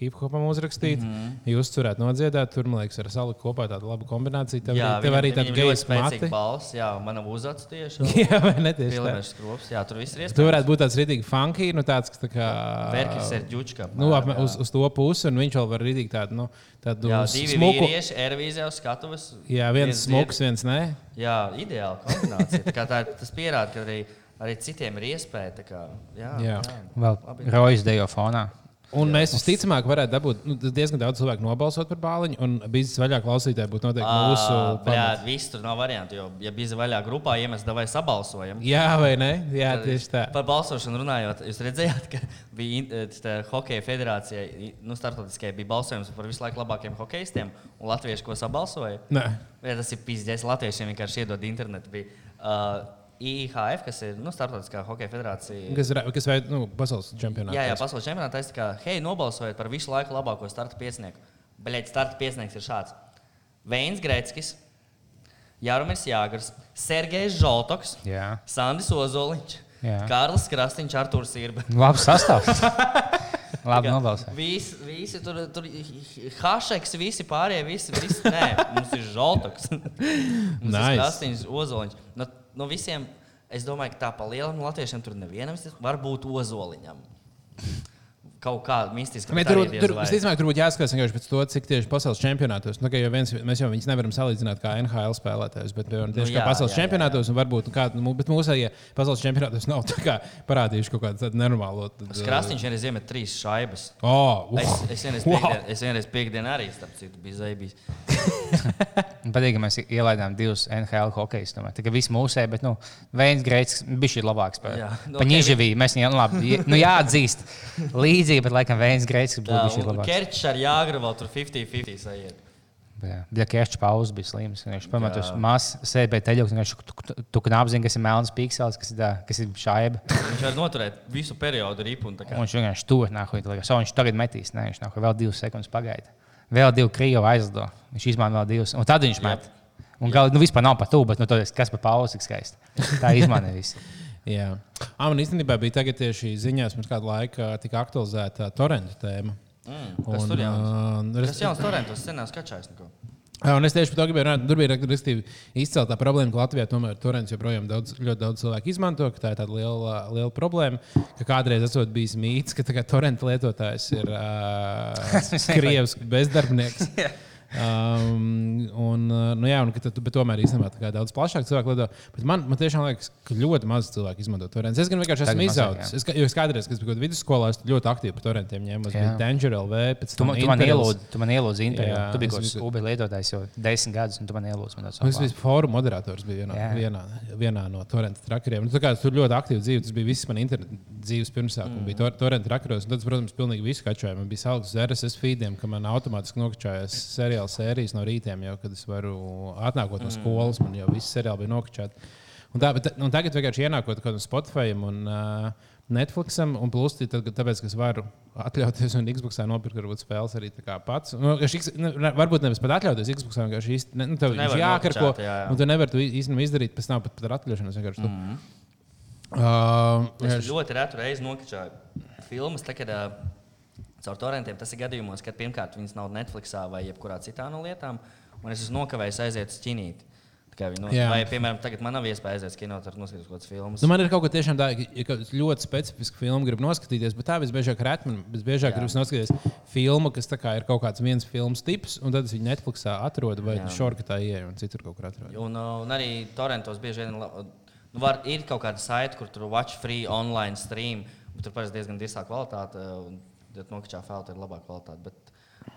[0.00, 1.00] hip hopam uzrakstīt.
[1.02, 1.12] Mm.
[1.12, 1.52] -hmm.
[1.52, 4.64] Jūs tur varētu nodziedāt, tur, man liekas, ar salikt kopā tādu labu kombināciju.
[4.64, 6.30] Tev, jā arī- tev arī tāda ļoti gejas spēcīga mati.
[6.30, 6.72] balss.
[6.74, 8.00] Jā, mana uzats tieši.
[8.26, 9.02] Jā, vai ne tieši tā?
[9.02, 9.70] Pilnvērš skrops.
[9.70, 10.48] Jā, tur viss ir iespējams.
[10.50, 12.48] varētu būt tāds rītīgi funky, nu tāds, tā kā.
[12.92, 13.90] Verkis ir ģučka.
[13.94, 16.48] Nu, apmē, uz, uz to pusi, un viņš vēl var rītīgi tādu, nu,
[16.86, 17.82] tādu Jā, divi smuku.
[17.86, 19.24] vīrieši, Eirovīzijā uz skatuves.
[19.50, 20.78] Jā, viens smuks, viens nē.
[21.18, 22.62] Jā, ideāla kombinācija.
[22.68, 23.98] Tā kā tā, tas pierāda, ka arī,
[24.42, 25.54] arī citiem ir iespēja.
[25.58, 25.82] tā Kā,
[26.18, 26.60] jā, Jā.
[26.96, 27.50] Vēl Labi.
[27.56, 28.46] rojas dejo fonā.
[28.94, 33.18] Un mēs visticamāk varētu dabūt nu, diezgan daudz cilvēku nobalsot par bāliņu, un bija vaļā
[33.24, 34.52] klausītāji būtu noteikti mūsu.
[34.52, 35.24] Jā, pamats.
[35.26, 36.14] viss tur nav variantu.
[36.14, 39.30] Jo, ja bija vaļā grupā, ja mēs davai sabalsojam, Jā, vai ne?
[39.56, 40.22] Jā, tieši tā.
[40.34, 42.22] Par balsošanu runājot, jūs redzējāt, ka
[42.56, 47.90] bija eh, tā Hokeja federācijai, nu, starptautiskajai bija balsojums par visu laiku labākiem hokeistiem, un
[47.90, 49.02] latvieši ko sabalsoja.
[49.10, 49.26] Nē.
[49.66, 51.90] Vai tas ir pizdies, latviešiem vienkārši iedod internetu.
[51.90, 52.86] Bija, uh,
[53.20, 55.70] IHF, kas ir nu, starptautiskā hokeja federācija.
[55.78, 57.56] Kas, ra- kas veid nu, pasaules čempionātā?
[57.56, 61.18] Jā, jā, pasaules čempionātā es tā kā, hei, nobalsojiet par visu laiku labāko starta piecinieku.
[61.64, 62.92] Beļģis starta piecinieks ir šāds.
[63.66, 64.52] Veins Greckis,
[65.64, 68.34] Jārumis Jāgars, Sergejs Žoltoks, Jā.
[68.46, 69.56] Sandis Ozoliņš,
[69.86, 70.02] Jā.
[70.10, 71.64] Kārlis Krastīņš, Artūrs Irba.
[71.72, 72.60] Labs sastāvs.
[73.66, 74.28] Labi nobalsot.
[74.36, 75.64] Visi, visi tur, tur
[76.38, 78.44] hašeks, visi pārējie, visi, visi nē,
[78.76, 79.70] mums ir žoltoks.
[79.72, 80.92] mums Nice.
[80.92, 81.96] ir krastīņš, ozoliņš.
[82.20, 83.06] No, no visiem,
[83.52, 87.02] es domāju, ka tā pa lielam latviešiem tur nevienam var būt ozoliņam.
[88.46, 89.34] Kaut kā mistiski.
[89.34, 92.78] Nē, bet tur, tur, visticamāk, tur būtu jāskatās vienkārši pēc to, cik tieši pasaules čempionātos.
[92.78, 96.30] Nu, jau viens, mēs jau viņus nevaram salīdzināt kā NHL spēlētājus, bet piemēram, tieši Nu,
[96.30, 97.30] nu, kā jā, pasaules jā, jā, čempionātos.
[97.32, 100.16] un Varbūt, nu, kā, nu, bet mūsu ja pasaules čempionātos nav tā kā
[100.48, 101.88] parādījuši kaut kādu tādu nenormālu.
[101.98, 103.88] Tad, Krastīņš vienreiz iemet trīs šaibas.
[104.00, 104.62] Oh, wow.
[104.62, 105.42] Es, es vienreiz Wow.
[105.42, 107.74] piekdien, es vienreiz piekdien arī, starp citu, biju zaibījis.
[109.34, 111.54] Patīk, ka mēs ielaidām divus NHL hokejus.
[111.56, 112.76] Tā kā viss mūsē, bet nu,
[113.16, 114.62] viens greits bija šī labāks.
[114.78, 117.42] Jā, nu, Paņģivī mēs viņam labi, nu, jāatzīst
[117.96, 120.08] līdzīgi, bet laikam viens greits bija labāks.
[120.08, 122.42] Kerčs ar Jāgru vēl tur 50-50 sajiet.
[123.04, 124.62] Jā, bija kērčs pauzes, bija slims.
[124.64, 126.72] Viņš pamatos mazs teļa, un viņš
[127.34, 130.00] tu knāpzina, kas ir melns pīksels, kas ir, kas ir šaiba.
[130.08, 132.14] Viņš var noturēt visu periodu ripu.
[132.16, 134.54] viņš vienkārši tur nāk, viņš tagad metīs.
[134.56, 136.08] Nē, viņš nāk, vēl divas sekundes pagaida.
[136.48, 137.68] Vēl divi krievi aizlido.
[137.92, 139.52] Viņš izmanto vēl divas, un tad viņš met.
[140.00, 142.58] Un gal, nu, vispār nav par to, bet nu, tad, kas par pauzi ir skaisti.
[143.00, 143.80] Tā izmanto visu.
[144.26, 144.46] Jā,
[144.98, 149.36] ah, man īstenībā bija tagad tieši ziņās, pirms kāda laika tika aktualizēta torrentu tēma.
[149.66, 151.12] Mm, kas tur jauns?
[151.14, 152.70] uh, Tas jauns torrentos senās kačājs.
[152.72, 152.88] neko.
[153.36, 154.44] Jā, Un es tieši par to gribēju runāt.
[154.48, 155.24] Tur bija respektīvi,
[155.60, 159.10] izcelta problēma, ka Latvijā tomēr torrents joprojām daudz, ļoti daudz cilvēku izmanto.
[159.12, 160.80] ka Tā ir tāda liela, liela problēma.
[161.18, 165.20] Ka kādreiz esot bijis mīts, ka torrenta lietotājs ir uh,
[165.58, 166.88] krievs bezdarbnieks.
[167.56, 171.46] Um, un, uh, nu, jā, un, ka tu, bet tomēr īstenībā tā kā daudz plašāk
[171.48, 171.76] cilvēku.
[172.16, 174.82] Bet man, man tiešām liekas, ka ļoti maz cilvēku izmanto torrentus.
[174.84, 175.94] Es gan vienkārši esmu izaudzis.
[176.00, 178.90] Es, es kādreiz, kad biju vidusskolā, es ļoti aktīvi par torrentiem ņēmu.
[178.90, 179.82] Es biju Danger LV,
[180.16, 181.96] Tu, man- tu man ielūdzi, tu man ielūdzi interviju.
[181.96, 184.76] Jā, Tu biji kaut kāds biju- Uber lietotājs jau desmit gadus, un tu man ielūdzi.
[184.80, 187.02] Man Es biju fórumu moderators bija vienā, vienā,
[187.36, 188.64] vienā no torrenta trakeriem.
[188.64, 190.76] Nu, tā kā tur ļoti aktīvi dzīvo, tas bija viss man interneta
[191.06, 191.80] dzīves pirmsākums.
[191.80, 191.86] Mm.
[191.86, 194.16] Bija tor torrenta trakeros, un tad, protams, pilnīgi visu kačoju.
[194.18, 196.96] Man bija salds uz RSS feediem, ka man automātiski nokačājas
[197.46, 201.44] seriāla sērijas no rītiem, jau kad es varu atnākot no skolas, man jau viss seriāli
[201.44, 201.94] bija nokačāti.
[202.54, 205.50] Un, tā, bet, un tagad vienkārši ienākot kaut kādam Spotify un uh,
[205.92, 208.02] Netflixam, un plus tad, tāpēc, ka es varu
[208.36, 210.50] atļauties un Xboxā nopirkt varbūt spēles arī
[210.86, 211.12] pats.
[211.14, 214.60] Nu, šis- nu, ne- varbūt nevis pat atļauties Xboxā, vienkārši īsti, ne, nu, tev nevari
[214.62, 215.50] jākarko, jā, jā.
[215.52, 217.76] un tu nevari to īstenībā izdarīt pēc tam pat par atļaušanos.
[217.78, 218.38] vienkārši tu- Mhm.
[219.26, 221.70] Uh, Es vienkārši- ļoti retu reizi nokačāju
[222.28, 222.62] filmas.
[222.62, 223.10] Tā, kad, uh,
[224.06, 228.00] caur torrentiem tas ir gadījumos, kad pirmkārt viņas nav Netflixā vai jebkurā citā no lietām,
[228.42, 230.12] un es esmu nokavējis aiziet uz ķinīti.
[230.56, 233.82] No, vai, piemēram, tagad man nav iespēja aiziet uz kino, tad noskatīties kaut kādas filmas.
[233.84, 237.28] Nu, man ir kaut kas tiešām tāds, ja kāds ļoti specifisks filmu grib noskatīties, bet
[237.28, 241.60] tā visbiežāk rēt man visbiežāk grib noskatīties filmu, kas kā ir kaut kāds viens filmas
[241.66, 245.36] tips, un tad es viņu Netflixā atrodu vai šorkatā ieeju un citur kaut kur atrodu.
[245.44, 247.28] Un, uh, un arī torrentos bieži vien nu,
[248.00, 251.04] var, ir kaut kāda saite, kur tur watch free online stream.
[251.34, 252.80] bet Tur parasti diezgan diezgan kvalitāte.
[252.80, 253.20] uh, un
[253.56, 255.08] Tad nokačā filtra ir labāka kvalitāte.
[255.08, 255.34] Bet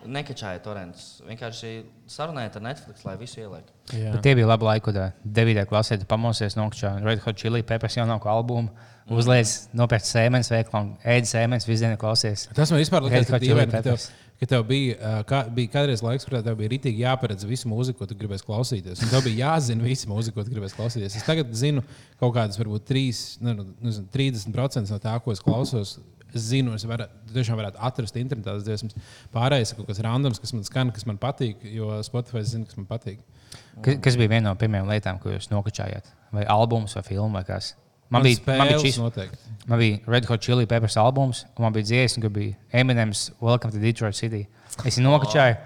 [0.07, 1.07] nekačāja torrentus.
[1.27, 1.71] Vienkārši
[2.09, 3.67] sarunājiet ar Netflix, lai visu ieliek.
[3.91, 4.13] Jā.
[4.13, 5.65] Bet tie bija labi laiki, kad 9.
[5.69, 6.69] klasē tu pamosies no
[7.03, 8.71] Red Hot Chili Peppers jaunāko albumu.
[9.09, 12.45] Uzliec, nopērc sēnes veiklā un ēd sēnes visu dienu klausies.
[12.53, 14.03] Tas man vispār liekas, ka dīvaini, ka tev,
[14.37, 18.03] ka tev bija, uh, kā, bija kādreiz laiks, kurā tev bija rītīgi jāparedz visu mūziku,
[18.03, 19.01] ko tu gribēsi klausīties.
[19.01, 21.17] Un tev bija jāzina visi mūzika, ko tu gribēsi klausīties.
[21.17, 21.81] Es tagad zinu
[22.21, 25.97] kaut kādas, varbūt 3, ne, nu, nezinu, 30% no tā, ko es klausos.
[26.33, 28.95] Es zinu, es varu, tiešām varētu atrast internetā tas dziesmas.
[29.33, 32.77] Pārējais ir kaut kas randoms, kas man skan, kas man patīk, jo Spotify zina, kas
[32.77, 33.21] man patīk.
[33.81, 36.11] Kas, kas bija viena no pirmajām lietām, ko jūs nokačājāt?
[36.35, 37.71] Vai albums vai filma vai kas?
[38.09, 39.51] Man Man bija, man bija spēles šis, noteikti.
[39.69, 43.71] man bija Red Hot Chili Peppers albums, un man bija dziesma, ka bija Eminem's Welcome
[43.73, 44.47] to Detroit City.
[44.85, 45.57] Es viņu nokačāju.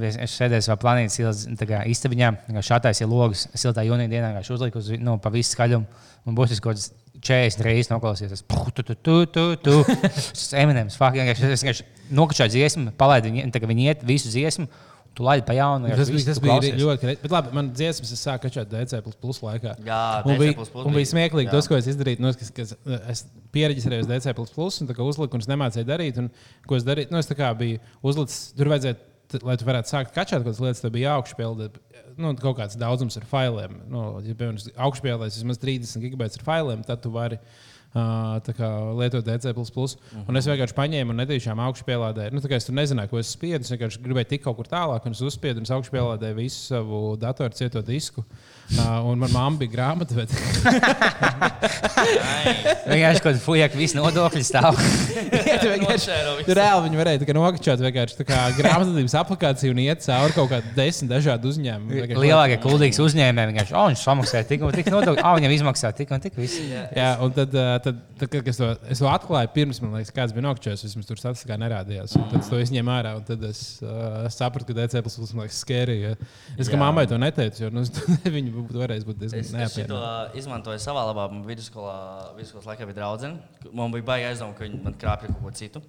[0.00, 2.30] Es, es sēdēju savā planētas tā kā istabiņā,
[2.64, 5.84] šātais ir logs, siltā jūnija dienā, kā uzliku uz nu, pa visu skaļumu.
[6.24, 6.86] Un būs kaut kāds
[7.22, 8.40] 40 reizes noklausīties.
[8.40, 9.76] Tas puh, tu, tu, tu, tu, tu.
[10.02, 14.66] Tas Eminems, vienkārši es vienkārši nokačāju dziesmu, palaidu viņu, kā viņi iet visu dziesmu,
[15.14, 15.92] tu laidi pa jaunu.
[15.92, 16.80] Tas visu tas bija klausies.
[16.80, 17.22] ļoti grūti.
[17.22, 19.76] Bet labi, man dziesmas, es sāku kačāt DC plus laikā.
[19.86, 21.54] Jā, un bija, un bija smieklīgi jā.
[21.54, 22.22] tas, ko es izdarīju.
[22.24, 22.74] Nu, es, kas,
[23.12, 26.20] es pieregistrēju uz DC plus un tā kā uzliku, un es nemācīju darīt.
[26.22, 26.30] Un,
[26.68, 27.12] ko es darīju?
[27.12, 28.98] Nu, es tā kā biju uzlicis, tur vajadzēja,
[29.32, 31.68] t- lai tu varētu sākt kačāt kaut kādas lietas, tad bija jāaugšpilda.
[32.20, 33.78] Nu, kaut kāds daudzums ar failiem.
[33.90, 37.38] Nu, ja, piemēram, augšpildēs vismaz 30 gigabaits ar failiem, tad tu vari
[37.92, 39.52] kā lietot DC.
[40.26, 42.32] Un es vienkārši paņēmu un netīšām augšupielādēju.
[42.32, 43.66] Nu, es tur nezināju, ko es spiedu.
[43.66, 47.52] Es vienkārši gribēju tikt kaut kur tālāk, un es uzspiedu un augšupielādēju visu savu datoru
[47.58, 48.24] cieto disku.
[48.72, 50.16] Uh, un manā mamā bija grāmata.
[50.16, 50.32] Bet...
[52.92, 54.78] Vienkārši kaut kāda fujaka, viss nodokļi stāv.
[55.82, 56.54] Visu.
[56.56, 61.92] Reāli viņi varēja nokačāt grāmatvedības aplikāciju un iet cauri kaut kādiem desmit dažādu uzņēmumu.
[61.98, 65.96] Vienkārši- Lielākie kuldīgas uzņēmēji vienkārši, oh, viņš samaksāja tik un tik nodokļu, ah, viņam izmaksāja
[66.00, 66.58] tik un tik viss.
[66.96, 70.12] Jā, un tad, uh, tad, tad kad es to, es to atklāju, pirms man liekas,
[70.14, 72.14] kāds bija nokačājis, vismaz tur statistikā nerādījās.
[72.18, 75.46] Un Tad es to izņēmu ārā, un tad es uh, sapratu, ka DC plus man
[75.46, 75.96] liekas skērī.
[76.02, 76.12] Ja.
[76.56, 77.84] Es kā mammai to neteicu, jo nu,
[78.36, 80.42] viņi būtu varējis būt diezgan Es, es to neapmierināti.
[80.42, 81.28] izmantoju savā labā.
[81.32, 81.98] Man Vidusskolā,
[82.38, 83.68] vidusskolas laikā bija draudzene.
[83.72, 85.84] Man bija baigi aizdomā, ka viņi man krāpja kaut ko citu.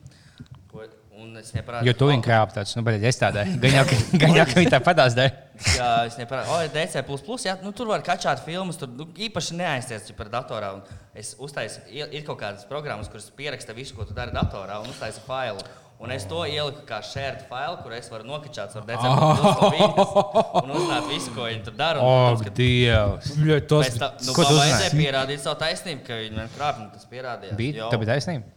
[0.74, 0.86] Ko,
[1.24, 1.90] un es neparādīju.
[1.90, 3.46] Jo tu viņu krāp tāds, nu, bet es tādai.
[3.64, 5.32] Gan jau, ka- viņi tā padās dēļ.
[5.78, 6.54] Jā, es neparādīju.
[6.54, 10.74] O, DC, jā, nu, tur var kačāt filmas, tur nu, īpaši neaizties par datorā.
[10.80, 10.84] Un
[11.18, 15.22] es uztaisu, ir kaut kādas programmas, kuras pieraksta visu, ko tu dari datorā, un uztaisu
[15.28, 15.62] failu.
[16.04, 19.06] Un es to ieliku kā shared failu, kur es varu nokačāt ar DC
[19.64, 22.02] un uzzināt visu, ko viņi tur dara.
[22.02, 23.30] un, protams, ka Dievs!
[23.70, 24.74] Pēc tam, nu, Ko tu uzzināji?
[24.74, 27.56] vajadzēja pierādīt savu taisnību, ka viņi man krāpja, un tas pierādījās.
[27.62, 27.90] Bija, Jo.
[27.94, 28.52] tā bija taisnība.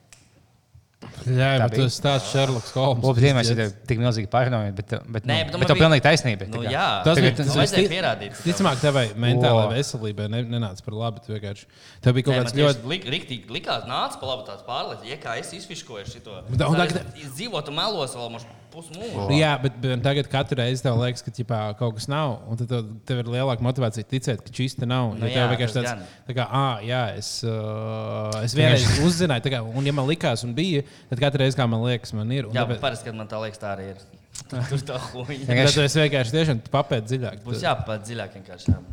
[1.26, 1.84] Jā, Tā bet bija.
[1.86, 3.04] tas stāsts Sherlock Holmes.
[3.04, 5.82] Labi, vienmēr ir tik milzīgi paranoja, bet, bet, Nē, nu, bet nu bet tev bija-
[5.84, 6.46] pilnīgi taisnība.
[6.48, 8.32] Nu, jā, Tas bija- bija tas bija kas sti- pierādīt.
[8.46, 11.20] Ticamāk, tevai mentālajai veselībai ne, nenāca par labu.
[11.26, 11.66] tu vienkārši-
[12.00, 12.84] Tev bija kaut kāds ļoti.
[12.86, 16.42] lik, riktīgi likās, nāca pa labu tāds pārlieku, ja kā es izfiškoju šo.
[16.48, 19.26] Un tagad- dzīvotu melos vēl mums pusmūžu.
[19.34, 22.36] Jā, bet, bet tagad katru reizi tev liekas, ka ķipā, kaut kas nav.
[22.50, 25.14] Un tad tev, tev ir lielāka motivācija ticēt, ka šis te nav.
[25.16, 29.62] Nu tev jā, vienkārši tāds, tā kā, ah, jā, es, uh, es vienreiz uzzināju, kā,
[29.64, 32.50] un ja man likās, un bija, tad katru reizi, kā man liekas, man ir.
[32.52, 34.04] Jā, tāpēc- parasti, kad man tā liekas, tā arī ir.
[34.52, 35.48] Tur tā huīņa.
[35.48, 37.42] Tad es vienkārši tiešām papētu dziļāk.
[37.46, 38.74] Būs jāpapēt dziļāk vienkārši.
[38.74, 38.84] Jā.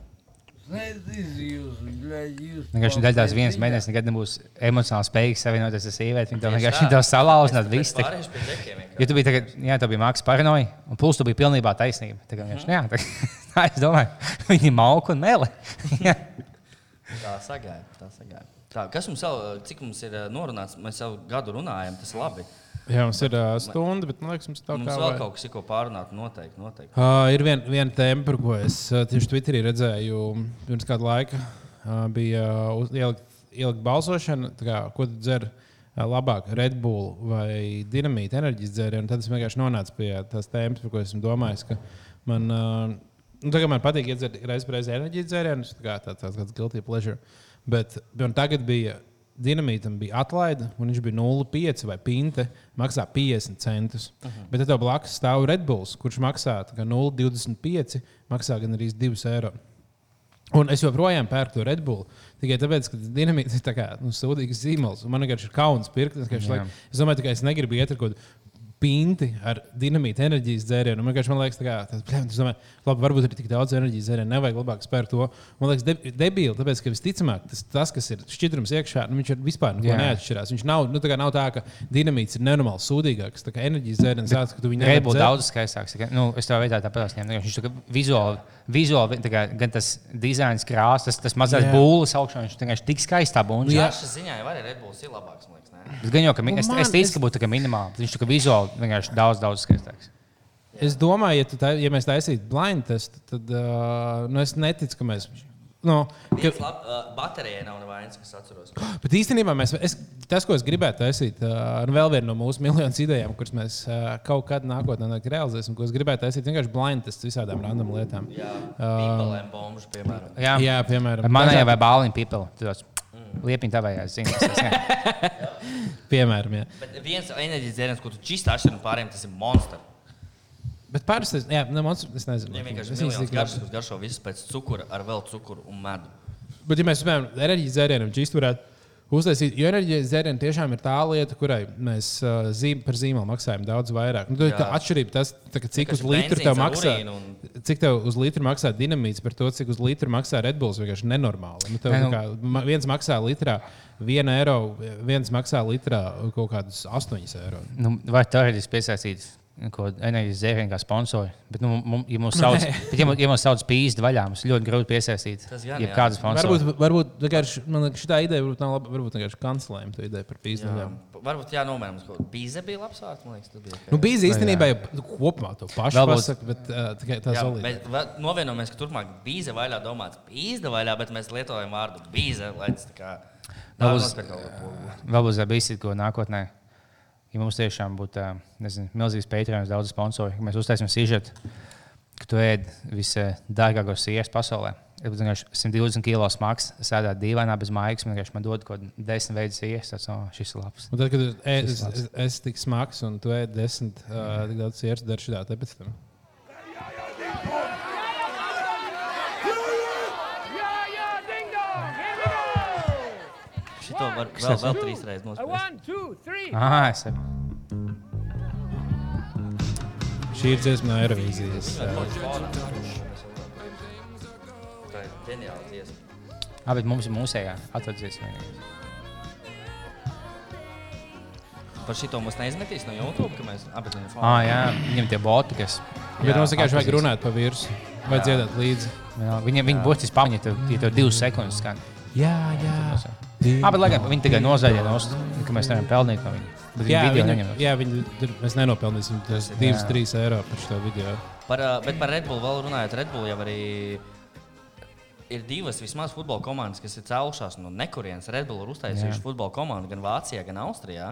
[2.71, 6.31] Vienkārši daļai tās vienas meitenes nekad nebūs emocionāli spējīgas savienoties ar sievieti.
[6.31, 6.87] Viņa to vienkārši tā.
[7.99, 8.13] tā.
[8.63, 8.87] Vienkārši.
[9.01, 12.19] Jo tu biji tagad, jā, tu biji mākslinieks paranoja, un plus tu biji pilnībā taisnība.
[12.31, 13.01] Tā kā vienkārši, nu jā, tā,
[13.57, 15.51] tā es domāju, viņi mauka un meli.
[17.21, 17.83] Tā sagāja.
[17.99, 18.45] Tā sagāja.
[18.73, 20.79] Tā, kas mums vēl, cik mums ir eh, norunāts?
[20.81, 22.45] Mēs jau gadu runājam, tas ir labi.
[22.91, 25.19] Jā, mums ir uh, stunda, bet man liekas, mums tā Mums kā vēl vajag.
[25.21, 26.09] kaut kas ir ko pārunāt.
[26.15, 26.59] Noteikti.
[26.59, 26.91] noteikti.
[26.99, 30.23] Uh, ir viena vien tēma, par ko es uh, tieši Twitterī redzēju
[30.67, 31.39] pirms kāda laika.
[31.83, 33.23] Uh, bija uh, ielikt,
[33.55, 39.07] ielikt balsošana, tā kā, ko tu dzer uh, labāk, Red Bull vai Dienamīta enerģijas dzērienu.
[39.11, 41.63] Tad es vienkārši nonācu pie tās tēmas, par ko esmu domājis.
[42.27, 42.85] Man, uh,
[43.39, 46.83] nu, tagad man patīk iedzert reizes reizē enerģijas dzērienus, tā kā tāds, tāds, tāds guilty
[46.83, 47.15] pleasure.
[47.63, 47.95] Bet
[48.35, 48.99] tagad bija.
[49.33, 52.45] Dinamītam bija atlaide, un viņš bija 0,5 vai pinte,
[52.77, 54.11] maksā 50 centus.
[54.21, 54.49] Uh -huh.
[54.51, 59.25] Bet tev blakus stāv Red Bulls, kurš maksā tā kā 0,25, maksā gan arī 2
[59.33, 59.53] eiro.
[60.53, 62.05] Un es joprojām pērku to Red Bull
[62.41, 65.05] tikai tāpēc, ka dinamīts ir tā kā, nu, sūdīgs zīmols.
[65.09, 66.17] Man vienkārši ir kauns pirkt.
[66.17, 68.42] Es, like, es domāju, ka es negribu iet ar kaut kādu
[68.83, 71.03] pinti ar dinamīta enerģijas dzērienu.
[71.05, 74.09] Man man liekas, tā kā, tas, bļem, es domāju, labi, varbūt ir tik daudz enerģijas
[74.09, 75.27] dzērienu, nevajag labāk spērt to.
[75.61, 79.33] Man liekas, de, debīli, tāpēc, ka visticamāk tas, tas kas ir šķidrums iekšā, nu, viņš
[79.35, 79.99] ir vispār neko Jā.
[80.01, 80.53] neatšķirās.
[80.53, 81.63] Viņš nav, nu, tā kā nav tā, ka
[81.93, 83.47] dinamīts ir nenormāli sūdīgāks.
[83.47, 85.21] Tā kā enerģijas dzēriens tāds, ka tu viņu nevari dzert.
[85.23, 85.97] daudz skaistāks.
[86.11, 87.39] Nu, es tev veidā tāpat ņēmu.
[87.47, 88.41] Viņš kā vizuāli,
[88.79, 93.45] vizuāli kā, gan tas dizains, krāsa, tas, tas mazais būlis augšā, viņš vienkārši tik skaistā
[93.47, 93.69] būna.
[93.69, 93.89] Nu, jā.
[93.95, 94.47] Šis ziņā jau
[94.83, 95.49] Bulls ir labāks.
[95.49, 95.62] man
[96.03, 97.95] Bet gan jau, ka mi- Nu, es, man- es ticu, es- ka būtu minimāli.
[98.01, 100.09] Viņš kā vizuāli vienkārši daudz, daudz skaistāks.
[100.81, 104.97] Es domāju, ja, tu tā, ja mēs taisītu blind testu, tad uh, nu, es neticu,
[104.97, 105.27] ka mēs.
[105.83, 108.71] Nu, ka, lab, uh, baterijai nav nevainas, kas atceros.
[109.03, 109.97] bet īstenībā mēs, es,
[110.31, 113.81] tas, ko es gribētu taisīt, uh, un vēl viena no mūsu miljonus idejām, kuras mēs
[113.85, 118.31] uh, kaut kad nākotnē realizēsim, ko es gribētu taisīt, vienkārši blind tests visādām random lietām.
[118.33, 120.33] Jā, pīpelēm bombušu, piemēram.
[120.41, 122.83] Jā, Jā, piemēram, manā jau vai bāliņa pipeli.
[123.43, 124.33] Liepiņa tavējās, zini.
[124.39, 125.29] tas ne.
[126.11, 126.65] piemēram jā.
[126.81, 129.89] Bet viens enerģijas dzēriens, ko tu čistā atšķiri no pārējiem, tas ir monstrs.
[130.93, 132.53] Bet parasti, es- jā, ne, mums, es nezinu.
[132.53, 136.11] Viņam vienkārši Es ir garšas, kas garšo visus pēc cukura, ar vēl cukuru un medu.
[136.69, 138.72] Bet, ja mēs piemēram enerģijas dzērienam čīstu varētu
[139.11, 143.65] uztaisīt, jo enerģijas dzērieni tiešām ir tā lieta, kurai mēs uh, zīm, par zīmolu maksājam
[143.67, 144.31] daudz vairāk.
[144.33, 146.95] Nu, ir tā atšķirība, tas, tā, cik uz litru tev maksā.
[147.11, 150.79] un- Cik tev uz litru maksā dinamīts par to, cik uz litru maksā Red Bulls,
[150.81, 151.69] vienkārši nenormāli.
[151.75, 152.23] Nu, tev, nu, kā,
[152.65, 153.59] viens maksā litrā
[154.01, 154.75] 1 eiro,
[155.05, 156.01] viens maksā litrā
[156.33, 157.61] kaut kādus 8 eiro.
[157.77, 159.27] Nu, vai teorētiski piesaistīt
[159.73, 161.29] ko enerģijas dzērienu kā sponsori?
[161.53, 164.41] Bet, nu, mums, ja mūs sauc, bet, ja, mūs- ja mūs sauc pīsti vaļā, mums
[164.49, 165.45] ļoti grūti piesaistīt.
[165.49, 165.91] Tas gan, jā.
[165.93, 166.55] kādu sponsoru.
[166.57, 168.93] Varbūt, varbūt vienkārši, man liekas, šī ideja varbūt nav laba.
[168.95, 170.95] Varbūt vienkārši kancelējam to ideju par Jā, pīzdēļiem.
[171.27, 173.81] varbūt jānomēr mums kaut kāda bīze bija labs vārds, man liekas, tas bija.
[173.93, 177.35] Nu, bija īstenībā jau nu, kopumā to pašu Vēl būs- pasaka, bet uh, tikai tā
[177.37, 177.63] Jā, solīta.
[177.69, 182.49] bet va- novienojamies, ka turpmāk bīze vaļā domāts bīze vaļā, bet mēs lietojam vārdu bīze,
[182.57, 183.13] lai tas tā kā
[183.77, 184.73] Vēl nav uz- nospēr kaut ko.
[185.13, 186.43] Vēl būs ko nākotnē.
[187.33, 188.23] Ja mums tiešām būtu
[188.61, 191.33] nezinu, milzīgs pētījums, daudz sponsoru, ka mēs uztaisām sižetu,
[192.19, 194.75] ka tu ēd visdārgākos sieras pasaulē.
[195.03, 198.05] Es vienkārši 120 kg smags, sēdēt dīvainā bez mājas.
[198.05, 199.91] Man vienkārši man dod kaut kādu desmit veidu sieras.
[199.91, 200.87] Tas oh, šis ir labs.
[200.93, 204.61] Un tad, kad es, es, es, es tik smags un tu ēd desmit, uh, tik
[204.61, 205.91] daudz sirds dar šitā te pēc tam.
[213.93, 215.49] Šito var vēl, vēl trīs reizes nospēlēt.
[216.57, 217.29] Ah, es saprotu.
[220.33, 221.67] Šī ir dziesma no Eirovīzijas.
[224.93, 225.97] Tā ir ģeniāla dziesma.
[226.65, 227.53] Ah, bet mums ir mūsējā.
[227.77, 228.51] Atvadzies vienīgi.
[231.83, 234.59] Par šito mums neizmetīs no YouTube, ka mēs esam Ah, jā,
[234.93, 235.81] viņam tie boti, kas.
[236.21, 237.75] Bet Jā, mums vienkārši vajag runāt pa virsmu.
[238.07, 238.87] Vai dziedāt līdzi?
[239.19, 241.77] Jā, Viņam viņa būtiski pamanīja, ja tev- ja tev divas sekundes skan.
[242.17, 242.73] Jā, jā.
[243.63, 246.51] Ah, bet lai gan viņi tikai nozaļoja no stūra, ka mēs nevaram pelnīt no viņa.
[246.73, 247.49] Bet Jā, viņi, neņem.
[247.61, 251.15] jā, viņi, tur mēs nenopelnīsim tos 2-3 eiro par šo video.
[251.49, 253.57] Par, bet par Red Bull vēl runājot, Red Bull jau arī
[255.33, 258.29] ir divas vismaz futbola komandas, kas ir cēlušās no nekurienes.
[258.33, 261.11] Red Bull ir uztaisījuši futbola komandu gan Vācijā, gan Austrijā.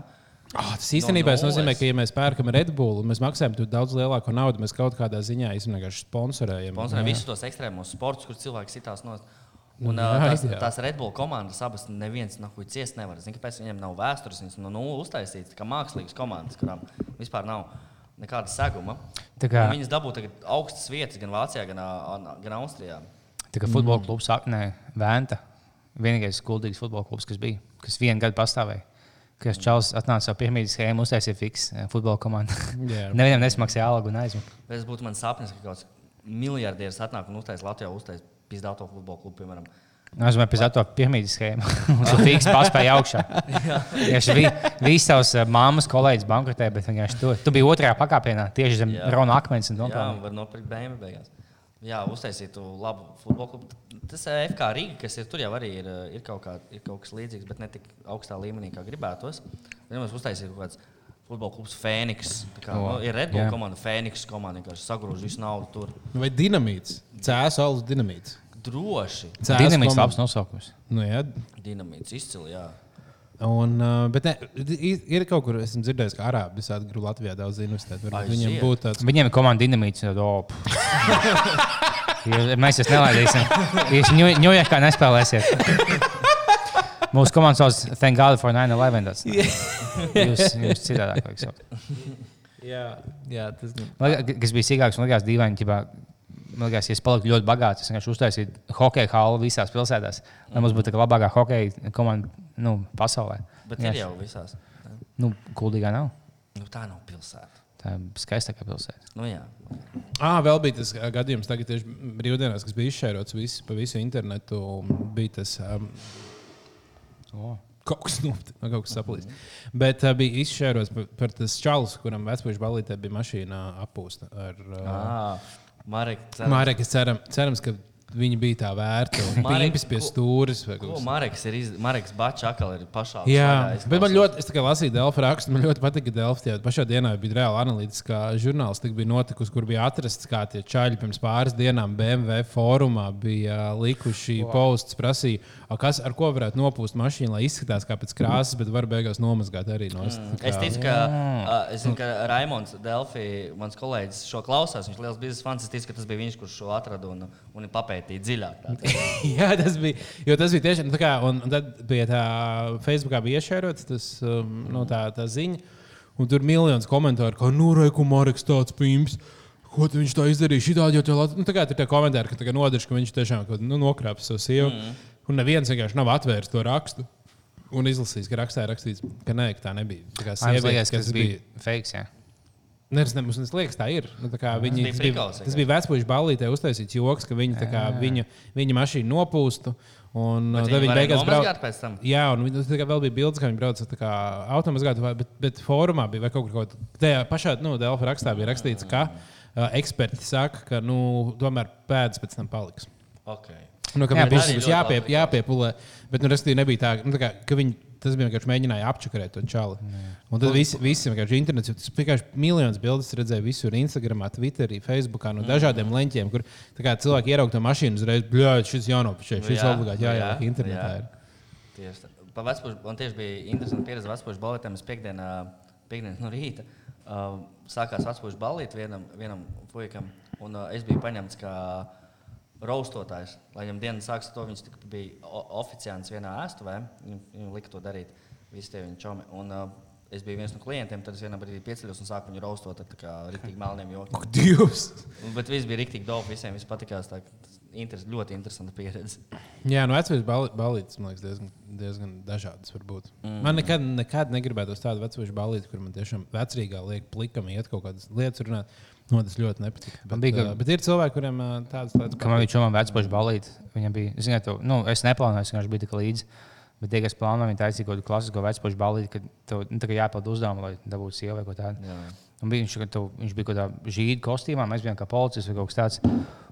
[0.52, 1.80] Oh, tas īstenībā No no nozīmē, nulles.
[1.80, 4.97] ka, ja mēs pērkam Red Bull un mēs maksājam tur daudz lielāku naudu, mēs kaut
[4.99, 5.54] kādā ziņā
[5.95, 6.76] sponsorējam.
[6.76, 9.16] Sponsorē visus tos ekstrēmos sportus, kur cilvēki sitās no.
[9.82, 13.18] Un, Nu, uh, tās, tās Red Bull komandas abas neviens nahuj ciest nevar.
[13.24, 16.84] Zini, kāpēc viņiem nav vēstures, viņas no nulles uztaisītas, kā mākslīgas komandas, kurām
[17.18, 17.64] vispār nav
[18.22, 18.98] nekāda seguma.
[19.42, 21.82] Tā kā- Viņas dabū tagad augstas vietas gan Vācijā, gan,
[22.44, 23.00] gan Austrijā.
[23.52, 25.40] Tā kā futbola klubs, Aknē, Vēnta.
[26.00, 28.84] Vienīgais skuldīgs futbola klubs, kas bija, kas vienu gadu pastāvēja.
[29.42, 32.54] Kas Čāls atnāca savu pirmā schēmu, uztaisīja fiks futbola komandu.
[33.18, 34.54] Nevienam nesmaksāja algu un aizmuka.
[34.70, 35.86] Tas būtu mans sapnis, ka kaut kāds
[36.24, 38.22] miljardieris atnāk un uztaisīs Latvijā uztais
[38.52, 39.66] Pīzdauto futbola klubu, piemēram.
[40.12, 41.68] Nu, Es domāju, pēc tam piemītas schēma.
[41.88, 43.22] Tu fiks paspēji augšā.
[43.95, 44.41] Tieši vi,
[44.84, 48.91] visi tavs eh, māmas kolēģis bankrotē, bet vienkārši tu, tu biji otrajā pakāpienā, tieši zem
[48.97, 49.08] Jā.
[49.16, 50.04] Rona akmens un Jā, Dompā.
[50.26, 51.32] var nopirkt BMW beigās.
[51.82, 53.72] Jā, uztaisītu labu futbola klubu.
[54.12, 56.84] Tas eh, FK Rīga, kas ir tur jau arī ir, eh, ir, kaut, kā, ir
[56.86, 59.39] kaut kas līdzīgs, bet ne tik augstā līmenī, kā gribētos.
[59.88, 60.82] Ja mēs uztaisītu kaut kāds
[61.32, 63.49] futbola klubs Fēniks, tā kā, O, nu, ir Red Bull jā.
[63.56, 65.95] komanda, Fēniks komanda, kas sagrūž visu naudu tur.
[66.20, 66.99] Vai dinamīts?
[67.24, 68.41] Cēlus alus dinamīts.
[68.66, 69.32] Droši.
[69.47, 70.72] Dinamīts labs nosaukums.
[70.91, 71.24] Nu, jā.
[71.66, 72.68] Dinamīts izcili, jā.
[73.41, 73.80] Un,
[74.14, 74.36] bet ne,
[75.09, 77.57] ir kaut kur, esmu dzirdējis, ka arābi visādi grib Latvijā daudz
[78.14, 78.36] Aiziet.
[78.36, 79.01] Viņiem būtu tāds.
[79.07, 80.03] Viņiem ir komanda dinamīts.
[80.05, 80.14] un
[80.45, 81.88] pff.
[82.30, 83.47] Jūs- Mēs jūs nelaidīsim.
[83.97, 84.12] Jūs
[84.43, 85.47] Ņujorkā nespēlēsiet.
[87.18, 89.09] Mūsu komanda sauc Thank God for 9-11.
[89.09, 91.66] Tas- Jūs, jūs citādāk vajag saukt.
[92.62, 92.86] Jā,
[93.28, 93.74] jā tas
[94.14, 95.57] liekas, Kas bija sīkāks, man liekas, dīvaini.
[95.59, 95.80] ķipā,
[96.58, 100.22] Man liekas, ja es paliktu ļoti bagāts, es vienkārši uztaisītu hokeja halu visās pilsētās,
[100.52, 102.28] lai mums būtu tā kā labākā hokeja komanda
[102.62, 103.39] nu, pasaulē.
[103.72, 104.58] Bet ir jau visās.
[105.22, 106.10] Nu, kuldīgā nav.
[106.60, 107.62] Nu, tā nav pilsēta.
[107.82, 109.14] Tā ir skaistākā pilsēta.
[109.18, 109.39] Nu, jā.
[110.20, 111.88] Ah, vēl bija tas gadījums, tagad tieši
[112.20, 114.60] brīvdienās, kas bija izšērots visu, pa visu internetu.
[115.16, 115.88] Bija tas um,
[117.34, 117.56] O.
[117.88, 119.26] kaut kas tāds, no kaut kas saplīs.
[119.74, 124.30] Bet uh, bija izšērots par, par tas čalis, kuram vecpuļu balītē bija mašīna appūsta.
[124.49, 125.52] Ar, uh, Ah,
[125.86, 127.74] Marek, ceram- Mārek, es ceram, cerams, ka
[128.18, 129.22] viņi bija tā vērta.
[129.46, 130.64] Marek, Pīpis pie stūres.
[131.06, 131.58] Mareks ir?
[131.62, 131.70] Iz...
[131.82, 133.24] Mareks Bačs atkal ir pašā.
[133.32, 136.58] Jā, bet man ļoti, es kā lasīju Delfa rakstu, man ļoti patika, ka Delfa tajā
[136.66, 141.22] pašā dienā bija reāli analītiskā žurnālistika, bija notikusi, kur bija atrasts, kā tie čaļi pirms
[141.24, 144.52] pāris dienām BMW fórumā bija likuši wow.
[144.58, 148.72] posts, prasīja, "A, kas, ar ko varētu nopūst mašīnu, lai izskatās kā pēc krāsas, bet
[148.74, 150.39] var beigās nomazgāt arī no Mm.
[150.43, 154.89] Es ticu, ka, uh, es zinu, ka Raimons Delfī, mans kolēģis, šo klausās.
[154.89, 155.63] Viņš ir liels biznesa fans.
[155.63, 158.65] Es ticu, ka tas bija viņš, kurš šo atrada un, un papētīja dziļāk.
[158.65, 158.95] Tā.
[159.38, 160.01] Jā, tas bija.
[160.28, 162.24] Jo tas bija tiešām tā, kā, un, tad bija tā,
[162.86, 165.61] Facebookā bija iešērots tas, um, no tā, tā ziņa,
[166.17, 169.19] un tur bija miljonus komentāru, kā, nu, reku, Marks, tāds pīms.
[169.72, 170.65] Ko viņš tā izdarīja?
[170.65, 171.15] Šitādi jau tā.
[171.38, 174.41] Nu, tā kā tur tie komentāri, ka tā nodeļš, ka viņš tiešām nu, nokrāpa savu
[174.43, 174.74] sievu.
[174.74, 175.11] Mm.
[175.32, 177.08] Un neviens vienkārši nav atvērs to rakstu.
[177.72, 180.04] Un izlasījis, ka rakstā ir rakstīts, ka nē, ka tā nebija.
[180.18, 181.94] Tā kā sieviete, liekas, ka kas tas bija fakes.
[181.96, 182.10] jā.
[182.92, 183.38] Nē, tas.
[183.40, 184.10] Es liekas, tā ir.
[184.20, 187.38] Nu, tā kā viņi, bija tas bija, prikals, tas bija vecpuļu balītē uztaisīts joks, ka
[187.40, 188.26] viņi tā kā viņu,
[188.60, 189.72] viņa mašīnu nopūstu.
[190.12, 191.38] Un Bet tad viņi beigās brauc.
[191.40, 191.94] nomazgāt pēc tam?
[192.04, 194.12] Jā, un kā vēl bija bildes, kā viņi brauca tā kā
[194.58, 198.52] automātiski, bet, bet fórumā bija vai kaut kur kaut tajā pašā, nu, Delfa rakstā bija
[198.52, 200.98] rakstīts, ka uh, eksperti saka, ka, nu,
[201.40, 202.92] tomēr pēdas pēc tam paliks.
[203.24, 203.70] Okay.
[203.98, 205.72] Nu, ka Jā, viņam tas jāpie, jāpiepulē,
[206.12, 207.80] bet, nu, respektīvi, nebija tā, nu, tā kā, ka viņi.
[208.02, 209.76] Tas bija vienkārši mēģināja apčakarēt to čāli.
[210.34, 215.36] Un tad visi, visi vienkārši internets, tas vienkārši miljonus bildes redzēja visur, Instagram, Twitterī, Facebookā,
[215.38, 216.42] no dažādiem leņķiem, kur
[216.82, 220.88] kā cilvēki ieraudzīja to mašīnu uzreiz, bļāj, šis jānopišķē, šis Jā, obligāti jāieliek internetā.
[220.88, 220.98] jā.
[220.98, 221.70] ir.
[221.78, 222.12] Tieši tā.
[222.34, 224.82] Pa vecpuļu, man tieši bija interesanti pieredze vecpuļu balītēm.
[224.82, 225.30] Es piekdienā,
[225.94, 227.38] piekdienā no rīta uh,
[227.70, 230.10] sākās vecpuļu balīt vienam, vienam puikam.
[230.42, 231.54] Un uh, es biju paņemts kā
[232.62, 233.38] raustotājs.
[233.55, 235.32] Lai viņam dienas sāks ar to, viņš bija
[235.62, 236.76] oficiāls vienā ēstuvē.
[237.05, 238.12] Viņam, viņam lika to darīt.
[238.51, 239.28] Visi tie viņa čomi.
[239.38, 239.70] Un, uh,
[240.12, 242.88] Es biju viens no klientiem, tad es vienā brīdī pieceļos un sāku viņu raustot ar
[242.99, 244.26] kā rīktīgi melniem jokiem.
[244.36, 244.82] Dievs!
[245.24, 247.07] Un- Bet viss bija rīktīgi daudz, visiem viss patikās.
[247.07, 247.22] Tā,
[247.72, 249.22] interes, ļoti interesanta pieredze.
[249.64, 253.07] Jā, no vecās balīdzes, man liekas, diezgan, diezgan dažādas var būt.
[253.24, 253.38] Mm.
[253.45, 257.72] Man nekad, nekad negribētu uz tādu vecāku balīti, kur man tiešām vecrīgā liek plikam iet
[257.72, 258.76] kaut kādas lietas runāt.
[259.12, 259.97] No, tas ļoti nepatīk.
[260.07, 263.12] Bet, bija, uh, bet ir cilvēki, kuriem uh, tādas lietas Kad man bija čūma vecpuļu
[263.12, 266.28] balīti, viņam bija, ziniet, to, nu, es neplānoju, es vienkārši biju tik līdzi.
[266.82, 269.89] Bet tie, kas plāno, viņi taisīja kaut kādu klasisko vecpuļu balīti, kad tev nu, tā
[269.93, 271.84] jāpild uzdevumu, lai dabūtu sievu vai ko tādu.
[271.86, 271.97] Jā.
[272.41, 275.59] Un bija, viņš, tev, viņš bija kaut kādā žīda kostīmā, mēs bijām kā policists vai
[275.59, 275.99] kaut kas tāds.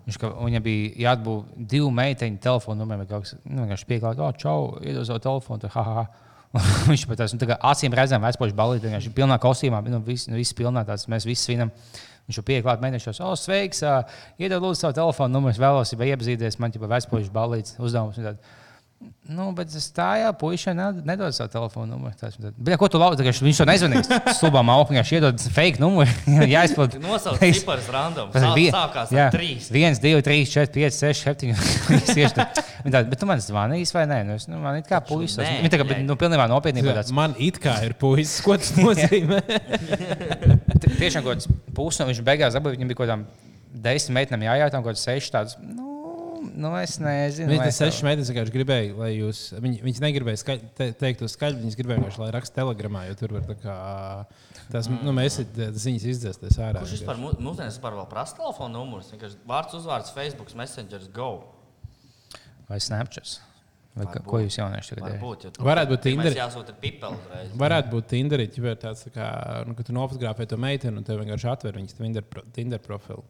[0.05, 3.47] Viņš, ka, viņam bija jāatbūt divu meiteņu telefonu numuriem, vai kaut kas tāds.
[3.49, 5.63] Nu, viņš pieklājās, oh, čau, iedod savu telefonu.
[5.63, 6.29] Tad, ha, ha, ha.
[6.89, 9.99] Viņš pat tāds, nu, tā kā acīm redzam, vecpoļu balīti, viņš ir pilnā kostīmā, nu,
[10.05, 11.69] viss, nu, viss pilnā tāds, mēs visi svinam.
[12.29, 13.95] Viņš jau pieklājās, mēģinājās, oh, sveiks, ā,
[14.37, 18.19] iedod lūdzu savu telefonu numuru, es vēlos, ja iepazīties, man jau vecpoļu balīts uzdevums.
[19.29, 22.11] Nu, bet es tā jau puikai nedodu savu telefonu numuru.
[22.19, 23.23] Tad, bet, ko tu lauki?
[23.23, 24.09] Viņš to nezvanīs.
[24.39, 26.09] Stulbā malkā viņš iedod fake numuru.
[26.49, 26.97] Jā, izpild.
[27.03, 28.33] Nosaukt ciparus random.
[28.33, 29.69] Tas bija- sākās jā, ar trīs.
[29.71, 32.09] 1, 2, 3, 4, 5, 6, 7.
[32.09, 32.47] Tieši tā.
[32.89, 34.19] Bet tu man zvanīji vai nē?
[34.27, 35.39] Nu, es, nu, man ir kā puisis.
[35.45, 37.13] Viņa tā kā nu, pilnībā nopietnībā tāds.
[37.15, 39.43] Man it kā ir puisis, ko tas nozīmē.
[40.79, 43.27] Tiešām kaut kāds puses, un viņš beigās dabūja, viņam bija kaut kādām
[43.85, 45.55] desmit meitenēm jājautā, un kaut kāds seši tāds.
[45.61, 45.87] Nu,
[46.55, 47.49] nu, es nezinu.
[47.51, 49.41] Viņš vai tas sešas meitenes vienkārši gribēja, lai jūs.
[49.59, 53.17] Viņi, viņas negribēja skaļ, te, teikt to skaļi, viņas gribēja vienkārši, lai raksta telegramā, jo
[53.19, 53.75] tur var tā kā.
[54.71, 56.65] Tas, nu, mēs tas viņas izdzēsties Mm.
[56.69, 56.83] ārā.
[56.85, 59.11] Kurš vispār mū- mūsdienās vispār vēl prasa telefonu numurus?
[59.47, 61.29] Vārds, uzvārds, Facebook, Messenger, Go.
[62.69, 63.39] vai Snapchat.
[63.95, 64.25] Vai, ka- Varbūt.
[64.29, 65.57] ko jūs jaunieši tagad darāt?
[65.65, 66.29] Varētu būt Tinder.
[66.29, 66.37] Tinder.
[66.39, 67.49] Jāsūta pipeli uzreiz.
[67.57, 69.27] Varētu būt Tinderī, ja tāds, tā kā,
[69.67, 73.23] nu, ka tu nofotografē to meiteni un tev vienkārši atver viņas Tinder, pro, Tinder profilu.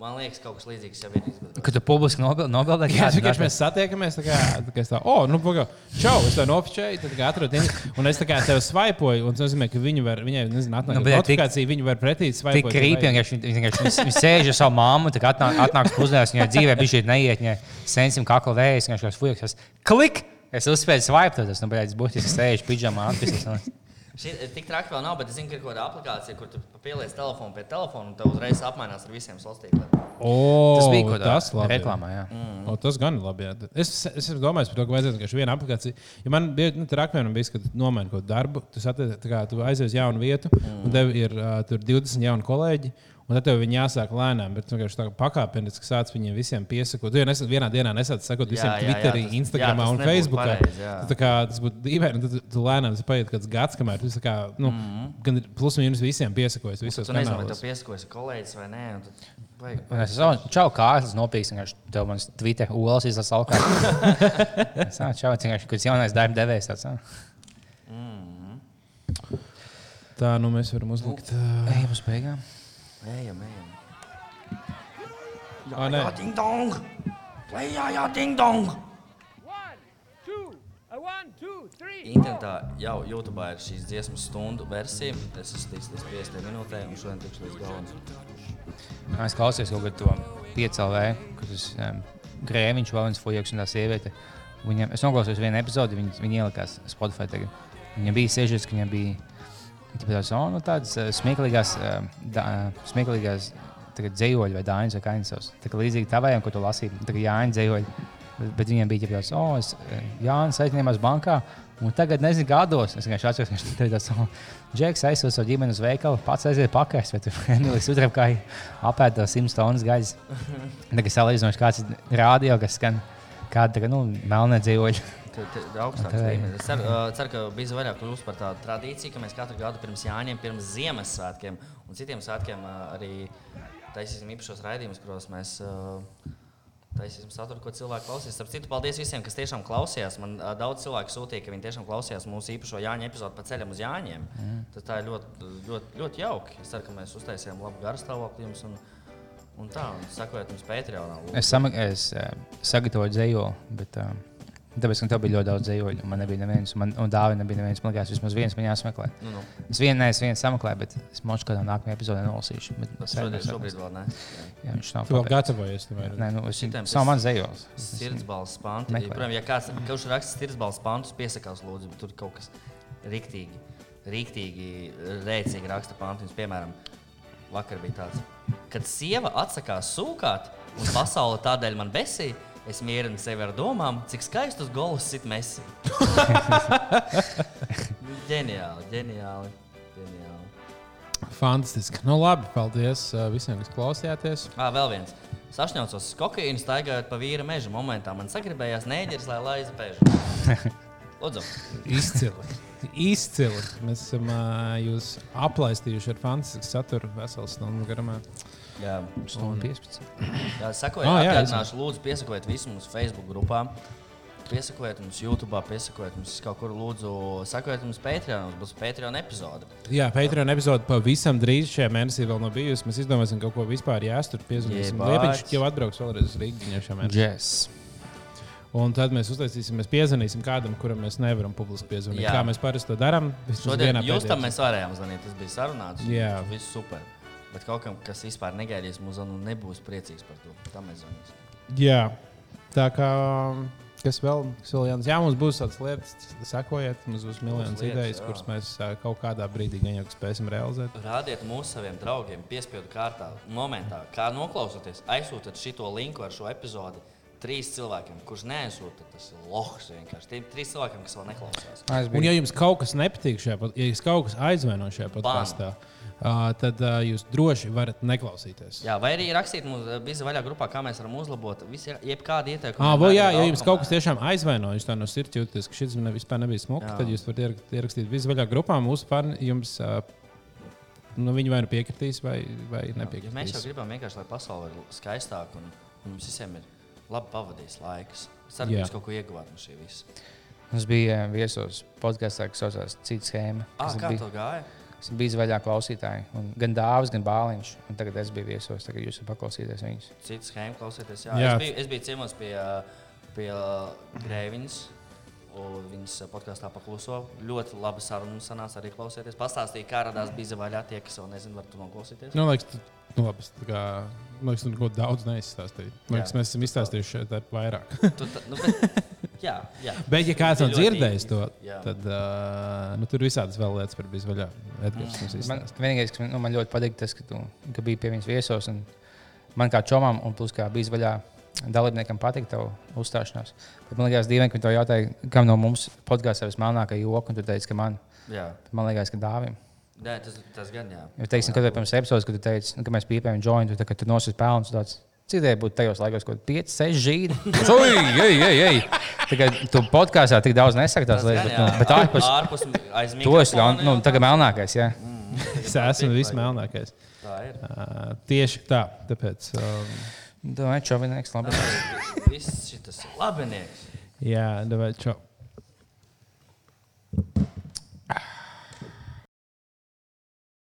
[0.00, 1.60] Man liekas, kaut kas līdzīgs jau ir izgudrots.
[1.60, 4.14] Kad tu publiski nobildē, Jā, vienkārši mēs satiekamies.
[4.16, 5.68] Tā kā, tā kā es tā, oh, nu, pagaidi,
[6.00, 7.74] čau, es to nofočēju, tad kā atradu Tinder.
[8.00, 10.96] Un es tā kā tev svaipoju, un tas nozīmē, ka viņi var, viņai, nezinu, atnāk
[10.96, 12.72] Nu, tik- notifikācija, viņi var pretī Tik svaipot.
[12.72, 16.78] krīpīgi, vienkārši viņi- vienkārši viņi sēž ar savu mammu, tad atnāk, atnāks pusdienas, viņai dzīvē
[16.80, 19.56] bija šī neiet, viņai sensim kakla vējas, vienkārši kāds fujoks.
[19.84, 20.24] Klik!
[20.50, 23.68] Es uzspēju svaipot, tas, nu, es būtiski sēžu pidžamā atpūsties.
[24.20, 26.58] Šī tik traki vēl nav, bet es zinu, ka ir kaut kāda aplikācija, kur tu
[26.84, 29.38] pieliec telefonu pie telefona un tev uzreiz apmainās ar visiem.
[30.20, 30.32] O,
[30.76, 31.70] Tas bija kaut kādā labi.
[31.72, 32.24] reklāmā, jā.
[32.28, 32.58] Mm.
[32.68, 33.46] O, tas gan ir labi.
[33.48, 33.54] Jā.
[33.72, 35.96] Es, es esmu domājis par to, ka vajadzētu vienkārši vienu aplikāciju.
[36.26, 39.32] Ja man bija nu, rakstveidojums, bijis, ka tu nomaini kaut kādu darbu, tu, satiec, tā
[39.32, 40.82] kā, tu aizies uz jaunu vietu, mm.
[40.84, 42.92] un tev ir uh, tur 20 jauni kolēģi.
[43.30, 46.64] Un tad tev viņi jāsāk lēnām, bet tu vienkārši tā kā pakāpeniski sāc viņiem visiem
[46.66, 47.12] piesakot.
[47.14, 49.86] Tu jau nesat, vienā dienā nesat sakot visiem Jā, jā, jā, Twitterī, tas- Instagramā jā,
[49.86, 50.56] tas un Facebookā.
[50.64, 53.78] Tu tā kā, tas būtu dīvaini, un tad tu- tu lēnām tas paiet kāds gads,
[53.78, 55.12] kamēr tu kā, nu, mm -hmm.
[55.22, 56.82] gan plus mīnus visiem piesakojies.
[56.82, 58.94] Visos Tu nezini, vai tev piesakojas kolēģis vai nē.
[58.96, 59.14] un tad
[59.60, 61.52] Es saprotu, čau, kā tas nopīks.
[61.52, 63.58] Vienkārši tev mans Twitter olas izlasa augā.
[64.96, 66.66] Sā, čau, vienkārši kāds jaunais darba devējs.
[66.70, 66.98] Tāds, ā.
[70.20, 71.32] Tā, nu mēs varam uzlikt.
[71.32, 72.40] Uh, Ejam uz beigām.
[73.08, 73.68] Ejam, ejam.
[75.72, 76.00] ah, nē.
[76.04, 76.74] Jā, ding dong!
[77.50, 78.68] Jā, jā, ding dong!
[82.04, 85.14] Internetā jau YouTube ir šīs dziesmas stundu versija.
[85.40, 87.88] Es esmu ticis līdz 50 minūtēm, un šodien tikšu līdz galam.
[89.24, 90.14] Es klausījos kaut kādu to
[90.58, 91.04] piecēlē,
[91.38, 92.02] kur tas um,
[92.50, 94.12] grēviņš, vēl viens fujaks un tā sieviete.
[94.66, 97.28] Viņam, es noklausījos vienu epizodi, viņi, viņi ielikās Spotify.
[97.32, 97.60] Tagad.
[97.96, 99.29] Viņam bija sežas, ka viņam bija
[99.98, 103.52] tādas, oh, nu, tādas uh, smieklīgās, uh, da, uh, smieklīgās
[104.00, 105.50] dzējoļi vai dāņas vai kainsavs.
[105.60, 107.94] Tā kā līdzīgi tavējiem, ko tu lasīji, tagad jāņa dzējoļi.
[108.40, 111.42] Bet, viņiem bija tāds, oh, es eh, Jānis aizņēmās bankā.
[111.84, 112.94] Un tagad nezinu, kādos.
[112.96, 114.10] Es vienkārši atceros, ka viņš tur tāds-
[114.76, 118.30] Džeks aizsūta savu ģimeni uz veikalu, pats aiziet pakaļ, bet Emīlis Udrēm kā
[118.86, 120.16] apēda 100 tonnas gaisa.
[120.92, 123.00] Tagad salīdzinoši kāds ir rādio, kas skan
[123.50, 125.19] kāda tā kā, nu, melnē dzīvoļa.
[125.38, 126.58] Augstāks līmenis.
[126.58, 130.04] Es ceru, ceru, ka bija vairāk kļūst par tādu tradīciju, ka mēs katru gadu pirms
[130.08, 133.14] Jāņiem, pirms Ziemassvētkiem un citiem svētkiem arī
[133.94, 135.56] taisīsim īpašos raidījumus, kuros mēs
[136.98, 138.36] taisīsim saturu, ko cilvēki klausīs.
[138.36, 140.18] Starp citu, paldies visiem, kas tiešām klausījās.
[140.22, 143.82] Man daudz cilvēku sūtīja, ka viņi tiešām klausījās mūsu īpašo Jāņa epizodu pa ceļam uz
[143.82, 144.24] Jāņiem.
[144.38, 144.62] Mm.
[144.74, 146.58] Tas tā ir ļoti, ļoti, ļoti jauki.
[146.64, 148.64] Es ceru, ka mēs uztaisījām labu garstāvokli jums.
[148.68, 148.74] Un,
[149.60, 151.20] un tā, un sekojiet mums Patreonā.
[151.22, 151.36] lūdzu.
[151.38, 152.30] Es, sama, es uh,
[152.64, 154.10] sagatavoju dzējoli, bet uh,
[154.78, 157.58] tāpēc, ka tev bija ļoti daudz dzējoļu, man nebija neviens, un man un dāvana nebija
[157.58, 157.80] neviens.
[157.82, 159.08] Man liekas, vismaz viens man jāsmeklē.
[159.24, 159.42] Nu, nu.
[159.66, 162.76] Es vienu, ne, es vienu sameklēju, bet es mošu kādā nākamajā epizodē nolasīšu.
[162.78, 164.04] Bet, Šodien, šobrīd vēl ne.
[164.62, 165.88] Jā, viņš nav Tu vēl gatavojies.
[166.20, 167.64] Nē, nu, es Šitiem savu man dzējols.
[167.82, 168.94] Sirdsbalsts pantu.
[168.94, 169.16] Meklē.
[169.16, 172.52] Protams, ja kāds kurš raksta sirdsbalsts pantus, piesakās, lūdzu, tur kaut kas
[173.10, 173.58] riktīgi,
[174.06, 174.70] riktīgi
[175.26, 176.30] rēcīgi raksta pantus.
[176.38, 176.70] Piemēram,
[177.50, 178.22] vakar bija tāds,
[178.70, 182.38] kad sieva atsakās sūkāt, un pasaule tādēļ man besīja.
[182.68, 185.62] Es mierinu sevi ar domām, cik skaistus golus sit mesi.
[188.30, 189.52] ģeniāli, ģeniāli,
[189.96, 190.50] ģeniāli.
[191.38, 192.02] Fantastiski.
[192.04, 194.46] Nu, labi, paldies uh, visiem, kas klausījāties.
[194.58, 195.16] Ah, vēl viens.
[195.56, 198.12] Sašņaucos uz kokaīnu, staigājot pa vīra meža momentā.
[198.14, 199.98] Man sagribējās neģeris, lai laizu pēžu.
[201.22, 201.42] Lūdzu.
[201.90, 202.60] Izcili.
[202.92, 203.64] Izcili.
[203.88, 205.14] Mēs esam uh, jūs
[205.48, 208.20] aplaistījuši ar fantastisku saturu veselu stundu garumā.
[208.80, 208.98] Jā,
[209.28, 210.00] Stundu 15.
[210.60, 213.66] jā sakojiet, Ah, oh, jā, atgādināšu, lūdzu, piesakojiet visu mūsu Facebook grupā.
[214.50, 217.10] Piesakojiet mums YouTube, piesakojiet mums kaut kur, lūdzu,
[217.46, 218.48] sakojiet mums Patreon.
[218.48, 219.68] Mums būs Patreon epizode.
[219.94, 222.88] Jā, Patreon epizode pavisam drīz šajā mēnesī vēl nav bijusi.
[222.88, 224.42] Mēs izdomāsim kaut ko vispār jāstur.
[224.48, 224.98] Piezvanīsim.
[224.98, 227.20] Liepiņš jau atbrauks vēlreiz uz Rīgas šajā mēnesī.
[227.20, 227.68] Jazz.
[228.74, 232.22] Un tad mēs uztaisīsim, mēs piezvanīsim kādam, kuram mēs nevaram publiski piezvanīt.
[232.22, 232.34] Jā.
[232.34, 233.32] Kā mēs parasti to darām?
[233.62, 235.24] Šodien jūs tam mēs varējām zvanīt.
[235.26, 236.06] Tas bija sarunāts.
[236.10, 236.36] Jā.
[236.50, 237.02] Viss super.
[237.50, 240.54] Bet kaut kam, kas vispār negaidīs mūsu zvanu, nebūs priecīgs par to.
[240.70, 241.46] Tam mēs zvanīsim.
[241.80, 242.02] Jā,
[242.74, 243.10] tā kā.
[244.00, 244.46] Kas vēl?
[244.62, 245.08] Kas vēl Jānis?
[245.10, 246.14] Jā, mums būs tādas lietas,
[246.48, 247.02] sekojiet.
[247.10, 248.24] Mums būs miljonus idejas, jā.
[248.24, 248.70] kuras mēs
[249.02, 250.96] kaut kādā brīdī gan jau spēsim realizēt.
[251.04, 257.02] Rādiet mūsu saviem draugiem, piespiedu kārtā, momentā, kā noklausoties, aizsūtiet šo linku ar šo epizodi.
[257.40, 260.28] Trīs cilvēkiem, kurš neaizsūta, tas ir lohs vienkārši.
[260.28, 261.84] Tiem trīs cilvēkiem, kas vēl neklausās.
[262.12, 265.70] Un, ja jums kaut kas nepatīk šajā, pod- ja jums kaut kas aizvaino šajā podkāstā,
[265.72, 265.99] uh,
[266.60, 268.82] tad uh, jūs droši varat neklausīties.
[268.84, 271.62] Jā, vai arī rakstīt mums bija vaļā grupā, kā mēs varam uzlabot.
[271.72, 272.84] Visi, jebkādi ieteikumi.
[272.84, 275.78] Ah, vēl, jā, ja jums kaut kas tiešām aizvaino, jūs tā no sirds jūtaties, ka
[275.80, 278.76] šis ne, vispār nebija smuki, tad jūs varat ierak- ierakstīt visvaļā grupā.
[278.84, 280.02] Mūsu fani jums, uh,
[281.16, 282.40] nu, viņi vai nu piekritīs, vai,
[282.70, 283.64] vai Ja mēs jau nepiekritīs.
[283.64, 285.70] gribam vienkārši, lai pasaule ir skaistāka un
[286.04, 286.62] un mums visiem ir
[287.12, 288.28] labi pavadījis laikus.
[288.48, 290.04] Es ceru, ka jūs kaut ko ieguvāt no šī visa.
[290.70, 293.66] Mums bija viesos podkāstā, kas saucās Cita schēma.
[293.78, 294.62] Ah, kā bija, tev gāja?
[295.00, 296.24] Kas bija vaļā klausītāji.
[296.38, 297.72] Un gan dāvāts, gan bāliņš.
[297.90, 300.08] Un tagad es biju viesos, tagad jūs varat paklausīties viņus.
[300.28, 301.26] Cits schēma klausieties.
[301.26, 301.52] Jā, Jā.
[301.56, 302.52] Es, biju, es biju ciemos pie,
[303.36, 303.50] pie
[304.26, 304.78] Grēviņas.
[305.60, 307.24] un Viņas podkāstā pakluso.
[307.42, 309.38] Ļoti labi saruna sanāca arī klausieties.
[309.40, 312.36] Pastāstīja, kā radās bija vaļā tie, kas vēl nezina, var to noklausīties.
[312.38, 312.78] Nu, liekas, tu,
[313.16, 313.84] nu, labi, tā kā,
[314.40, 315.92] man liekas, tu neko daudz neizstāstīji.
[316.08, 317.96] Man liekas, mēs esam izstāstījuši šeit vairāk.
[318.20, 319.02] Tu, ta, nu, bet,
[319.42, 319.96] jā, jā.
[320.12, 321.80] Bet, ja kāds nav dzirdējis to, Jā.
[321.84, 324.48] tad uh, nu, tur visādas vēl lietas par bijis vaļā.
[324.88, 327.40] Edgars mums Man, vienīgais, kas man, nu, man ļoti patīk, tas, ka tu
[327.76, 328.70] ka biji pie viņas viesos.
[328.72, 328.82] un
[329.58, 331.14] Man kā čomam, un plus kā bija vaļā
[331.74, 332.70] dalībniekam, patīk tavu
[333.00, 333.52] uzstāšanās.
[333.88, 337.38] Bet man liekas, dīvaini, ka tu jautāji, kam no mums podkāstā ir vismelnākā joka, un
[337.38, 337.98] tu teici, ka man,
[338.30, 338.46] jā.
[338.76, 339.58] man liekas, ka dāvim.
[340.00, 341.02] Nē, tas, tas gan jā.
[341.20, 344.00] Jo, teiksim, kad pirms epizodes, kad tu teici, nu, ka mēs pīpējam jointu, tad, kad
[344.00, 344.98] tu nosis pelnus, tāds
[345.30, 347.36] cik tie būtu tajos laikos, kaut kādi 5, 6 žīdi.
[347.76, 347.90] Ui,
[348.24, 348.80] ej, ej, ej.
[349.30, 352.66] Tagad tu podkāstā tik daudz nesaki tās Tas lietas, bet, nu, bet ārpus ārpus
[353.22, 354.90] to es jau, nu, tagad melnākais, jā.
[355.60, 356.90] Es esmu vismelnākais.
[357.22, 357.60] Tā ir.
[357.62, 358.80] Uh, tieši tā.
[359.06, 359.92] Tāpēc, um,
[360.40, 361.52] Domāju, čovinieks, labi.
[362.32, 363.84] Viss šis labinieks.
[364.24, 365.14] jā, davai, čau.